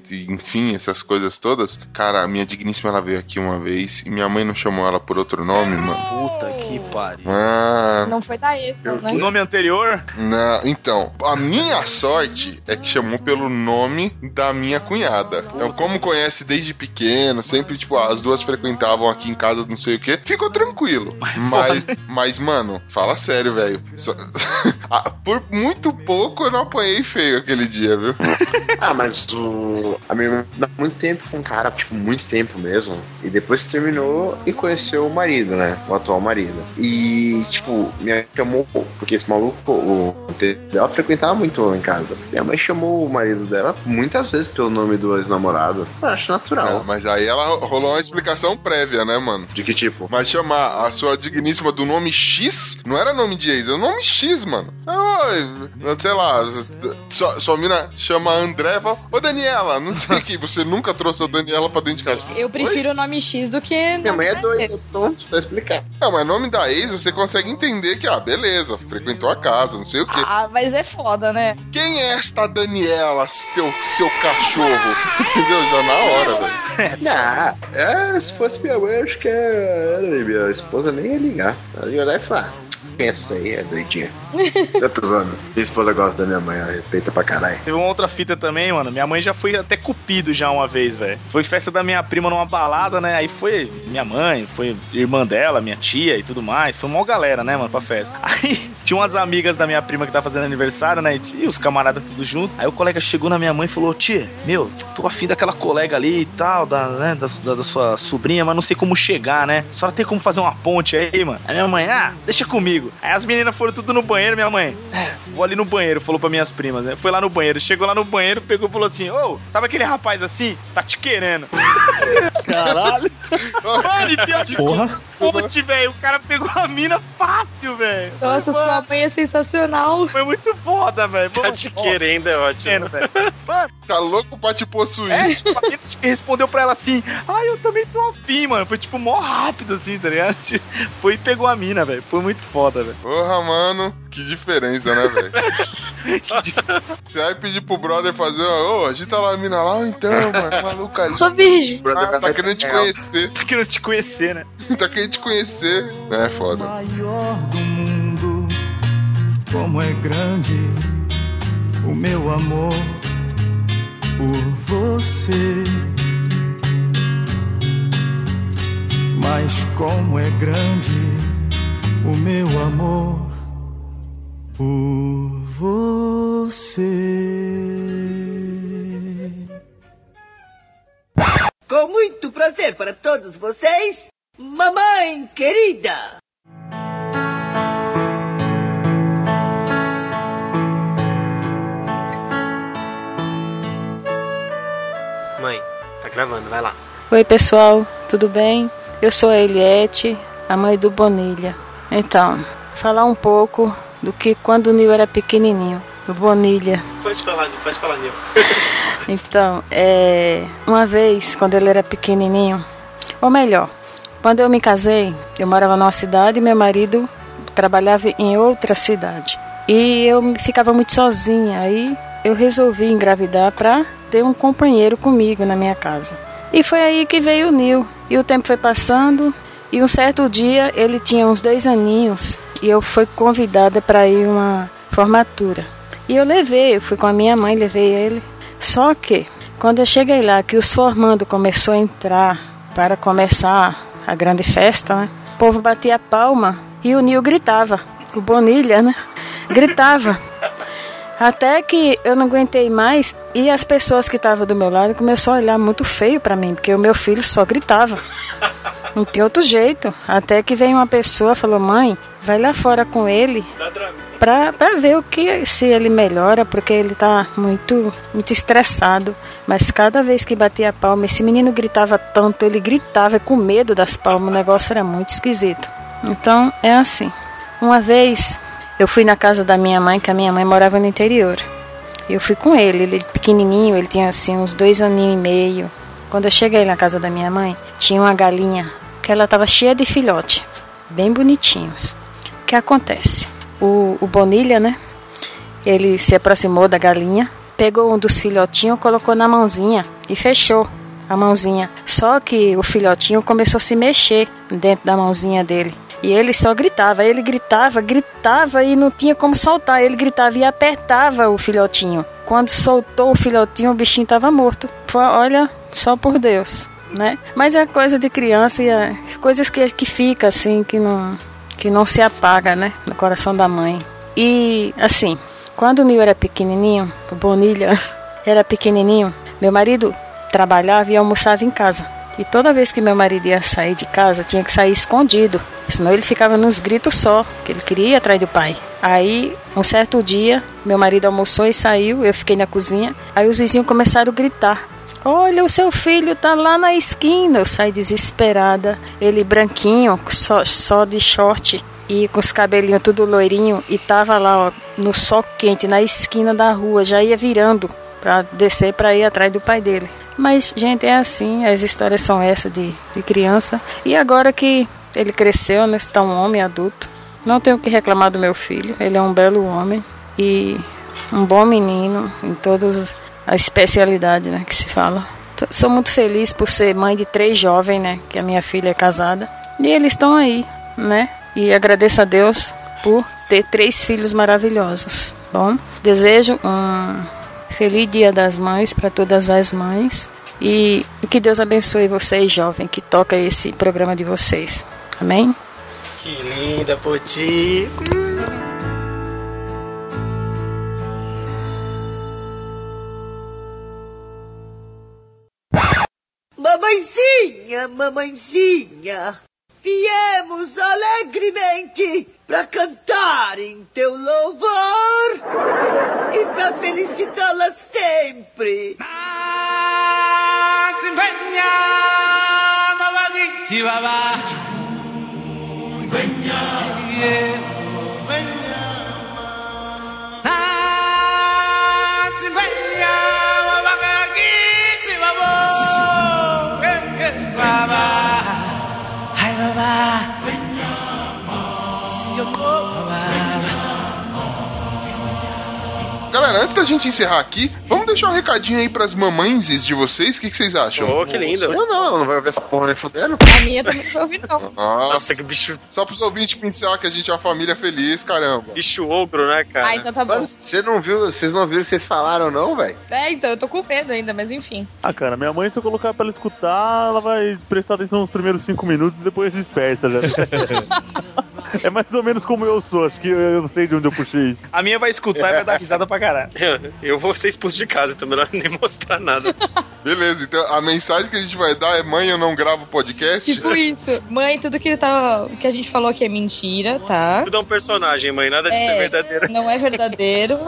[0.09, 1.79] e- e, enfim, essas coisas todas.
[1.93, 4.99] Cara, a minha digníssima ela veio aqui uma vez e minha mãe não chamou ela
[4.99, 6.29] por outro nome, mano.
[6.29, 7.25] Puta que pariu.
[7.27, 9.11] Ah, Não foi da extra, né?
[9.11, 10.01] O nome anterior?
[10.17, 15.43] Não, então, a minha sorte é que chamou pelo nome da minha cunhada.
[15.53, 19.95] Então, como conhece desde pequeno, sempre, tipo, as duas frequentavam aqui em casa, não sei
[19.95, 21.13] o que, ficou tranquilo.
[21.49, 23.81] Mas, mas, mano, fala sério, velho.
[24.93, 28.13] Ah, Por muito pouco eu não apanhei feio aquele dia, viu?
[28.77, 29.97] Ah, mas o.
[30.09, 32.99] A minha irmã dá muito tempo com um cara, tipo, muito tempo mesmo.
[33.23, 35.77] E depois terminou e conheceu o marido, né?
[35.87, 36.65] O atual marido.
[36.77, 38.67] E, tipo, minha mãe chamou,
[38.99, 40.31] porque esse maluco, o
[40.73, 42.17] ela frequentava muito lá em casa.
[42.31, 45.87] Minha mãe chamou o marido dela muitas vezes pelo nome do ex-namorado.
[46.01, 46.81] Eu acho natural.
[46.81, 49.45] É, mas aí ela rolou uma explicação prévia, né, mano?
[49.53, 50.07] De que tipo?
[50.09, 53.77] Mas chamar a sua digníssima do nome X não era nome de ex, é o
[53.77, 54.73] nome X, mano.
[54.87, 56.43] Oi, sei lá,
[57.09, 60.93] sua, sua mina chama André e fala, Ô Daniela, não sei o que, você nunca
[60.93, 62.23] trouxe a Daniela pra dentro de casa.
[62.35, 63.97] Eu prefiro o nome X do que.
[63.97, 65.83] Minha mãe é doida, pronto, pra explicar.
[65.99, 69.85] Não, mas nome da ex você consegue entender que, ah, beleza, frequentou a casa, não
[69.85, 70.19] sei o que.
[70.25, 71.55] Ah, mas é foda, né?
[71.71, 74.95] Quem é esta Daniela, teu, seu cachorro?
[75.21, 75.63] Entendeu?
[75.69, 76.61] Já na hora, velho.
[77.11, 81.57] Ah, é, se fosse minha mãe, acho que é, minha esposa nem ia ligar.
[81.77, 82.51] Ela ia olhar e falar:
[82.99, 83.53] Essa aí?
[83.53, 84.11] É doidinha.
[84.79, 85.31] Eu tô zoando.
[85.55, 87.57] Minha esposa gosta da minha mãe, ela respeita pra caralho.
[87.65, 88.91] Teve uma outra fita também, mano.
[88.91, 91.19] Minha mãe já foi até cupido já uma vez, velho.
[91.29, 93.15] Foi festa da minha prima numa balada, né?
[93.15, 96.75] Aí foi minha mãe, foi irmã dela, minha tia e tudo mais.
[96.77, 98.13] Foi uma galera, né, mano, pra festa.
[98.21, 101.19] Aí tinha umas amigas da minha prima que tá fazendo aniversário, né?
[101.33, 102.53] E os camaradas tudo junto.
[102.57, 105.95] Aí o colega chegou na minha mãe e falou: Tia, meu, tô afim daquela colega
[105.97, 109.45] ali e tal, da, né, da, da- da sua sobrinha, mas não sei como chegar,
[109.45, 109.65] né?
[109.69, 111.39] Só tem como fazer uma ponte aí, mano.
[111.45, 112.80] Aí minha mãe, ah, deixa comigo.
[113.01, 114.75] Aí as meninas foram tudo no banheiro, minha mãe.
[114.93, 116.95] "É, Vou ali no banheiro, falou pra minhas primas, né?
[116.95, 119.83] Foi lá no banheiro, chegou lá no banheiro, pegou e falou assim: Ô, sabe aquele
[119.83, 120.57] rapaz assim?
[120.73, 121.47] Tá te querendo.
[122.45, 123.11] Caralho.
[123.63, 124.89] Mano, e pior de Porra.
[125.17, 125.91] ponte, velho.
[125.91, 128.11] O cara pegou a mina fácil, velho.
[128.21, 130.07] Nossa, Foi, sua mãe é sensacional.
[130.09, 131.29] Foi muito foda, velho.
[131.29, 132.87] Tá te querendo, é ótimo.
[132.87, 133.09] velho.
[133.47, 135.11] Mano, Tá louco pra te possuir.
[135.11, 138.65] é, tipo, a mina respondeu pra ela assim: Ah, eu também tô afim, mano.
[138.65, 140.35] Foi tipo mó rápido, assim, tá ligado?
[141.01, 142.01] Foi e pegou a mina, velho.
[142.09, 142.95] Foi muito foda, velho.
[143.01, 145.31] Porra, mano, que diferença, né, velho?
[147.05, 148.71] Você vai pedir pro brother fazer uma.
[148.71, 150.63] Ô, agita lá a mina lá, então, mano.
[150.63, 151.13] Maluco ali.
[151.15, 151.81] Sou virgem.
[151.95, 153.31] Ah, tá querendo te conhecer.
[153.31, 154.45] Tá querendo te conhecer, né?
[154.77, 155.93] tá querendo te conhecer.
[156.11, 156.63] É foda.
[156.63, 158.47] maior do mundo,
[159.51, 160.57] como é grande
[161.85, 162.73] o meu amor
[164.17, 165.63] por você.
[169.19, 171.40] Mas como é grande
[172.05, 173.31] o meu amor
[174.57, 174.65] por
[175.59, 176.81] você.
[181.69, 184.07] Com muito prazer para todos vocês,
[184.37, 186.17] mamãe querida.
[195.39, 195.59] Mãe,
[196.01, 196.75] tá gravando, vai lá.
[197.11, 198.69] Oi, pessoal, tudo bem?
[199.01, 200.17] Eu sou a Eliette,
[200.49, 201.55] a mãe do Bonilha.
[201.91, 202.39] Então,
[202.73, 206.81] falar um pouco do que quando o Nil era pequenininho, o Bonilha.
[207.03, 208.11] Pode falar, pode falar, Nil.
[209.07, 212.63] Então, é, uma vez, quando ele era pequenininho,
[213.19, 213.67] ou melhor,
[214.21, 217.09] quando eu me casei, eu morava numa cidade e meu marido
[217.55, 219.37] trabalhava em outra cidade.
[219.67, 221.59] E eu ficava muito sozinha.
[221.59, 226.17] Aí eu resolvi engravidar para ter um companheiro comigo na minha casa.
[226.53, 227.87] E foi aí que veio o Nil.
[228.09, 229.33] E o tempo foi passando.
[229.71, 234.27] E um certo dia ele tinha uns dois aninhos e eu fui convidada para ir
[234.27, 235.65] uma formatura.
[236.09, 238.21] E eu levei, eu fui com a minha mãe, levei ele.
[238.59, 239.25] Só que
[239.57, 242.39] quando eu cheguei lá, que os formando começou a entrar
[242.75, 245.09] para começar a grande festa, né?
[245.35, 247.79] O povo batia palma e o Nil gritava,
[248.13, 248.93] o Bonilha, né?
[249.49, 250.19] Gritava.
[251.19, 255.37] Até que eu não aguentei mais e as pessoas que estavam do meu lado começaram
[255.37, 257.97] a olhar muito feio para mim, porque o meu filho só gritava.
[258.95, 259.93] Não tem outro jeito.
[260.07, 263.45] Até que veio uma pessoa e falou: Mãe, vai lá fora com ele
[264.21, 269.15] pra, pra ver o que se ele melhora, porque ele tá muito, muito estressado.
[269.47, 273.73] Mas cada vez que batia a palma, esse menino gritava tanto, ele gritava com medo
[273.73, 275.67] das palmas, o negócio era muito esquisito.
[276.07, 277.11] Então é assim.
[277.59, 278.39] Uma vez
[278.77, 281.37] eu fui na casa da minha mãe, que a minha mãe morava no interior.
[282.07, 285.71] Eu fui com ele, ele pequenininho, ele tinha assim uns dois aninhos e meio.
[286.11, 288.69] Quando eu cheguei na casa da minha mãe, tinha uma galinha
[289.01, 290.45] que ela estava cheia de filhote,
[290.89, 291.95] bem bonitinhos.
[292.43, 293.29] O que acontece?
[293.61, 294.75] O, o Bonilha, né?
[295.65, 300.67] Ele se aproximou da galinha, pegou um dos filhotinhos, colocou na mãozinha e fechou
[301.07, 301.71] a mãozinha.
[301.85, 305.73] Só que o filhotinho começou a se mexer dentro da mãozinha dele.
[306.03, 309.81] E ele só gritava, ele gritava, gritava e não tinha como soltar.
[309.81, 312.03] Ele gritava e apertava o filhotinho.
[312.31, 314.69] Quando soltou o filhotinho, o bichinho estava morto.
[314.87, 317.17] Foi, olha, só por Deus, né?
[317.35, 321.17] Mas é coisa de criança e é coisas que, que fica assim, que não,
[321.57, 322.71] que não se apaga, né?
[322.87, 323.85] No coração da mãe.
[324.15, 325.19] E assim,
[325.57, 327.77] quando o Nil era pequenininho, o Bonilha
[328.25, 329.93] era pequenininho, meu marido
[330.31, 331.85] trabalhava e almoçava em casa.
[332.21, 335.91] E toda vez que meu marido ia sair de casa, tinha que sair escondido, senão
[335.91, 338.55] ele ficava nos gritos só, que ele queria ir atrás do pai.
[338.79, 342.95] Aí, um certo dia, meu marido almoçou e saiu, eu fiquei na cozinha.
[343.15, 344.69] Aí os vizinhos começaram a gritar:
[345.03, 347.39] Olha, o seu filho tá lá na esquina.
[347.39, 348.77] Eu saí desesperada.
[349.01, 354.47] Ele branquinho, só, só de short e com os cabelinhos tudo loirinho e tava lá
[354.47, 357.67] ó, no sol quente na esquina da rua, já ia virando
[358.01, 359.87] para descer para ir atrás do pai dele.
[360.17, 363.61] Mas, gente, é assim, as histórias são essas de, de criança.
[363.85, 366.89] E agora que ele cresceu, né, está um homem adulto,
[367.25, 368.75] não tenho que reclamar do meu filho.
[368.79, 369.83] Ele é um belo homem
[370.17, 370.59] e
[371.13, 372.95] um bom menino em todas
[373.25, 375.05] a especialidade, né, que se fala.
[375.49, 378.73] Sou muito feliz por ser mãe de três jovens, né, que a minha filha é
[378.73, 379.29] casada.
[379.59, 380.45] E eles estão aí,
[380.77, 381.09] né?
[381.35, 382.53] E agradeço a Deus
[382.83, 385.15] por ter três filhos maravilhosos.
[385.31, 387.20] Bom, desejo um
[387.61, 390.09] feliz Dia das Mães para todas as mães
[390.41, 394.65] e que Deus abençoe vocês, jovem, que toca esse programa de vocês.
[394.99, 395.35] Amém?
[396.01, 397.69] Que linda, Poti.
[406.35, 409.19] Mamãezinha, mamãezinha,
[409.63, 415.19] viemos alegremente para cantar em teu louvor
[416.13, 418.77] e para felicitá-la sempre.
[439.61, 440.20] Bye.
[446.11, 450.17] Galera, antes da gente encerrar aqui, vamos deixar um recadinho aí pras mamães de vocês.
[450.17, 451.01] O que, que vocês acham?
[451.01, 451.45] Oh, que lindo.
[451.45, 453.17] Eu não, ela não vai ouvir essa porra nem fudendo.
[453.37, 454.51] A minha também não foi ouvir, não.
[454.51, 455.57] Nossa, que bicho.
[455.69, 458.43] Só pros ouvintes pensar que a gente é uma família feliz, caramba.
[458.53, 459.67] Bicho ogro, né, cara?
[459.67, 460.25] Ah, então tá bom.
[460.25, 462.75] Você não viu, vocês não viram o que vocês falaram, não, velho?
[462.89, 464.67] É, então, eu tô com medo ainda, mas enfim.
[464.83, 468.09] Ah, cara, minha mãe, se eu colocar pra ela escutar, ela vai prestar atenção nos
[468.09, 470.01] primeiros cinco minutos e depois desperta, né?
[471.63, 473.91] é mais ou menos como eu sou, acho que eu, eu sei de onde eu
[473.91, 474.45] puxei isso.
[474.51, 476.31] A minha vai escutar e vai dar risada pra caralho.
[476.81, 479.35] Eu vou ser expulso de casa, então melhor nem mostrar nada.
[479.83, 483.31] Beleza, então a mensagem que a gente vai dar é: mãe, eu não gravo podcast.
[483.31, 484.03] Tipo isso.
[484.09, 487.23] Mãe, tudo que, tá, que a gente falou aqui é mentira, tá?
[487.23, 489.31] Tudo é um personagem, mãe, nada de ser verdadeiro.
[489.31, 490.39] Não é verdadeiro.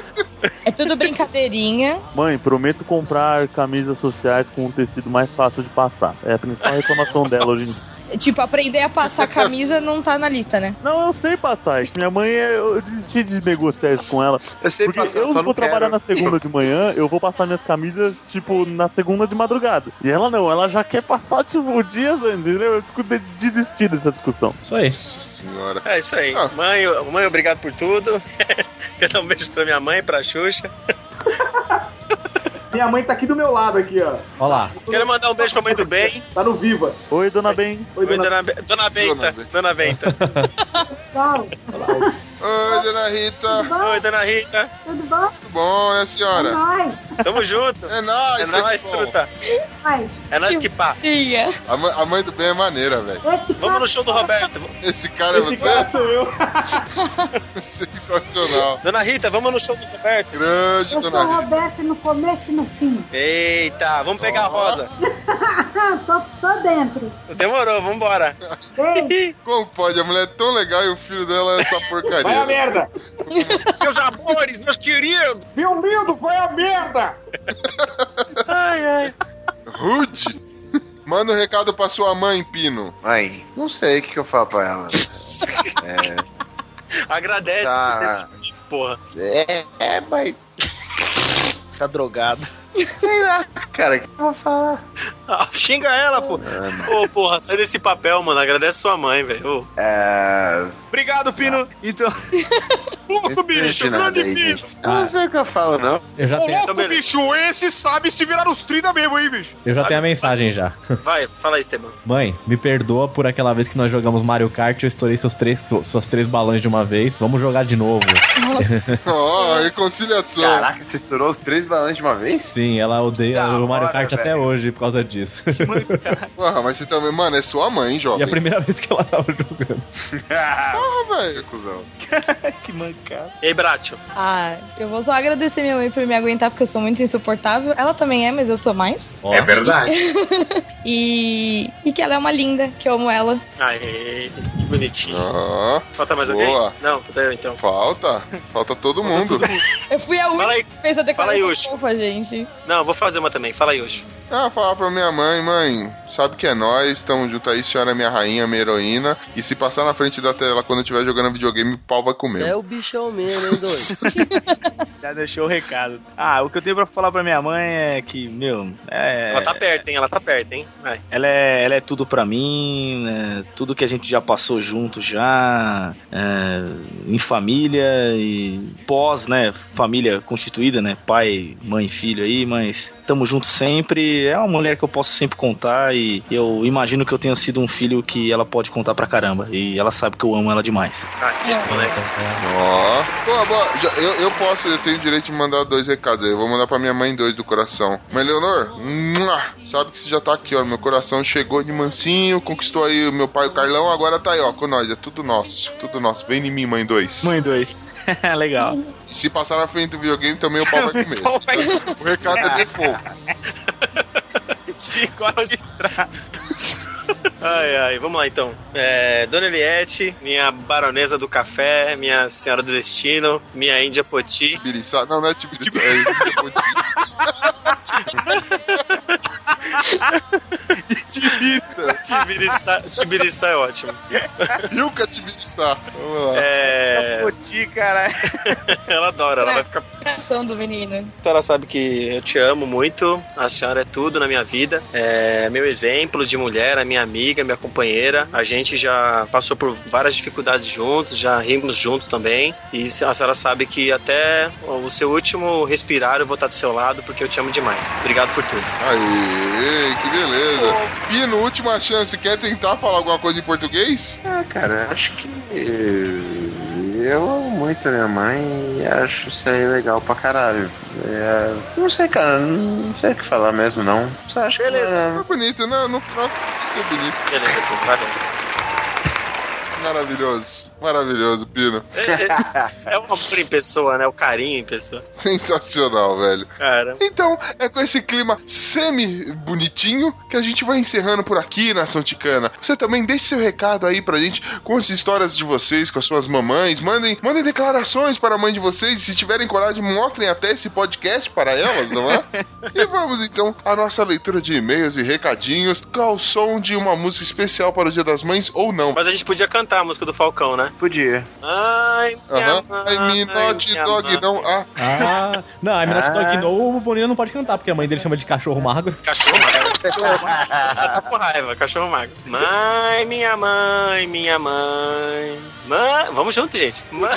[0.64, 1.98] é tudo brincadeirinha.
[2.14, 6.14] Mãe, prometo comprar camisas sociais com um tecido mais fácil de passar.
[6.24, 7.93] É a principal reclamação dela hoje em dia.
[8.18, 10.74] Tipo, aprender a passar camisa não tá na lista, né?
[10.82, 11.84] Não, eu sei passar.
[11.84, 14.40] é Minha mãe, eu desisti de negociar isso com ela.
[14.62, 15.92] Eu sei porque passar, eu só vou não trabalhar quero.
[15.92, 19.90] na segunda de manhã, eu vou passar minhas camisas, tipo, na segunda de madrugada.
[20.02, 22.74] E ela não, ela já quer passar, tipo, dias antes, entendeu?
[22.74, 22.84] Eu
[23.40, 24.52] desisti dessa discussão.
[24.62, 24.92] Isso aí.
[24.92, 25.82] Senhora.
[25.84, 26.34] É isso aí.
[26.56, 28.20] Mãe, mãe, obrigado por tudo.
[28.98, 30.70] Quero dar um beijo pra minha mãe, pra Xuxa.
[32.74, 34.16] Minha mãe tá aqui do meu lado, aqui, ó.
[34.38, 34.70] Olha lá.
[34.90, 36.22] Quero mandar um beijo pra mãe do bem.
[36.34, 36.92] Tá no Viva.
[37.10, 37.86] Oi, dona Ben.
[37.96, 39.34] Oi, Oi, dona, Be- dona Benta.
[39.52, 40.14] Dona Benta.
[41.12, 41.46] Tchau.
[42.46, 43.48] Oi, dona Rita.
[43.90, 44.70] Oi, dona Rita.
[44.86, 45.28] Tudo bom?
[45.40, 46.48] Tudo bom, é a senhora?
[46.50, 46.94] É nóis.
[47.24, 47.86] Tamo junto.
[47.86, 49.28] É nóis, É nóis, truta.
[50.30, 50.94] É nóis que pá.
[51.66, 53.22] A mãe, a mãe do bem é maneira, velho.
[53.42, 54.60] esse Vamos no show do Roberto.
[54.82, 55.64] Esse cara é Esse você?
[55.64, 56.28] cara sou eu.
[57.62, 58.78] Sensacional.
[58.82, 60.32] Dona Rita, vamos no show do Roberto.
[60.32, 61.40] Grande, eu sou dona o Rita.
[61.42, 63.02] Roberto no começo e no fim.
[63.10, 64.86] Eita, vamos pegar a rosa.
[66.06, 67.10] tô, tô dentro.
[67.36, 68.36] Demorou, vambora.
[68.76, 69.98] Ei, Como pode?
[69.98, 72.33] A mulher é tão legal e o filho dela é essa porcaria.
[72.34, 72.90] Vai a merda.
[73.80, 75.46] Meus amores, meus queridos.
[75.56, 77.16] Meu lindo, foi a merda.
[78.48, 79.14] Ai, ai.
[79.66, 80.42] Rude.
[81.06, 82.94] Manda um recado pra sua mãe, Pino.
[83.02, 84.88] Mãe, não sei o que, que eu falo pra ela.
[85.84, 87.98] É, Agradece Tá.
[87.98, 88.98] por ter vencido, porra.
[89.18, 90.46] é, é, mas.
[91.78, 92.46] Tá drogado.
[92.94, 94.82] Sei lá, cara, o que eu vou falar?
[95.28, 96.40] Ah, xinga ela, pô.
[96.92, 98.40] Ô, porra, sai desse papel, mano.
[98.40, 99.66] Agradece sua mãe, velho.
[99.76, 100.64] É.
[100.88, 101.66] Obrigado, Pino.
[101.82, 102.12] Então.
[103.08, 104.64] Louco, bicho, grande aí, bicho.
[104.64, 104.66] bicho.
[104.82, 106.00] Eu Não sei o que eu falo, não.
[106.16, 109.54] Eu já Ô, tenho, louco, bicho, esse sabe se virar os 30 mesmo, hein, bicho?
[109.64, 110.72] eu já tenho a mensagem já.
[111.02, 111.90] Vai, fala aí, Esteban.
[112.04, 115.34] Mãe, me perdoa por aquela vez que nós jogamos Mario Kart e eu estourei seus
[115.34, 117.16] três, su- suas três balões de uma vez.
[117.16, 118.06] Vamos jogar de novo.
[119.06, 120.42] Ó, reconciliação.
[120.42, 122.42] Caraca, você estourou os três balões de uma vez?
[122.42, 124.40] Sim, ela odeia Da o Mario hora, Kart até velho.
[124.42, 125.42] hoje por causa disso.
[126.36, 128.24] Porra, mas você também, mano, é sua mãe, e jovem.
[128.24, 129.82] a primeira vez que ela tava jogando.
[130.28, 131.44] Porra, velho.
[131.44, 131.82] Cusão.
[132.64, 133.30] que mancada.
[133.42, 133.98] E aí, Bratio?
[134.16, 137.74] Ah, eu vou só agradecer minha mãe por me aguentar, porque eu sou muito insuportável.
[137.76, 139.02] Ela também é, mas eu sou mais.
[139.22, 139.92] Ó, É verdade.
[140.84, 143.38] E, e que ela é uma linda, que eu amo ela.
[143.58, 145.16] Aê, que bonitinho.
[145.18, 146.42] Ó, Falta mais boa.
[146.66, 146.72] alguém?
[146.82, 147.56] Não, eu então.
[147.56, 148.22] falta.
[148.52, 149.38] Falta todo mundo.
[149.90, 150.64] Eu fui a única Fala aí.
[150.64, 152.46] que fez a Fala aí, declaração fofa, gente.
[152.66, 153.52] Não, eu vou fazer uma também.
[153.52, 154.04] Fala aí hoje.
[154.30, 157.94] Ah, falar pra minha mãe, mãe, sabe que é nós, tamo junto aí, senhora é
[157.94, 159.16] minha rainha, minha heroína.
[159.36, 162.14] E se passar na frente da tela quando eu estiver jogando videogame, o pau vai
[162.14, 162.54] comer.
[162.56, 164.88] o bichão mesmo, hein, doido?
[165.02, 166.00] Já deixou o recado.
[166.16, 169.32] Ah, o que eu tenho pra falar pra minha mãe é que, meu, é.
[169.32, 169.96] Ela tá perto, hein?
[169.96, 170.66] Ela tá perto, hein?
[170.82, 170.98] Vai.
[171.10, 175.02] Ela é, ela é tudo pra mim, é tudo que a gente já passou junto
[175.02, 176.62] já, é,
[177.06, 183.46] em família e pós, né, família constituída, né, pai, mãe, filho aí, mas tamo junto
[183.46, 184.26] sempre.
[184.26, 187.60] É uma mulher que eu posso sempre contar e eu imagino que eu tenha sido
[187.60, 190.62] um filho que ela pode contar pra caramba e ela sabe que eu amo ela
[190.62, 191.06] demais.
[191.20, 191.94] Ah, que moleque.
[192.56, 193.02] Ó.
[193.26, 193.68] Boa, boa.
[193.82, 196.30] Já- eu, eu posso, eu tenho direito de mandar dois recados aí.
[196.30, 197.98] Eu vou mandar pra minha mãe dois do coração.
[198.12, 198.70] Mas, Leonor,
[199.64, 200.64] sabe que você já tá aqui, ó.
[200.64, 204.40] Meu coração chegou de mansinho, conquistou aí o meu pai, o Carlão, agora tá aí,
[204.40, 204.90] ó, com nós.
[204.90, 206.24] É tudo nosso, tudo nosso.
[206.26, 207.22] Vem em mim, mãe dois.
[207.24, 207.94] Mãe dois.
[208.36, 208.78] Legal.
[209.14, 211.22] Se passar na frente do videogame, também o pau vai comer.
[212.00, 212.98] O recado é de fogo.
[214.76, 215.62] Chicote de
[217.40, 218.52] Ai, ai, vamos lá então.
[218.74, 224.48] É, Dona Eliette, minha baronesa do café, minha senhora do destino, minha índia poti.
[224.58, 225.06] Tibiriçá.
[225.06, 226.04] Não, não é Tibiriçá, é
[231.10, 231.94] Tibiriçá.
[232.02, 233.92] Tibiriçá, Tibiriçá é ótimo.
[234.72, 235.78] Yuka Tibiriçá.
[235.92, 236.32] Vamos lá.
[236.36, 238.10] É, Poti, cara.
[238.86, 239.82] ela adora, ela vai ficar.
[239.82, 240.96] Coração do menino.
[241.20, 244.82] A senhora sabe que eu te amo muito, a senhora é tudo na minha vida,
[244.92, 248.28] é meu exemplo de mulher, a minha amiga, minha companheira.
[248.32, 252.54] A gente já passou por várias dificuldades juntos, já rimos juntos também.
[252.72, 256.72] E a senhora sabe que até o seu último respirar eu vou estar do seu
[256.72, 257.92] lado porque eu te amo demais.
[258.00, 258.62] Obrigado por tudo.
[259.14, 260.74] Aê, que beleza.
[261.08, 264.18] Pino, última chance, quer tentar falar alguma coisa em português?
[264.24, 265.28] Ah, cara, acho que.
[267.04, 270.70] Eu amo muito a minha mãe e acho isso aí legal pra caralho.
[271.06, 274.08] É, não sei, cara, não sei o que falar mesmo, não.
[274.28, 275.12] Só acho Beleza.
[275.12, 275.20] que.
[275.20, 275.86] É bonito, né?
[275.88, 277.14] No final vai ser bonito.
[277.30, 278.33] Beleza, pô, valeu.
[279.84, 281.82] Maravilhoso, maravilhoso, Pino.
[281.94, 284.06] É, é um amor em pessoa, né?
[284.06, 285.04] O carinho em pessoa.
[285.12, 286.46] Sensacional, velho.
[286.58, 286.96] Cara.
[287.02, 292.50] Então, é com esse clima semi-bonitinho que a gente vai encerrando por aqui, Nação Ticana.
[292.62, 296.26] Você também deixe seu recado aí pra gente, conte histórias de vocês com as suas
[296.26, 300.52] mamães, mandem, mandem declarações para a mãe de vocês, e se tiverem coragem, mostrem até
[300.52, 302.24] esse podcast para elas, não é?
[302.74, 307.22] e vamos então à nossa leitura de e-mails e recadinhos, ao som de uma música
[307.22, 308.94] especial para o Dia das Mães ou não.
[308.94, 310.70] Mas a gente podia cantar a música do Falcão, né?
[310.78, 311.26] Podia.
[311.42, 312.64] Ai, minha Aham.
[312.68, 312.98] mãe.
[312.98, 314.18] Ai, me not minha dog, mãe.
[314.20, 314.42] não.
[314.46, 316.10] Ah, Ah, não, a Minot Ah.
[316.10, 318.94] Dog No, o Bonilha não pode cantar, porque a mãe dele chama de cachorro magro.
[319.02, 319.78] Cachorro magro.
[319.80, 320.48] Cachorro magro.
[320.48, 322.10] Tá com raiva, cachorro magro.
[322.26, 325.38] Mãe, minha mãe, minha mãe.
[325.66, 326.06] Mãe.
[326.12, 326.82] Vamos junto, gente.
[326.92, 327.10] Mãe.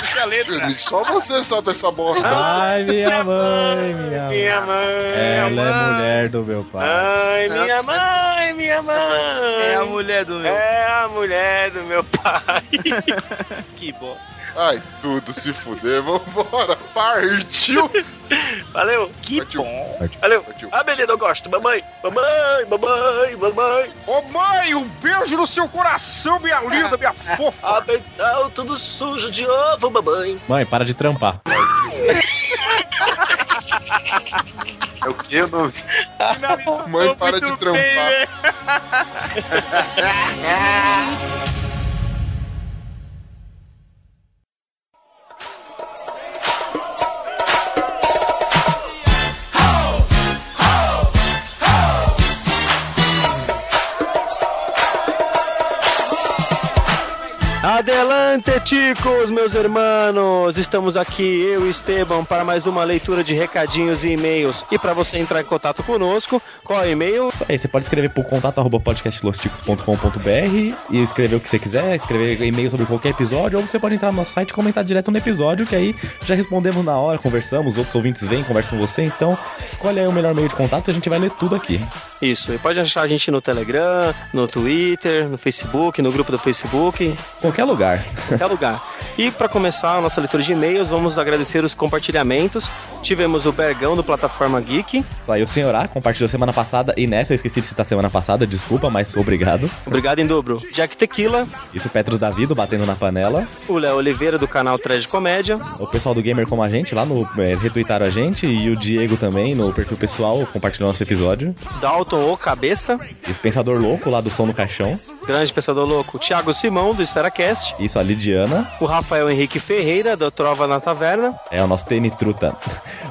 [0.78, 2.26] só você sabe essa bosta.
[2.26, 4.28] Ai, minha mãe, minha mãe.
[4.38, 5.14] Minha mãe.
[5.38, 6.86] Ela é mulher do meu pai.
[6.88, 8.96] Ai, minha mãe, minha mãe.
[9.64, 10.46] É a mulher do meu.
[10.50, 12.42] É a mulher do meu pai.
[13.76, 14.16] Que bom.
[14.56, 16.74] Ai, tudo se fuder, vambora.
[16.92, 17.88] Partiu.
[18.72, 19.10] Valeu.
[19.22, 19.62] Que Partiu.
[19.62, 20.08] bom.
[20.20, 20.44] Valeu.
[20.72, 21.48] Ah, beleza, eu gosto.
[21.50, 23.92] Mamãe, mamãe, mamãe, mamãe.
[24.06, 27.78] Ô mãe, um beijo no seu coração, minha linda, minha fofa.
[27.78, 30.40] Apertão, tudo sujo de ovo, mamãe.
[30.48, 31.40] Mãe, para de trampar.
[35.04, 35.82] É o que eu não vi.
[36.88, 38.28] Mãe, para de trampar.
[57.78, 60.58] Adelante, chicos, meus hermanos!
[60.58, 64.64] Estamos aqui, eu e Esteban, para mais uma leitura de recadinhos e e-mails.
[64.68, 67.28] E para você entrar em contato conosco, qual é o e-mail?
[67.28, 71.94] Isso aí, você pode escrever por contato arroba podcastlosticos.com.br e escrever o que você quiser,
[71.94, 75.12] escrever e-mail sobre qualquer episódio, ou você pode entrar no nosso site e comentar direto
[75.12, 75.94] no episódio, que aí
[76.26, 80.12] já respondemos na hora, conversamos, outros ouvintes vêm, conversam com você, então escolhe aí o
[80.12, 81.80] melhor meio de contato e a gente vai ler tudo aqui.
[82.20, 86.40] Isso, e pode achar a gente no Telegram, no Twitter, no Facebook, no grupo do
[86.40, 88.04] Facebook, Qualquer lugar.
[88.26, 88.82] qualquer lugar.
[89.16, 92.70] E para começar a nossa leitura de e-mails, vamos agradecer os compartilhamentos.
[93.02, 95.04] Tivemos o Bergão do Plataforma Geek.
[95.20, 98.08] Só aí o senhor A compartilhou semana passada e nessa eu esqueci de citar semana
[98.10, 99.68] passada, desculpa, mas obrigado.
[99.86, 100.58] Obrigado em dobro.
[100.72, 103.46] Jack Tequila, Isso, Petros Davido batendo na panela.
[103.68, 107.04] o Léo Oliveira do canal Trash Comédia, O pessoal do Gamer Como a Gente lá
[107.04, 107.28] no.
[107.38, 111.54] É, retweetaram a gente e o Diego também no perfil pessoal compartilhou nosso episódio.
[111.80, 114.98] Dalton O Cabeça, E o Pensador Louco lá do Som no Caixão.
[115.26, 118.66] grande pensador louco, Thiago Simão do EsferaCast, Isso, a Lidiana.
[118.80, 122.56] o Rafael Henrique Ferreira do Trova na Taverna É o nosso TN Truta.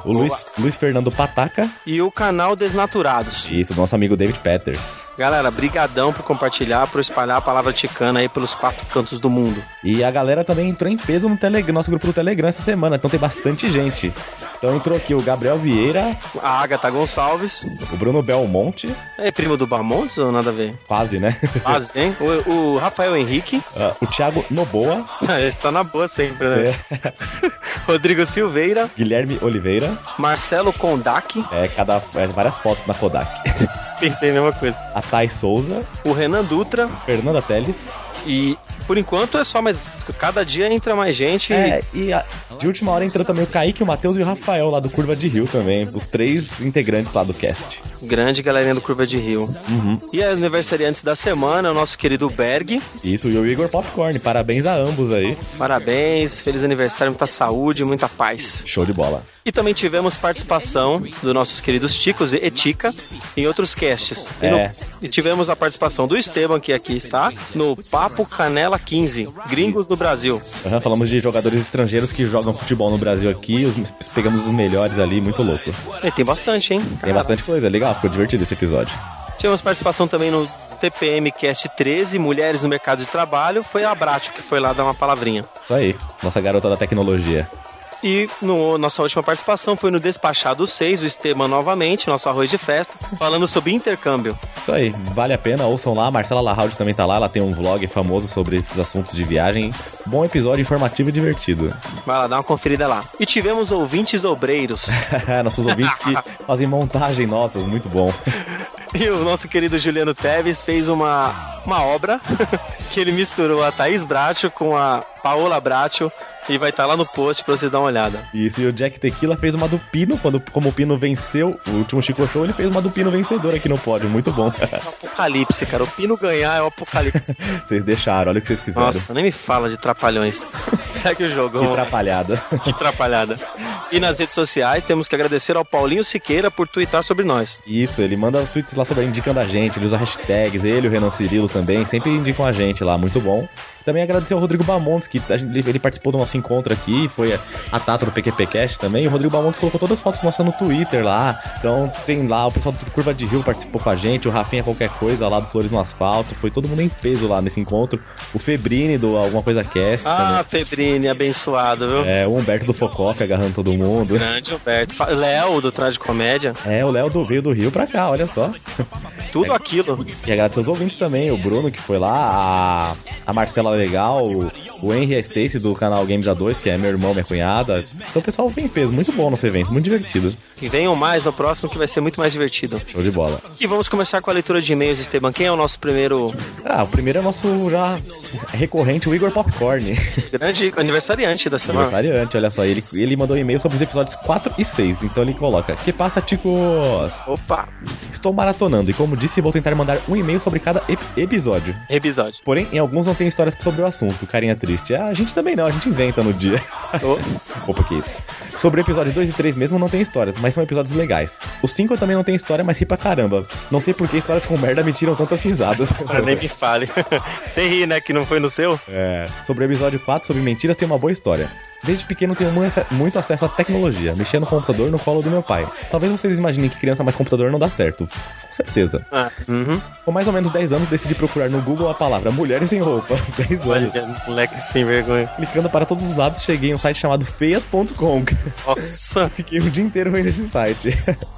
[0.06, 1.70] O Luiz, Luiz Fernando Pataca.
[1.86, 3.50] e o canal Desnaturados.
[3.52, 5.07] Isso, do nosso amigo David Peters.
[5.18, 9.64] Galera, brigadão por compartilhar, por espalhar a palavra ticana aí pelos quatro cantos do mundo.
[9.84, 12.98] E a galera também entrou em peso no Telegram, nosso grupo do Telegram essa semana,
[12.98, 14.14] então tem bastante gente.
[14.58, 19.66] Então entrou aqui o Gabriel Vieira, A Agatha Gonçalves, o Bruno Belmonte, é primo do
[19.68, 20.76] Bamontes ou nada a ver?
[20.88, 21.36] quase, né?
[21.64, 22.16] Quase, hein?
[22.46, 25.04] O, o Rafael Henrique, Ah, o Thiago Noboa,
[25.46, 26.76] esse tá na boa sempre, né?
[27.88, 33.30] Rodrigo Silveira, Guilherme Oliveira, Marcelo Kondak, é, cada, é, várias fotos na Kodak.
[34.00, 34.78] pensei a mesma coisa.
[34.94, 37.92] A Thay Souza, O Renan Dutra Fernanda Teles.
[38.26, 38.58] e
[38.88, 39.84] por enquanto é só, mas
[40.18, 41.54] cada dia entra mais gente.
[41.54, 42.26] É, e a-
[42.58, 45.16] de última hora entrou também o Kaique, o Matheus e o Rafael lá do Curva
[45.16, 45.88] de Rio também.
[45.94, 47.84] Os três integrantes lá do cast.
[48.04, 49.42] Grande galerinha do Curva de Rio.
[49.70, 49.98] Uhum.
[50.14, 52.82] E a aniversariantes da semana, o nosso querido Berg.
[53.04, 54.18] Isso, e o Igor Popcorn.
[54.20, 55.38] Parabéns a ambos aí.
[55.58, 58.64] Parabéns, feliz aniversário, muita saúde, muita paz.
[58.66, 59.22] Show de bola.
[59.46, 62.94] E também tivemos participação dos nossos queridos Ticos e Etica
[63.36, 64.28] em outros casts.
[64.42, 64.70] E, no- É.
[65.02, 69.96] e tivemos a participação do Esteban, que aqui está, no Papo Canela 15, Gringos do
[69.96, 70.42] Brasil.
[70.66, 73.66] Aham, falamos de jogadores estrangeiros que jogam futebol no Brasil aqui.
[73.66, 75.70] os- pegamos os melhores ali, muito louco.
[76.04, 76.82] E tem bastante, hein?
[77.02, 78.98] Tem bastante coisa, legal, ficou divertido esse episódio.
[79.38, 80.48] Tivemos participação também no
[80.82, 83.62] TPM Cast 13, Mulheres no Mercado de Trabalho.
[83.64, 85.46] Foi a Bratio que foi lá dar uma palavrinha.
[85.62, 87.48] Isso aí, nossa garota da tecnologia.
[88.04, 92.58] E no, nossa última participação foi no Despachado 6, o Esteban novamente, nosso arroz de
[92.58, 94.38] festa, falando sobre intercâmbio.
[94.62, 96.08] Isso aí, vale a pena, ouçam lá.
[96.08, 99.24] A Marcela Larraud também tá lá, ela tem um vlog famoso sobre esses assuntos de
[99.24, 99.74] viagem.
[100.06, 101.74] Bom episódio, informativo e divertido.
[102.06, 103.04] Vai lá, dá uma conferida lá.
[103.20, 104.88] E tivemos ouvintes obreiros.
[105.44, 106.16] Nossos ouvintes que
[106.46, 108.14] fazem montagem, nossa, muito bom.
[108.94, 112.22] E o nosso querido Juliano Teves fez uma uma obra
[112.90, 116.10] que ele misturou a Thaís Bracho com a Paola Bracho
[116.50, 118.28] e vai estar lá no post pra vocês dar uma olhada.
[118.34, 121.72] Isso, e o Jack Tequila fez uma do Pino, quando, como o Pino venceu o
[121.72, 124.48] último Chico Show, ele fez uma do Pino vencedor aqui no pódio, muito bom.
[124.48, 125.84] Apocalipse, cara.
[125.84, 127.36] O Pino ganhar é o apocalipse.
[127.66, 128.86] vocês deixaram, olha o que vocês fizeram.
[128.86, 130.46] Nossa, nem me fala de trapalhões.
[130.92, 131.60] Segue o jogo.
[131.60, 132.42] Que atrapalhada.
[132.64, 133.38] Que atrapalhada.
[133.92, 137.62] E nas redes sociais, temos que agradecer ao Paulinho Siqueira por twittar sobre nós.
[137.66, 140.92] Isso, ele manda os tweets lá sobre indicando a gente, ele usa hashtags, ele o
[140.92, 143.48] Renan Cirilo também, sempre indicam a gente lá, muito bom.
[143.88, 147.40] Também agradecer ao Rodrigo Bamontes, que gente- ele participou do nosso encontro aqui, foi
[147.72, 149.06] a, Tata do PQPcast também.
[149.06, 151.40] E o Rodrigo Bamontes colocou todas as fotos nossas no Twitter lá.
[151.58, 154.62] Então tem lá o pessoal do Curva de Rio participou com a gente, o Rafinha
[154.62, 156.36] Qualquer Coisa lá do Flores no Asfalto.
[156.36, 157.98] Foi todo mundo em peso lá nesse encontro.
[158.34, 160.66] O Febrini do Alguma Coisa Cast Ah, também.
[160.66, 162.04] Febrini, abençoado, viu?
[162.06, 164.16] É, o Humberto do Focoff agarrando todo mundo.
[164.16, 164.96] Grande Humberto.
[165.16, 166.54] Léo, do Traje Comédia.
[166.66, 168.52] É, o Léo do veio do Rio pra cá, olha só.
[169.32, 170.06] Tudo aquilo.
[170.26, 172.96] E agradecer aos ouvintes também, o Bruno que foi lá,
[173.26, 174.52] a, a Marcela Legal, o,
[174.82, 177.84] o Henry e a Stacy do canal Games A2, que é meu irmão, minha cunhada.
[178.10, 180.36] Então o pessoal vem em peso, muito bom nosso evento, muito divertido.
[180.62, 182.82] E venham mais no próximo que vai ser muito mais divertido.
[182.92, 183.40] Show de bola.
[183.60, 185.32] E vamos começar com a leitura de e-mails, Esteban.
[185.32, 186.34] Quem é o nosso primeiro
[186.66, 187.98] Ah, o primeiro é nosso já
[188.54, 189.94] recorrente, o Igor Popcorn.
[190.32, 191.88] grande aniversariante da semana?
[191.88, 195.34] Aniversariante, olha só, ele, ele mandou e-mail sobre os episódios 4 e 6, então ele
[195.34, 196.52] coloca: Que passa, ticos?
[197.28, 197.68] Opa!
[198.12, 201.76] Estou maratonando e, como disse, vou tentar mandar um e-mail sobre cada ep- episódio.
[201.90, 202.40] Episódio.
[202.44, 204.96] Porém, em alguns não tem histórias sobre o assunto, carinha triste.
[204.96, 206.64] Ah, a gente também não, a gente inventa no dia.
[207.68, 208.16] Opa, que isso.
[208.58, 211.34] Sobre o episódio 2 e 3 mesmo não tem histórias, mas são episódios legais.
[211.62, 213.46] O 5 eu também não tem história, mas ri pra caramba.
[213.70, 215.90] Não sei por que histórias com merda me tiram tantas risadas.
[216.08, 216.88] Ah, Nem me fale.
[217.46, 218.00] Você ri, né?
[218.00, 218.80] Que não foi no seu?
[218.88, 219.28] É.
[219.46, 221.50] Sobre o episódio 4, sobre mentiras, tem uma boa história.
[221.84, 225.44] Desde pequeno tenho mu- muito acesso à tecnologia, mexendo no computador no colo do meu
[225.44, 225.66] pai.
[225.92, 228.08] Talvez vocês imaginem que criança mais computador não dá certo.
[228.08, 229.06] Com certeza.
[229.12, 229.80] Ah, uhum.
[230.04, 233.16] Com mais ou menos 10 anos, decidi procurar no Google a palavra mulheres em roupa.
[233.38, 233.66] 10 anos.
[233.68, 235.28] Olha, moleque sem vergonha.
[235.36, 238.24] Clicando para todos os lados, cheguei em um site chamado feias.com.
[238.66, 239.30] Nossa!
[239.36, 240.98] Fiquei o dia inteiro vendo esse site.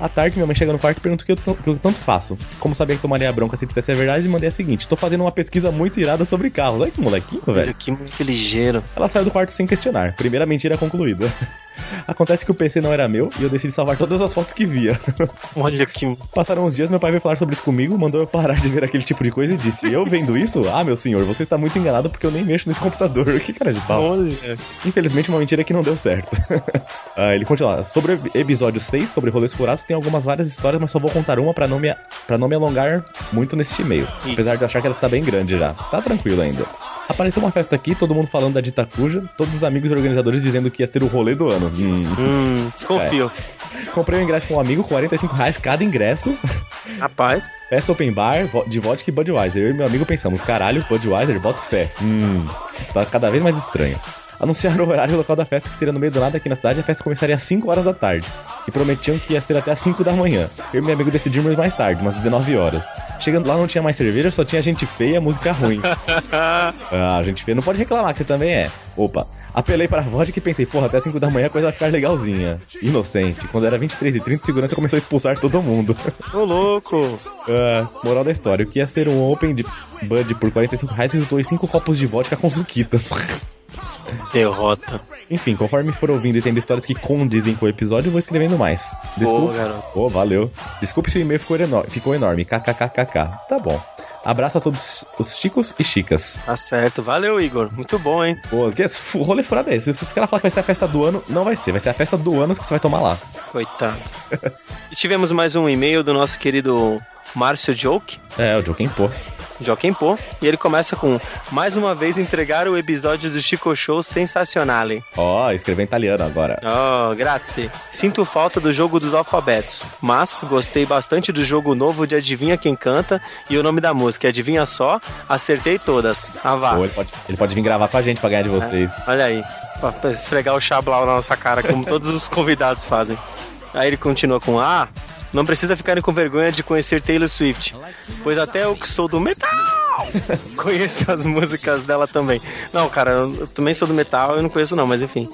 [0.00, 1.78] À tarde, minha mãe chega no quarto e pergunta o que eu, o que eu
[1.78, 2.36] tanto faço.
[2.58, 5.32] Como sabia que tomaria bronca se dissesse a verdade, mandei a seguinte: tô fazendo uma
[5.32, 6.80] pesquisa muito irada sobre carros.
[6.80, 7.74] Olha que molequinho, velho.
[7.74, 8.82] Que muito ligeiro.
[8.96, 10.14] Ela saiu do quarto sem questionar.
[10.14, 11.32] Primeira mentira concluída.
[12.06, 14.66] Acontece que o PC não era meu e eu decidi salvar todas as fotos que
[14.66, 14.98] via.
[15.56, 16.16] Olha que.
[16.34, 18.84] Passaram uns dias, meu pai veio falar sobre isso comigo, mandou eu parar de ver
[18.84, 20.68] aquele tipo de coisa e disse: Eu vendo isso?
[20.72, 23.24] Ah, meu senhor, você está muito enganado porque eu nem mexo nesse computador.
[23.44, 24.02] Que cara de pau.
[24.02, 24.34] Olha.
[24.86, 26.36] Infelizmente, uma mentira que não deu certo.
[27.16, 27.84] Ah, ele continua.
[27.84, 31.38] Sobre o episódio 6, sobre rolês furados, tem algumas várias histórias, mas só vou contar
[31.38, 31.94] uma pra não me,
[32.26, 34.08] pra não me alongar muito nesse e-mail.
[34.32, 35.72] Apesar de eu achar que ela está bem grande já.
[35.74, 36.64] Tá tranquilo ainda.
[37.08, 40.42] Apareceu uma festa aqui, todo mundo falando da Dita Cuja, todos os amigos e organizadores
[40.42, 41.66] dizendo que ia ser o rolê do ano.
[41.76, 43.30] Hum, Hum, desconfio.
[43.36, 43.90] É.
[43.90, 46.36] Comprei o ingresso com um amigo, 45 reais cada ingresso.
[46.98, 47.50] Rapaz.
[47.68, 49.62] Festa open bar de vodka e Budweiser.
[49.64, 51.90] Eu e meu amigo pensamos, caralho, Budweiser, boto fé.
[52.00, 52.46] Hum,
[52.92, 53.98] tá cada vez mais estranho.
[54.44, 56.50] Anunciaram o horário e o local da festa, que seria no meio do nada aqui
[56.50, 56.78] na cidade.
[56.78, 58.26] A festa começaria às 5 horas da tarde.
[58.68, 60.50] E prometiam que ia ser até às 5 da manhã.
[60.70, 62.84] Eu e meu amigo decidimos mais tarde, umas 19 horas.
[63.20, 65.80] Chegando lá não tinha mais cerveja, só tinha gente feia música ruim.
[66.92, 68.70] Ah, gente feia, não pode reclamar que você também é.
[68.96, 69.26] Opa.
[69.54, 71.86] Apelei para a vodka e pensei, porra, até 5 da manhã a coisa vai ficar
[71.86, 72.58] legalzinha.
[72.82, 73.48] Inocente.
[73.48, 75.96] Quando era 23 e 30 segurança começou a expulsar todo mundo.
[76.34, 77.18] Ô, louco.
[77.48, 79.64] Ah, moral da história, o que ia ser um Open de
[80.02, 83.00] Bud por 45 reais resultou em 5 copos de vodka com suquita.
[84.32, 85.00] Derrota.
[85.30, 88.58] Enfim, conforme for ouvindo e tendo histórias que condizem com o episódio, eu vou escrevendo
[88.58, 88.94] mais.
[89.16, 89.54] Desculpa.
[89.54, 89.98] garoto.
[89.98, 90.50] Ô, valeu.
[90.80, 92.44] Desculpe se o e-mail ficou, eno- ficou enorme.
[92.44, 93.14] KKKKK.
[93.48, 93.80] Tá bom.
[94.24, 96.36] Abraço a todos os chicos e chicas.
[96.46, 97.02] Tá certo.
[97.02, 97.70] Valeu, Igor.
[97.72, 98.40] Muito bom, hein?
[98.48, 99.92] Pô, que esse rolê furado é esse?
[99.92, 101.72] Se os caras falarem que vai ser a festa do ano, não vai ser.
[101.72, 103.18] Vai ser a festa do ano que você vai tomar lá.
[103.52, 103.98] Coitado.
[104.90, 107.02] e tivemos mais um e-mail do nosso querido
[107.34, 108.18] Márcio Joke.
[108.38, 109.10] É, o Joaquim Pô.
[109.64, 110.18] Joaquim Pô.
[110.40, 111.20] E ele começa com:
[111.50, 115.02] Mais uma vez entregar o episódio do Chico Show sensacionale.
[115.16, 116.60] Ó, escreveu em italiano agora.
[116.62, 117.70] Oh, grazie.
[117.90, 122.74] Sinto falta do jogo dos alfabetos, mas gostei bastante do jogo novo de Adivinha Quem
[122.74, 124.28] Canta e o nome da música.
[124.28, 125.00] Adivinha só?
[125.28, 126.32] Acertei todas.
[126.42, 126.74] Ah, vá.
[126.74, 128.90] Pô, ele, pode, ele pode vir gravar com a gente pra ganhar de vocês.
[129.06, 129.42] Olha aí,
[129.80, 133.18] pra pra esfregar o chablau na nossa cara, como todos os convidados fazem.
[133.72, 134.88] Aí ele continua com: Ah,
[135.34, 137.74] não precisa ficarem com vergonha de conhecer Taylor Swift,
[138.22, 139.50] pois até eu que sou do metal
[140.56, 142.40] Conheço as músicas dela também.
[142.72, 145.28] Não, cara, eu também sou do metal, eu não conheço não, mas enfim.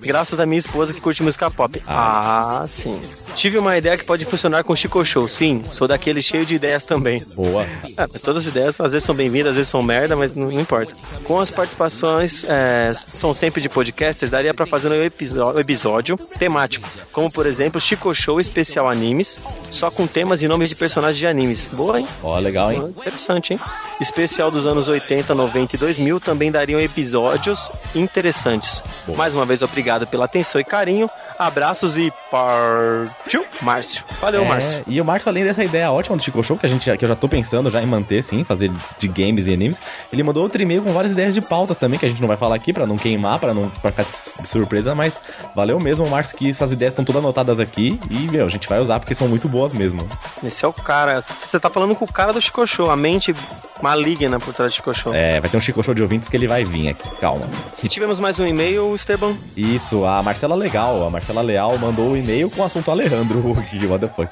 [0.00, 1.82] Graças à minha esposa que curte música pop.
[1.86, 3.00] Ah, sim.
[3.34, 5.28] Tive uma ideia que pode funcionar com Chico Show.
[5.28, 7.24] Sim, sou daquele cheio de ideias também.
[7.34, 7.64] Boa.
[7.96, 10.50] É, mas todas as ideias às vezes são bem-vindas, às vezes são merda, mas não,
[10.52, 10.94] importa.
[11.24, 16.88] Com as participações, é, são sempre de podcasters, daria pra fazer um episódio, episódio temático.
[17.12, 19.40] Como, por exemplo, Chico Show especial animes,
[19.70, 21.64] só com temas e nomes de personagens de animes.
[21.72, 22.08] Boa, hein?
[22.22, 22.94] Ó, legal, hein?
[22.96, 23.60] Interessante, hein?
[24.06, 28.80] Especial dos anos 80, 90 e 2000 também dariam episódios interessantes.
[29.16, 31.10] Mais uma vez, obrigado pela atenção e carinho.
[31.38, 34.04] Abraços e partiu, Márcio.
[34.20, 34.82] Valeu, É, Márcio.
[34.86, 37.04] E o Márcio, além dessa ideia ótima do Chico Show, que, a gente, já- que
[37.04, 39.80] eu já tô pensando já em manter, sim, fazer de games e animes,
[40.12, 42.36] ele mandou outro e-mail com várias ideias de pautas também, que a gente não vai
[42.36, 44.04] falar aqui pra não queimar, pra não pra ficar
[44.40, 45.18] de surpresa, mas
[45.54, 48.80] valeu mesmo, Márcio, que essas ideias estão todas anotadas aqui e, meu, a gente vai
[48.80, 50.08] usar porque são muito boas mesmo.
[50.44, 51.20] Esse é o cara.
[51.20, 53.34] Você tá falando com o cara do Chico Show, a mente
[53.82, 55.14] maligna por trás do Chico Show.
[55.14, 57.46] É, vai ter um Chico Show de ouvintes que ele vai vir aqui, calma.
[57.82, 59.36] E tivemos mais um e-mail, Esteban.
[59.56, 63.86] Isso, a Marcela Legal, a Marcela Leal mandou o e-mail com o assunto Alejandro, que
[63.86, 64.30] what the fuck.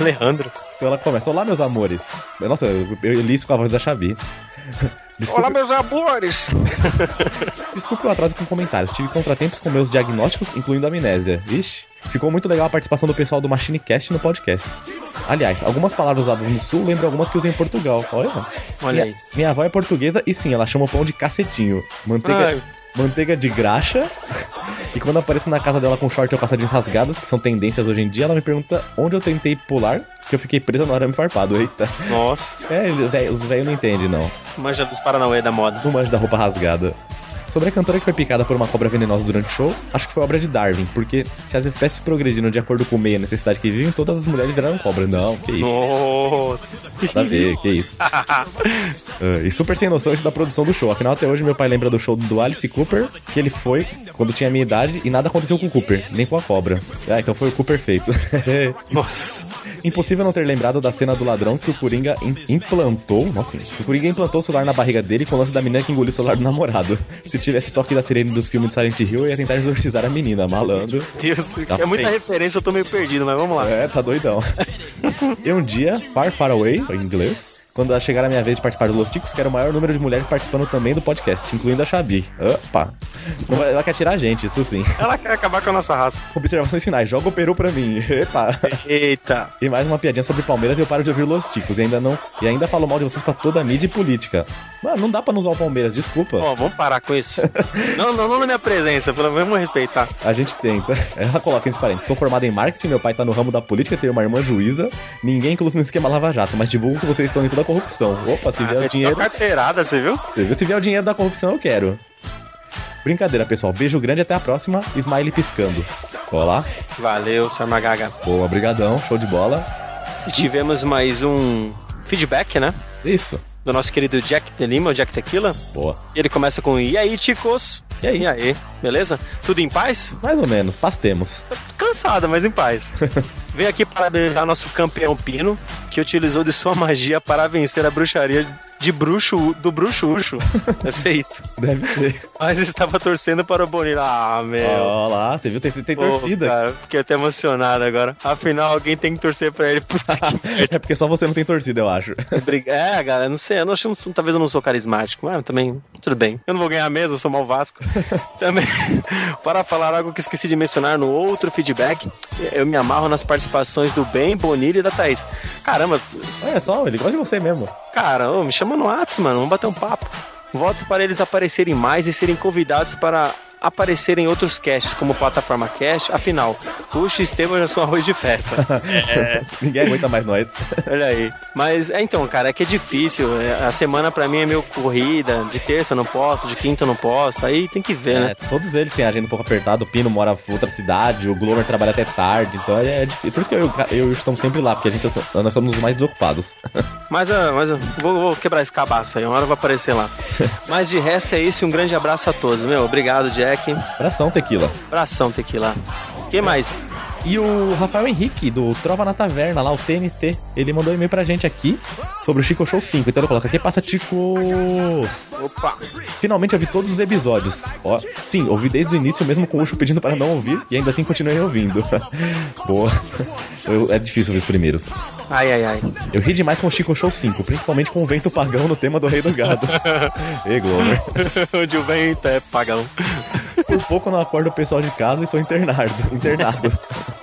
[0.00, 0.50] Alejandro.
[0.76, 2.02] Então ela começa, olá meus amores.
[2.40, 4.16] Nossa, eu, li isso com a voz da Xabi.
[5.34, 6.50] Olá, meus amores!
[7.74, 8.92] Desculpe o atraso com comentários.
[8.92, 11.40] Tive contratempos com meus diagnósticos, incluindo amnésia.
[11.48, 11.84] Ixi.
[12.04, 14.68] Ficou muito legal a participação do pessoal do Machinecast no podcast.
[15.28, 18.04] Aliás, algumas palavras usadas no sul lembram algumas que usam em Portugal.
[18.12, 18.30] Olha.
[18.82, 19.14] Olha minha, aí.
[19.36, 21.84] Minha avó é portuguesa e sim, ela chama o pão de cacetinho.
[22.04, 22.62] Manteiga, Ai.
[22.94, 24.10] Manteiga de graxa.
[24.94, 28.02] E quando apareço na casa dela com short ou calçadinhas rasgadas, que são tendências hoje
[28.02, 31.14] em dia, ela me pergunta onde eu tentei pular, que eu fiquei presa no arame
[31.14, 31.56] farpado.
[31.56, 31.88] Eita.
[32.10, 32.56] Nossa.
[32.72, 34.30] É, os velhos- os velhos não entendem, não.
[34.58, 35.80] Manja dos Paranauê da moda.
[35.84, 36.92] Não manjo da roupa rasgada.
[37.52, 40.14] Sobre a cantora que foi picada por uma cobra venenosa durante o show, acho que
[40.14, 43.16] foi obra de Darwin, porque se as espécies progrediram de acordo com o meio e
[43.16, 45.06] a necessidade que vivem, todas as mulheres viraram cobra.
[45.06, 45.60] Não, que isso.
[45.60, 46.72] Nossa.
[47.02, 47.94] Nada a ver, que isso.
[49.24, 50.90] Ah, e super sem noção isso da produção do show.
[50.90, 54.32] Afinal, até hoje meu pai lembra do show do Alice Cooper, que ele foi quando
[54.32, 56.80] tinha a minha idade e nada aconteceu com o Cooper, nem com a cobra.
[57.08, 58.10] Ah, então foi o Cooper feito.
[58.90, 59.46] Nossa.
[59.84, 63.26] Impossível não ter lembrado da cena do ladrão que o Coringa im- implantou.
[63.32, 65.92] Nossa, o Coringa implantou o celular na barriga dele com o lance da menina que
[65.92, 66.98] engoliu o celular do namorado.
[67.26, 70.08] Se tivesse toque da sirene dos filmes de Silent Hill, eu ia tentar exorcizar a
[70.08, 71.04] menina, malandro.
[71.20, 73.68] Deus, Tá é muita referência, eu tô meio perdido, mas vamos lá.
[73.68, 74.42] É, tá doidão.
[75.44, 78.86] e um dia, Far Far Away, em inglês, quando chegar a minha vez de participar
[78.88, 81.86] do Los Ticos, quero o maior número de mulheres participando também do podcast, incluindo a
[81.86, 82.24] Xabi.
[82.38, 82.92] Opa!
[83.48, 84.84] Ela quer tirar a gente, isso sim.
[84.98, 86.20] Ela quer acabar com a nossa raça.
[86.34, 87.98] Observações finais, joga o peru pra mim.
[88.08, 88.58] Epa!
[88.86, 89.50] Eita!
[89.60, 91.78] E mais uma piadinha sobre Palmeiras e eu paro de ouvir Los Ticos.
[91.78, 92.18] E ainda não.
[92.42, 94.44] E ainda falo mal de vocês pra toda a mídia e política.
[94.82, 96.36] Mano, não dá pra não usar o Palmeiras, desculpa.
[96.36, 97.40] Ó, vamos parar com isso.
[97.96, 100.08] não, não, não na minha presença, pelo menos respeitar.
[100.24, 100.92] A gente tenta.
[101.16, 102.06] Ela coloca entre parênteses.
[102.08, 104.88] Sou formada em marketing, meu pai tá no ramo da política, tenho uma irmã juíza.
[105.22, 108.18] Ninguém incluso no esquema Lava Jato, mas divulgo que vocês estão em toda a corrupção.
[108.26, 109.16] Opa, se vier o dinheiro.
[109.16, 110.16] carteirada, você viu?
[110.16, 110.54] Você viu?
[110.56, 111.98] Se vier o dinheiro da corrupção, eu quero.
[113.04, 113.72] Brincadeira, pessoal.
[113.72, 114.80] Beijo grande até a próxima.
[114.96, 115.84] Smiley piscando.
[116.30, 116.64] Olá.
[116.98, 118.10] Valeu, Sarmagaga.
[118.24, 119.00] Boa, brigadão.
[119.08, 119.64] Show de bola.
[120.26, 121.72] E tivemos mais um
[122.04, 122.72] feedback, né?
[123.04, 123.40] Isso.
[123.64, 125.54] Do nosso querido Jack de Lima, o Jack Tequila.
[125.72, 125.96] Boa.
[126.14, 127.84] E ele começa com E aí, ticos?
[128.02, 128.18] E aí?
[128.22, 129.20] E aí, beleza?
[129.46, 130.16] Tudo em paz?
[130.22, 131.44] Mais ou menos, pastemos.
[131.78, 132.92] Cansada, mas em paz.
[133.54, 135.56] Venho aqui parabenizar nosso campeão Pino,
[135.90, 138.46] que utilizou de sua magia para vencer a bruxaria
[138.82, 140.38] de bruxo do bruxo Ucho.
[140.82, 141.42] Deve ser isso.
[141.56, 142.20] Deve ser.
[142.38, 143.98] Mas estava torcendo para o Bonito.
[144.00, 144.68] Ah, meu.
[144.80, 145.60] Ó lá, você viu?
[145.60, 146.46] Tem, tem Pô, torcida.
[146.46, 148.16] Cara, fiquei até emocionado agora.
[148.24, 149.80] Afinal, alguém tem que torcer pra ele.
[149.80, 150.02] Puta
[150.70, 152.14] É porque só você não tem torcida, eu acho.
[152.66, 156.16] É, galera, não sei, eu não acho, talvez eu não sou carismático, mas também, tudo
[156.16, 156.40] bem.
[156.46, 157.80] Eu não vou ganhar mesmo, eu sou mal Vasco.
[158.38, 158.64] também,
[159.44, 162.10] para falar algo que esqueci de mencionar no outro feedback,
[162.52, 165.24] eu me amarro nas participações do Ben, Bonilha e da Thaís.
[165.62, 166.00] Caramba,
[166.42, 167.68] Olha só, ele gosta de você mesmo.
[167.94, 170.06] cara, ô, me chama no Whats, mano, vamos bater um papo.
[170.52, 175.68] Voto para eles aparecerem mais e serem convidados para aparecer em outros casts, como Plataforma
[175.68, 176.12] Cast.
[176.12, 176.56] Afinal,
[176.90, 178.82] Puxa e Estevam já são arroz de festa.
[179.62, 180.48] Ninguém aguenta mais nós.
[180.90, 181.32] Olha aí.
[181.54, 183.40] Mas é então, cara, é que é difícil.
[183.40, 185.44] É, A semana pra mim é meio corrida.
[185.50, 187.44] De terça eu não posso, de quinta eu não posso.
[187.46, 188.30] Aí tem que ver, né?
[188.32, 189.84] É, todos eles têm a agenda um pouco apertada.
[189.84, 192.58] O Pino mora em outra cidade, o Glover trabalha até tarde.
[192.62, 193.32] Então é, é difícil.
[193.32, 195.52] Por isso que eu, eu, eu e o estamos sempre lá, porque a gente nós
[195.54, 196.54] somos os mais desocupados.
[197.10, 199.26] Mas, ah, mas eu vou, vou quebrar esse cabaço aí.
[199.26, 200.08] Uma hora eu vou aparecer lá.
[200.66, 201.62] mas de resto é isso.
[201.62, 202.64] e Um grande abraço a todos.
[202.64, 203.72] Meu, obrigado, Jack.
[203.94, 204.70] Abração, tequila.
[204.86, 205.74] Abração, Tequila.
[206.30, 206.86] Quem mais?
[207.24, 211.08] E o Rafael Henrique, do Trova na Taverna, lá, o TNT, ele mandou um e-mail
[211.08, 211.78] pra gente aqui
[212.24, 213.08] sobre o Chico Show 5.
[213.08, 214.34] Então ele coloca, que passa, Chico?
[215.40, 215.74] Opa!
[216.20, 217.62] Finalmente ouvi todos os episódios.
[217.84, 220.76] Ó, sim, ouvi desde o início, mesmo com o Ucho pedindo para não ouvir, e
[220.76, 221.84] ainda assim continuei ouvindo.
[222.66, 222.90] Boa.
[223.66, 224.90] Eu- é difícil ouvir os primeiros.
[225.30, 225.80] Ai, ai, ai.
[226.12, 228.98] Eu ri demais com o Chico Show 5, principalmente com o vento pagão no tema
[228.98, 229.66] do Rei do Gado.
[230.44, 231.00] Ei, Glover.
[231.54, 232.84] Onde o vento é pagão.
[233.64, 235.92] Por pouco eu não acordo o pessoal de casa e sou internado.
[236.12, 236.72] Internado.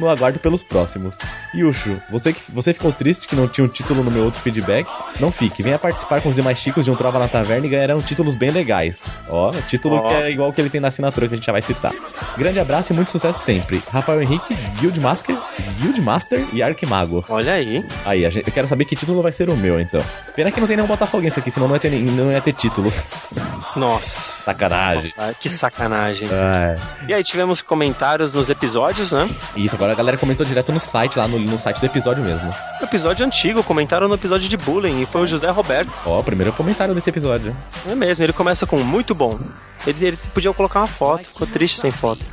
[0.00, 1.18] No aguardo pelos próximos.
[1.54, 4.88] Yushu, você, que, você ficou triste que não tinha um título no meu outro feedback?
[5.20, 8.00] Não fique, venha participar com os demais chicos de um Trova na Taverna e ganharão
[8.00, 9.04] títulos bem legais.
[9.28, 10.08] Ó, título Ó.
[10.08, 11.92] que é igual que ele tem na assinatura que a gente já vai citar.
[12.38, 13.82] Grande abraço e muito sucesso sempre.
[13.92, 15.36] Rafael Henrique, Guildmaster,
[15.80, 17.24] Guildmaster e Arquimago.
[17.28, 17.84] Olha aí.
[18.06, 20.00] Aí, a gente, eu quero saber que título vai ser o meu, então.
[20.34, 22.90] Pena que não tem nenhum Botafoguense aqui, senão não ia ter, não ia ter título.
[23.76, 24.44] Nossa.
[24.44, 25.12] Sacanagem.
[25.16, 26.28] Ah, Que sacanagem.
[26.32, 26.76] É.
[27.08, 29.28] E aí, tivemos comentários nos episódios, né?
[29.56, 32.52] Isso, agora a galera comentou direto no site, lá no, no site do episódio mesmo.
[32.82, 35.92] Episódio antigo, comentaram no episódio de bullying e foi o José Roberto.
[36.06, 37.54] Ó, o primeiro comentário desse episódio.
[37.88, 39.38] É mesmo, ele começa com muito bom.
[39.86, 42.24] Ele, ele podia colocar uma foto, ficou triste sem foto.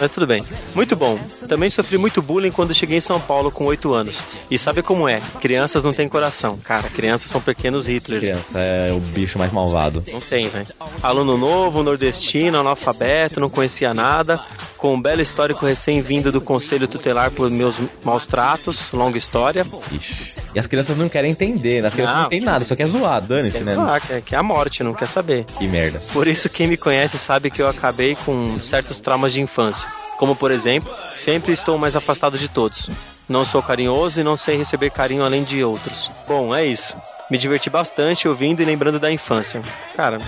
[0.00, 0.44] Mas tudo bem.
[0.74, 1.18] Muito bom.
[1.48, 4.24] Também sofri muito bullying quando cheguei em São Paulo com 8 anos.
[4.50, 5.20] E sabe como é?
[5.40, 6.58] Crianças não têm coração.
[6.64, 8.22] Cara, crianças são pequenos Hitlers.
[8.24, 10.02] Criança é o bicho mais malvado.
[10.12, 10.66] Não tem, velho.
[11.02, 14.40] Aluno novo, nordestino, analfabeto, não conhecia nada,
[14.76, 19.64] com um belo histórico recém-vindo do conselho tutelar por meus maus tratos, longa história.
[19.92, 20.34] Ixi.
[20.54, 21.88] E as crianças não querem entender, né?
[21.88, 22.28] As crianças não, Não.
[22.28, 23.72] tem nada, só quer zoar, dane-se, Quer né?
[23.72, 25.44] zoar, quer, quer a morte, não quer saber.
[25.58, 26.00] Que merda.
[26.12, 29.90] Por isso, quem me conhece sabe que eu acabei com certos traumas de infância.
[30.16, 32.88] Como, por exemplo, sempre estou mais afastado de todos.
[33.28, 36.10] Não sou carinhoso e não sei receber carinho além de outros.
[36.26, 36.96] Bom, é isso.
[37.30, 39.60] Me diverti bastante ouvindo e lembrando da infância.
[39.94, 40.18] Cara,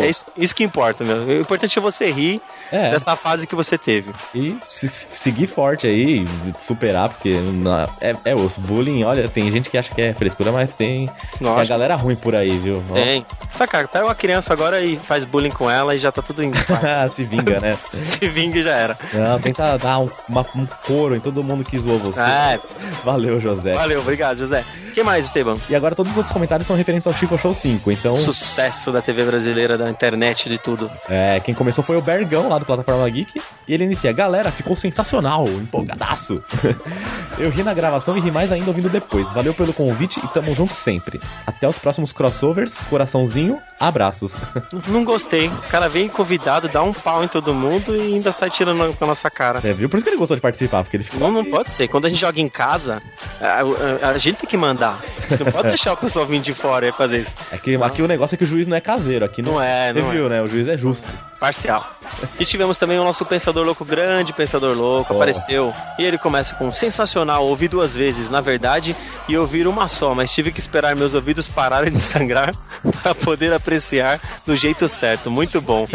[0.00, 1.16] É isso, isso que importa, meu.
[1.16, 2.40] O importante é você rir
[2.70, 2.90] É.
[2.92, 4.12] dessa fase que você teve.
[4.34, 6.26] E se, se seguir forte aí,
[6.58, 8.60] superar, porque na- é, é osso.
[8.60, 11.08] Bullying, olha, tem gente que acha que é frescura, mas tem,
[11.38, 12.82] tem a galera ruim por aí, viu?
[12.92, 13.24] Tem.
[13.56, 16.42] Só, cara, pega uma criança agora e faz bullying com ela e já tá tudo
[16.42, 17.14] em paz.
[17.14, 17.76] se vinga, né?
[18.02, 18.98] Se vinga e já era.
[19.12, 22.20] Não, tenta dar um, uma- um couro em todo mundo que zoou você.
[22.20, 22.58] É.
[23.04, 23.74] Valeu, José.
[23.74, 24.64] Valeu, obrigado, José.
[24.88, 25.56] O que mais, Esteban?
[25.68, 28.14] E agora todos os outros comentários são referentes ao Chico Show 5, então...
[28.16, 30.90] Sucesso da TV brasileira, da internet, de tudo.
[31.08, 33.40] É, quem começou foi o Bergão, lá do Plataforma Geek.
[33.66, 36.42] E ele inicia, galera, ficou sensacional, empolgadaço.
[37.38, 39.30] Eu ri na gravação e ri mais ainda ouvindo depois.
[39.30, 41.20] Valeu pelo convite e tamo junto sempre.
[41.46, 44.36] Até os próximos crossovers, coraçãozinho, abraços.
[44.88, 45.48] Não gostei.
[45.48, 49.04] O cara vem convidado, dá um pau em todo mundo e ainda sai tirando com
[49.04, 49.60] a nossa cara.
[49.64, 49.88] É, viu?
[49.88, 51.20] Por isso que ele gostou de participar, porque ele ficou...
[51.20, 51.88] Não, não pode ser.
[51.88, 53.00] Quando a gente joga em casa,
[53.40, 55.00] a, a- a gente tem que mandar.
[55.28, 57.34] Você não pode deixar o pessoal vir de fora e fazer isso.
[57.52, 59.59] É que aqui o negócio é que o juiz não é caseiro, aqui não, Não
[59.62, 60.40] é, Você não viu, né?
[60.42, 61.06] O juiz é justo.
[61.40, 61.94] Parcial.
[62.38, 65.16] E tivemos também o nosso Pensador Louco, grande Pensador Louco, Oh.
[65.16, 65.72] apareceu.
[65.98, 68.94] E ele começa com sensacional, ouvi duas vezes, na verdade,
[69.26, 72.54] e ouvir uma só, mas tive que esperar meus ouvidos pararem de sangrar
[73.02, 75.30] para poder apreciar do jeito certo.
[75.30, 75.86] Muito bom.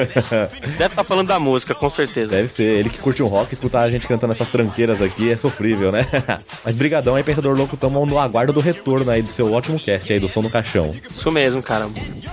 [0.80, 2.36] Deve estar falando da música, com certeza.
[2.38, 5.38] Deve ser, ele que curte um rock, escutar a gente cantando essas tranqueiras aqui é
[5.38, 6.08] sofrível, né?
[6.66, 10.12] Mas brigadão aí, Pensador Louco, tamo no aguardo do retorno aí do seu ótimo cast
[10.12, 10.96] aí, do Som no Caixão.
[11.14, 11.88] Isso mesmo, cara.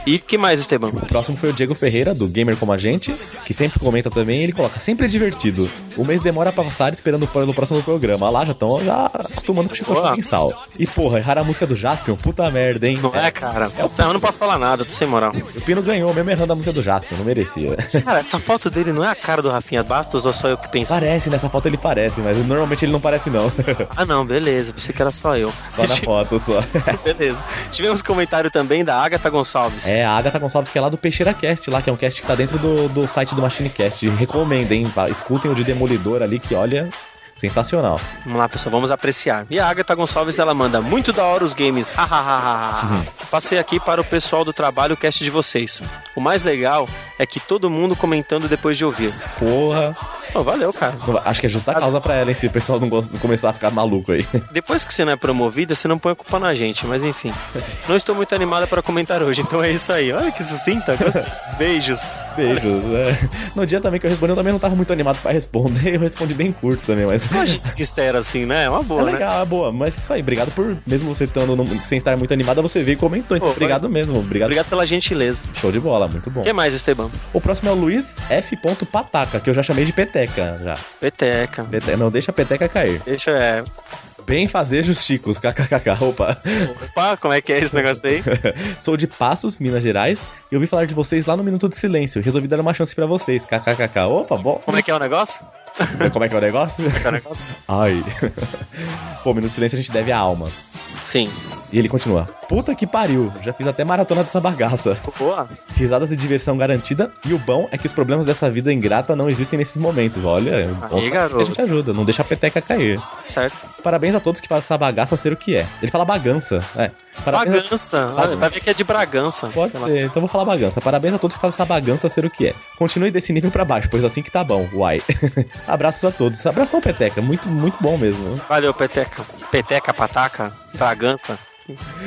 [0.06, 0.88] E que mais, Esteban?
[0.88, 3.14] O próximo foi o Diego Ferreira, do Gamer Como a Gente,
[3.46, 5.70] que sempre comenta também, ele coloca, sempre é divertido.
[5.96, 8.28] O mês demora pra passar esperando pelo próximo programa.
[8.28, 10.66] Lá já estão já acostumando com o Chico mensal.
[10.78, 12.98] E porra, errar a música do Jaspion, puta merda, hein?
[13.00, 13.70] Não é, cara?
[13.98, 15.32] Não, eu não posso falar nada, tô sem moral.
[15.32, 17.76] O Pino ganhou, mesmo errando a música do Jaspion, não merecia.
[18.04, 20.68] Cara, essa foto dele não é a cara do Rafinha Bastos ou só eu que
[20.68, 20.88] penso?
[20.92, 23.52] Parece, nessa foto ele parece, mas normalmente ele não parece não.
[23.94, 24.72] Ah, não, beleza.
[24.72, 25.52] Pensei que era só eu.
[25.68, 26.62] Só na foto, só.
[27.04, 27.44] Beleza.
[27.70, 29.86] Tivemos comentário também da Agatha Gonçalves.
[29.86, 32.22] É, a Agatha Gonçalves, que é lá do Peixeira Cast, lá, que é um cast
[32.22, 34.08] que tá dentro do, do site do Machine Cast.
[34.08, 34.86] Recomendo, hein?
[35.10, 36.88] Escutem o de Demolidor ali, que olha,
[37.42, 38.00] sensacional.
[38.24, 39.46] Vamos lá, pessoal, vamos apreciar.
[39.50, 41.88] E a Agatha Gonçalves, ela manda muito da hora os games.
[41.88, 43.04] Hahaha.
[43.30, 45.82] Passei aqui para o pessoal do trabalho o cast de vocês.
[46.14, 46.88] O mais legal
[47.18, 49.12] é que todo mundo comentando depois de ouvir.
[49.38, 49.96] Porra.
[50.32, 50.94] Pô, valeu, cara.
[51.26, 52.34] Acho que é justa causa pra ela, hein?
[52.34, 54.26] Se o pessoal não gosta, começar a ficar maluco aí.
[54.50, 57.34] Depois que você não é promovida, você não põe a culpa na gente, mas enfim.
[57.86, 60.10] Não estou muito animada para comentar hoje, então é isso aí.
[60.10, 60.96] Olha que sucinta.
[61.58, 62.16] Beijos.
[62.34, 62.64] Beijos.
[62.64, 63.28] é.
[63.54, 65.92] No dia também que eu respondi, eu também não tava muito animado pra responder.
[65.96, 67.26] Eu respondi bem curto também, mas.
[67.38, 68.64] Uma gente sincera assim, né?
[68.64, 69.12] É uma boa, é né?
[69.12, 69.72] legal, é boa.
[69.72, 72.94] Mas isso aí, obrigado por, mesmo você estando no- sem estar muito animada, você veio
[72.94, 73.36] e comentou.
[73.36, 74.18] Então, Pô, obrigado mesmo.
[74.18, 74.46] Obrigado.
[74.48, 75.42] Obrigado pela gentileza.
[75.54, 76.40] Show de bola, muito bom.
[76.40, 77.10] O que mais, Esteban?
[77.32, 78.56] O próximo é o Luiz F.
[78.90, 80.76] Pataca, que eu já chamei de Peteca já.
[81.00, 81.64] Peteca.
[81.64, 83.00] Pete- Não deixa a peteca cair.
[83.04, 83.64] Deixa, é...
[84.24, 86.36] Bem fazer justicos, kkkk, opa.
[86.90, 88.22] Opa, como é que é esse negócio aí?
[88.80, 90.16] Sou de Passos, Minas Gerais,
[90.50, 92.22] e ouvi falar de vocês lá no Minuto de Silêncio.
[92.22, 93.98] Resolvi dar uma chance pra vocês, kkkk.
[94.08, 94.60] Opa, bom.
[94.64, 95.44] Como é que é o negócio?
[96.12, 96.84] Como é que é o negócio?
[97.68, 98.04] Ai.
[99.22, 100.48] Pô, Minuto de Silêncio a gente deve a alma.
[101.04, 101.30] Sim.
[101.72, 102.24] E ele continua.
[102.48, 104.96] Puta que pariu, já fiz até maratona dessa bagaça.
[105.18, 105.48] Boa.
[105.74, 107.10] Risadas e diversão garantida.
[107.24, 110.22] E o bom é que os problemas dessa vida ingrata não existem nesses momentos.
[110.24, 111.40] Olha, é que garoto.
[111.40, 113.00] a gente ajuda, não deixa a peteca cair.
[113.20, 113.56] Certo.
[113.82, 115.66] Parabéns a todos que fazem essa bagaça ser o que é.
[115.80, 116.58] Ele fala bagança.
[116.76, 116.90] É.
[117.24, 118.14] Parabéns a- Bagança.
[118.16, 119.46] Olha, Vai ver que é de Bragança.
[119.48, 119.86] Pode sei lá.
[119.86, 120.80] ser, então vou falar bagança.
[120.80, 122.54] Parabéns a todos que fazem essa bagança ser o que é.
[122.76, 124.68] Continue desse nível pra baixo, pois assim que tá bom.
[124.74, 125.00] Uai.
[125.66, 126.44] Abraços a todos.
[126.46, 127.22] Abração, Peteca.
[127.22, 128.36] Muito, muito bom mesmo.
[128.48, 129.22] Valeu, Peteca.
[129.50, 131.38] Peteca, Pataca, Bragança.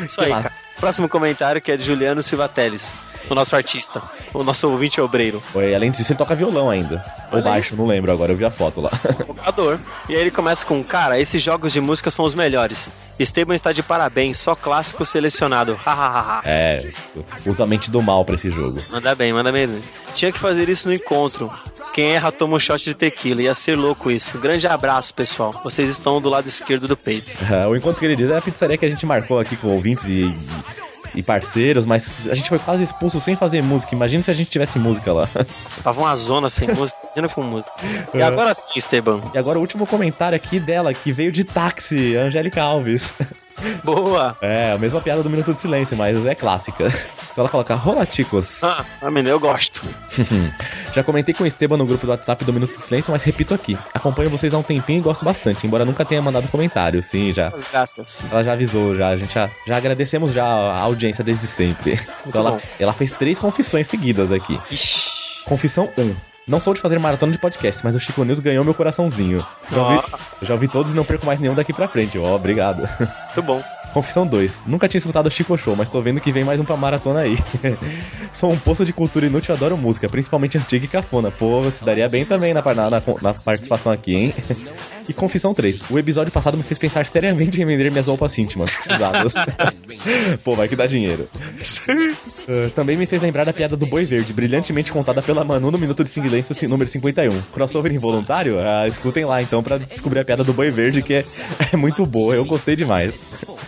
[0.04, 0.44] Isso Que aí, massa.
[0.44, 0.56] cara.
[0.80, 2.94] Próximo comentário que é de Juliano Silva Teles,
[3.30, 4.02] o nosso artista,
[4.34, 5.42] o nosso ouvinte obreiro.
[5.54, 7.04] Oi, além disso, ele toca violão ainda.
[7.32, 8.92] Ou baixo, não lembro agora, eu vi a foto lá.
[9.26, 9.80] Tocador.
[10.10, 12.90] E aí ele começa com: Cara, esses jogos de música são os melhores.
[13.18, 15.74] Esteban está de parabéns, só clássico selecionado.
[15.76, 16.42] Hahaha.
[16.44, 16.86] É,
[17.46, 18.82] usa a mente do mal pra esse jogo.
[18.92, 19.82] Manda bem, manda mesmo.
[20.14, 21.50] Tinha que fazer isso no encontro.
[21.96, 23.42] Quem erra toma um shot de tequila.
[23.42, 24.38] Ia ser louco isso.
[24.38, 25.54] Grande abraço, pessoal.
[25.64, 27.32] Vocês estão do lado esquerdo do peito.
[27.50, 29.70] É, o encontro que ele diz é a pizzaria que a gente marcou aqui com
[29.70, 30.30] ouvintes e,
[31.16, 33.96] e parceiros, mas a gente foi quase expulso sem fazer música.
[33.96, 35.30] Imagina se a gente tivesse música lá.
[35.82, 37.00] Tava uma zona sem música.
[37.16, 37.72] Imagina com música.
[38.14, 38.24] E É.
[38.24, 39.22] agora sim, Esteban.
[39.34, 43.14] E agora o último comentário aqui dela, que veio de táxi, Angélica Alves.
[43.86, 44.36] Boa!
[44.42, 46.90] É, a mesma piada do Minuto de Silêncio, mas é clássica.
[47.38, 48.62] Ela coloca Rolaticos.
[48.64, 49.82] Ah, a menina, eu gosto.
[50.94, 53.54] Já comentei com o Esteban no grupo do WhatsApp do Minuto de Silêncio, mas repito
[53.54, 53.78] aqui.
[53.94, 57.02] Acompanho vocês há um tempinho e gosto bastante, embora nunca tenha mandado comentário.
[57.02, 57.52] Sim, já.
[57.72, 58.26] Graças.
[58.30, 59.08] Ela já avisou, já.
[59.10, 61.98] A gente já, já agradecemos já a audiência desde sempre.
[62.28, 62.62] Então ela, bom.
[62.78, 64.60] ela fez três confissões seguidas aqui.
[65.46, 66.35] Confissão 1.
[66.48, 69.46] Não sou de fazer maratona de podcast, mas o Chico News ganhou meu coraçãozinho.
[69.72, 70.08] Já ouvi,
[70.44, 72.20] já ouvi todos e não perco mais nenhum daqui pra frente.
[72.20, 72.88] Ó, obrigado.
[73.36, 73.64] Muito bom.
[73.94, 74.64] Confissão 2.
[74.68, 77.22] Nunca tinha escutado o Chico Show, mas tô vendo que vem mais um pra maratona
[77.22, 77.38] aí.
[78.32, 81.32] Sou um poço de cultura inútil e adoro música, principalmente antiga e cafona.
[81.32, 84.34] Pô, você daria bem também na, na, na, na participação aqui, hein?
[85.07, 85.84] E confissão 3.
[85.91, 88.72] O episódio passado me fez pensar seriamente em vender minhas roupas íntimas.
[88.90, 89.34] Usadas.
[90.44, 91.30] Pô, vai que dá dinheiro.
[91.38, 95.78] Uh, também me fez lembrar da piada do Boi Verde, brilhantemente contada pela Manu no
[95.78, 97.40] Minuto de Silêncio número 51.
[97.53, 98.60] Crossover involuntário?
[98.60, 101.24] Ah, escutem lá então pra descobrir a piada do Boi Verde, que é,
[101.72, 103.14] é muito boa, eu gostei demais.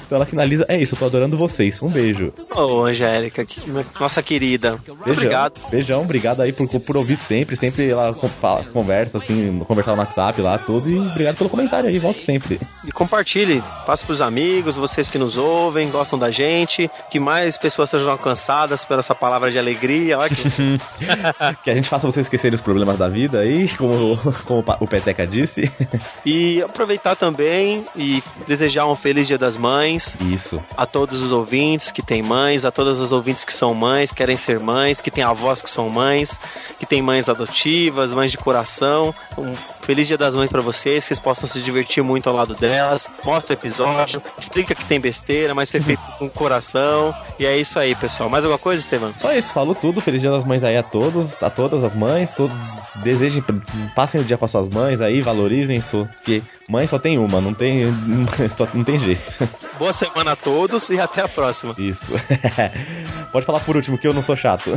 [0.08, 1.84] Então ela finaliza, é isso, eu tô adorando vocês.
[1.84, 2.32] Um beijo.
[2.56, 3.62] Ô, Angélica, que-
[4.00, 4.72] nossa querida.
[4.72, 5.54] Muito Beijão, obrigado.
[5.70, 7.56] Beijão, obrigado aí por, por ouvir sempre.
[7.58, 10.90] Sempre ela fala- conversa, assim, conversar no WhatsApp lá, tudo.
[10.90, 12.58] E obrigado pelo comentário aí, volto sempre.
[12.86, 17.90] E compartilhe, passe pros amigos, vocês que nos ouvem, gostam da gente, que mais pessoas
[17.90, 20.18] sejam alcançadas por essa palavra de alegria.
[20.18, 20.80] Olha que...
[21.64, 25.28] que a gente faça vocês esquecerem os problemas da vida aí, como, como o Peteca
[25.28, 25.70] disse.
[26.26, 30.64] E aproveitar também e desejar um feliz Dia das Mães Isso.
[30.76, 34.38] a todos os ouvintes que têm mães, a todas as ouvintes que são mães, querem
[34.38, 36.40] ser mães, que têm avós que são mães,
[36.80, 39.14] que têm mães adotivas, mães de coração.
[39.38, 39.56] Um
[39.88, 43.08] feliz Dia das Mães pra vocês, que vocês possam se divertir muito ao lado delas.
[43.24, 47.16] Mostra o episódio, explica que tem besteira, mas ser feito com coração.
[47.40, 48.30] E é isso aí, pessoal.
[48.30, 49.14] Mais alguma coisa, Estevam?
[49.18, 50.02] Só isso, falou tudo.
[50.02, 52.34] Feliz Dia das Mães aí a todos, a todas as mães.
[52.34, 52.54] Todo,
[52.96, 53.42] desejem,
[53.96, 56.06] passem o dia com as suas mães aí, valorizem isso.
[56.18, 57.86] Porque mãe só tem uma, não tem,
[58.74, 59.48] não tem jeito.
[59.80, 61.74] Boa semana a todos e até a próxima.
[61.78, 62.12] Isso.
[63.32, 64.70] Pode falar por último, que eu não sou chato.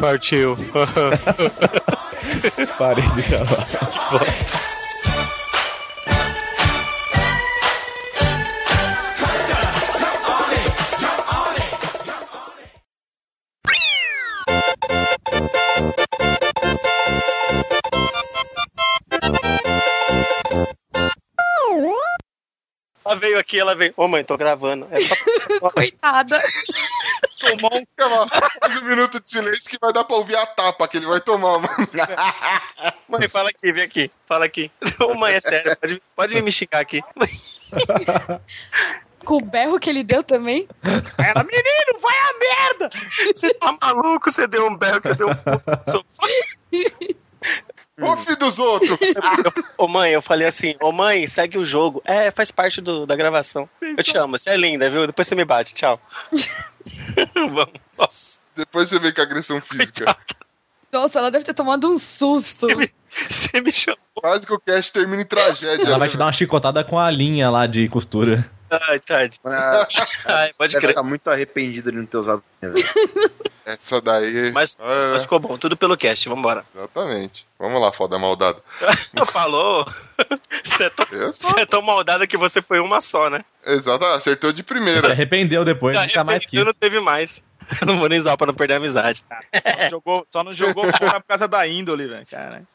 [0.00, 0.56] Partiu.
[2.78, 3.66] Parei de gravar.
[3.66, 4.76] Que bosta.
[23.06, 23.94] Ela veio aqui, ela veio.
[23.96, 24.88] Ô mãe, tô gravando.
[24.90, 25.14] É só...
[25.70, 26.40] Coitada.
[27.38, 27.84] Tomar um,
[28.60, 31.20] faz um minuto de silêncio que vai dar pra ouvir a tapa que ele vai
[31.20, 31.68] tomar, mano.
[33.08, 34.10] Mãe, fala aqui, vem aqui.
[34.26, 34.70] Fala aqui.
[35.00, 35.76] Ô mãe, é sério.
[35.76, 37.00] Pode, pode me xingar aqui.
[39.24, 40.68] Com o berro que ele deu também.
[41.18, 42.88] Ela, menino, vai a merda!
[43.34, 44.30] Você tá maluco?
[44.30, 45.34] Você deu um berro que eu dei um
[48.00, 48.98] Ô, filho dos outros!
[49.78, 52.02] Ô mãe, eu falei assim, ô mãe, segue o jogo.
[52.04, 53.68] É, faz parte do, da gravação.
[53.80, 55.06] Eu te amo, você é linda, viu?
[55.06, 55.98] Depois você me bate, tchau.
[57.34, 57.72] Vamos.
[57.96, 58.38] Nossa.
[58.54, 60.16] Depois você vê que agressão física.
[60.92, 62.66] Nossa, ela deve ter tomado um susto.
[63.28, 63.98] Você me chamou.
[64.14, 65.86] Quase que o cast termina em tragédia.
[65.86, 68.44] Ela vai te dar uma chicotada com a linha lá de costura.
[68.70, 69.38] Ai, Tade.
[70.26, 70.90] Ai, pode Deve crer.
[70.90, 72.42] estar muito arrependido de não ter usado.
[72.60, 72.74] velho.
[73.66, 74.52] Essa daí.
[74.52, 76.64] Mas, É, mas ficou bom, tudo pelo cast, vambora.
[76.72, 77.44] Exatamente.
[77.58, 78.62] Vamos lá, foda maldado.
[78.80, 79.84] Você falou?
[80.64, 83.44] Você é, tão, você é tão maldada que você foi uma só, né?
[83.66, 85.10] Exato, acertou de Se primeira.
[85.10, 86.78] arrependeu depois, nunca mais Eu não quis.
[86.78, 87.44] teve mais.
[87.80, 89.24] Eu não vou nem usar pra não perder a amizade.
[89.52, 92.26] Só não jogou, só não jogou por causa da índole, velho.
[92.30, 92.66] Caralho.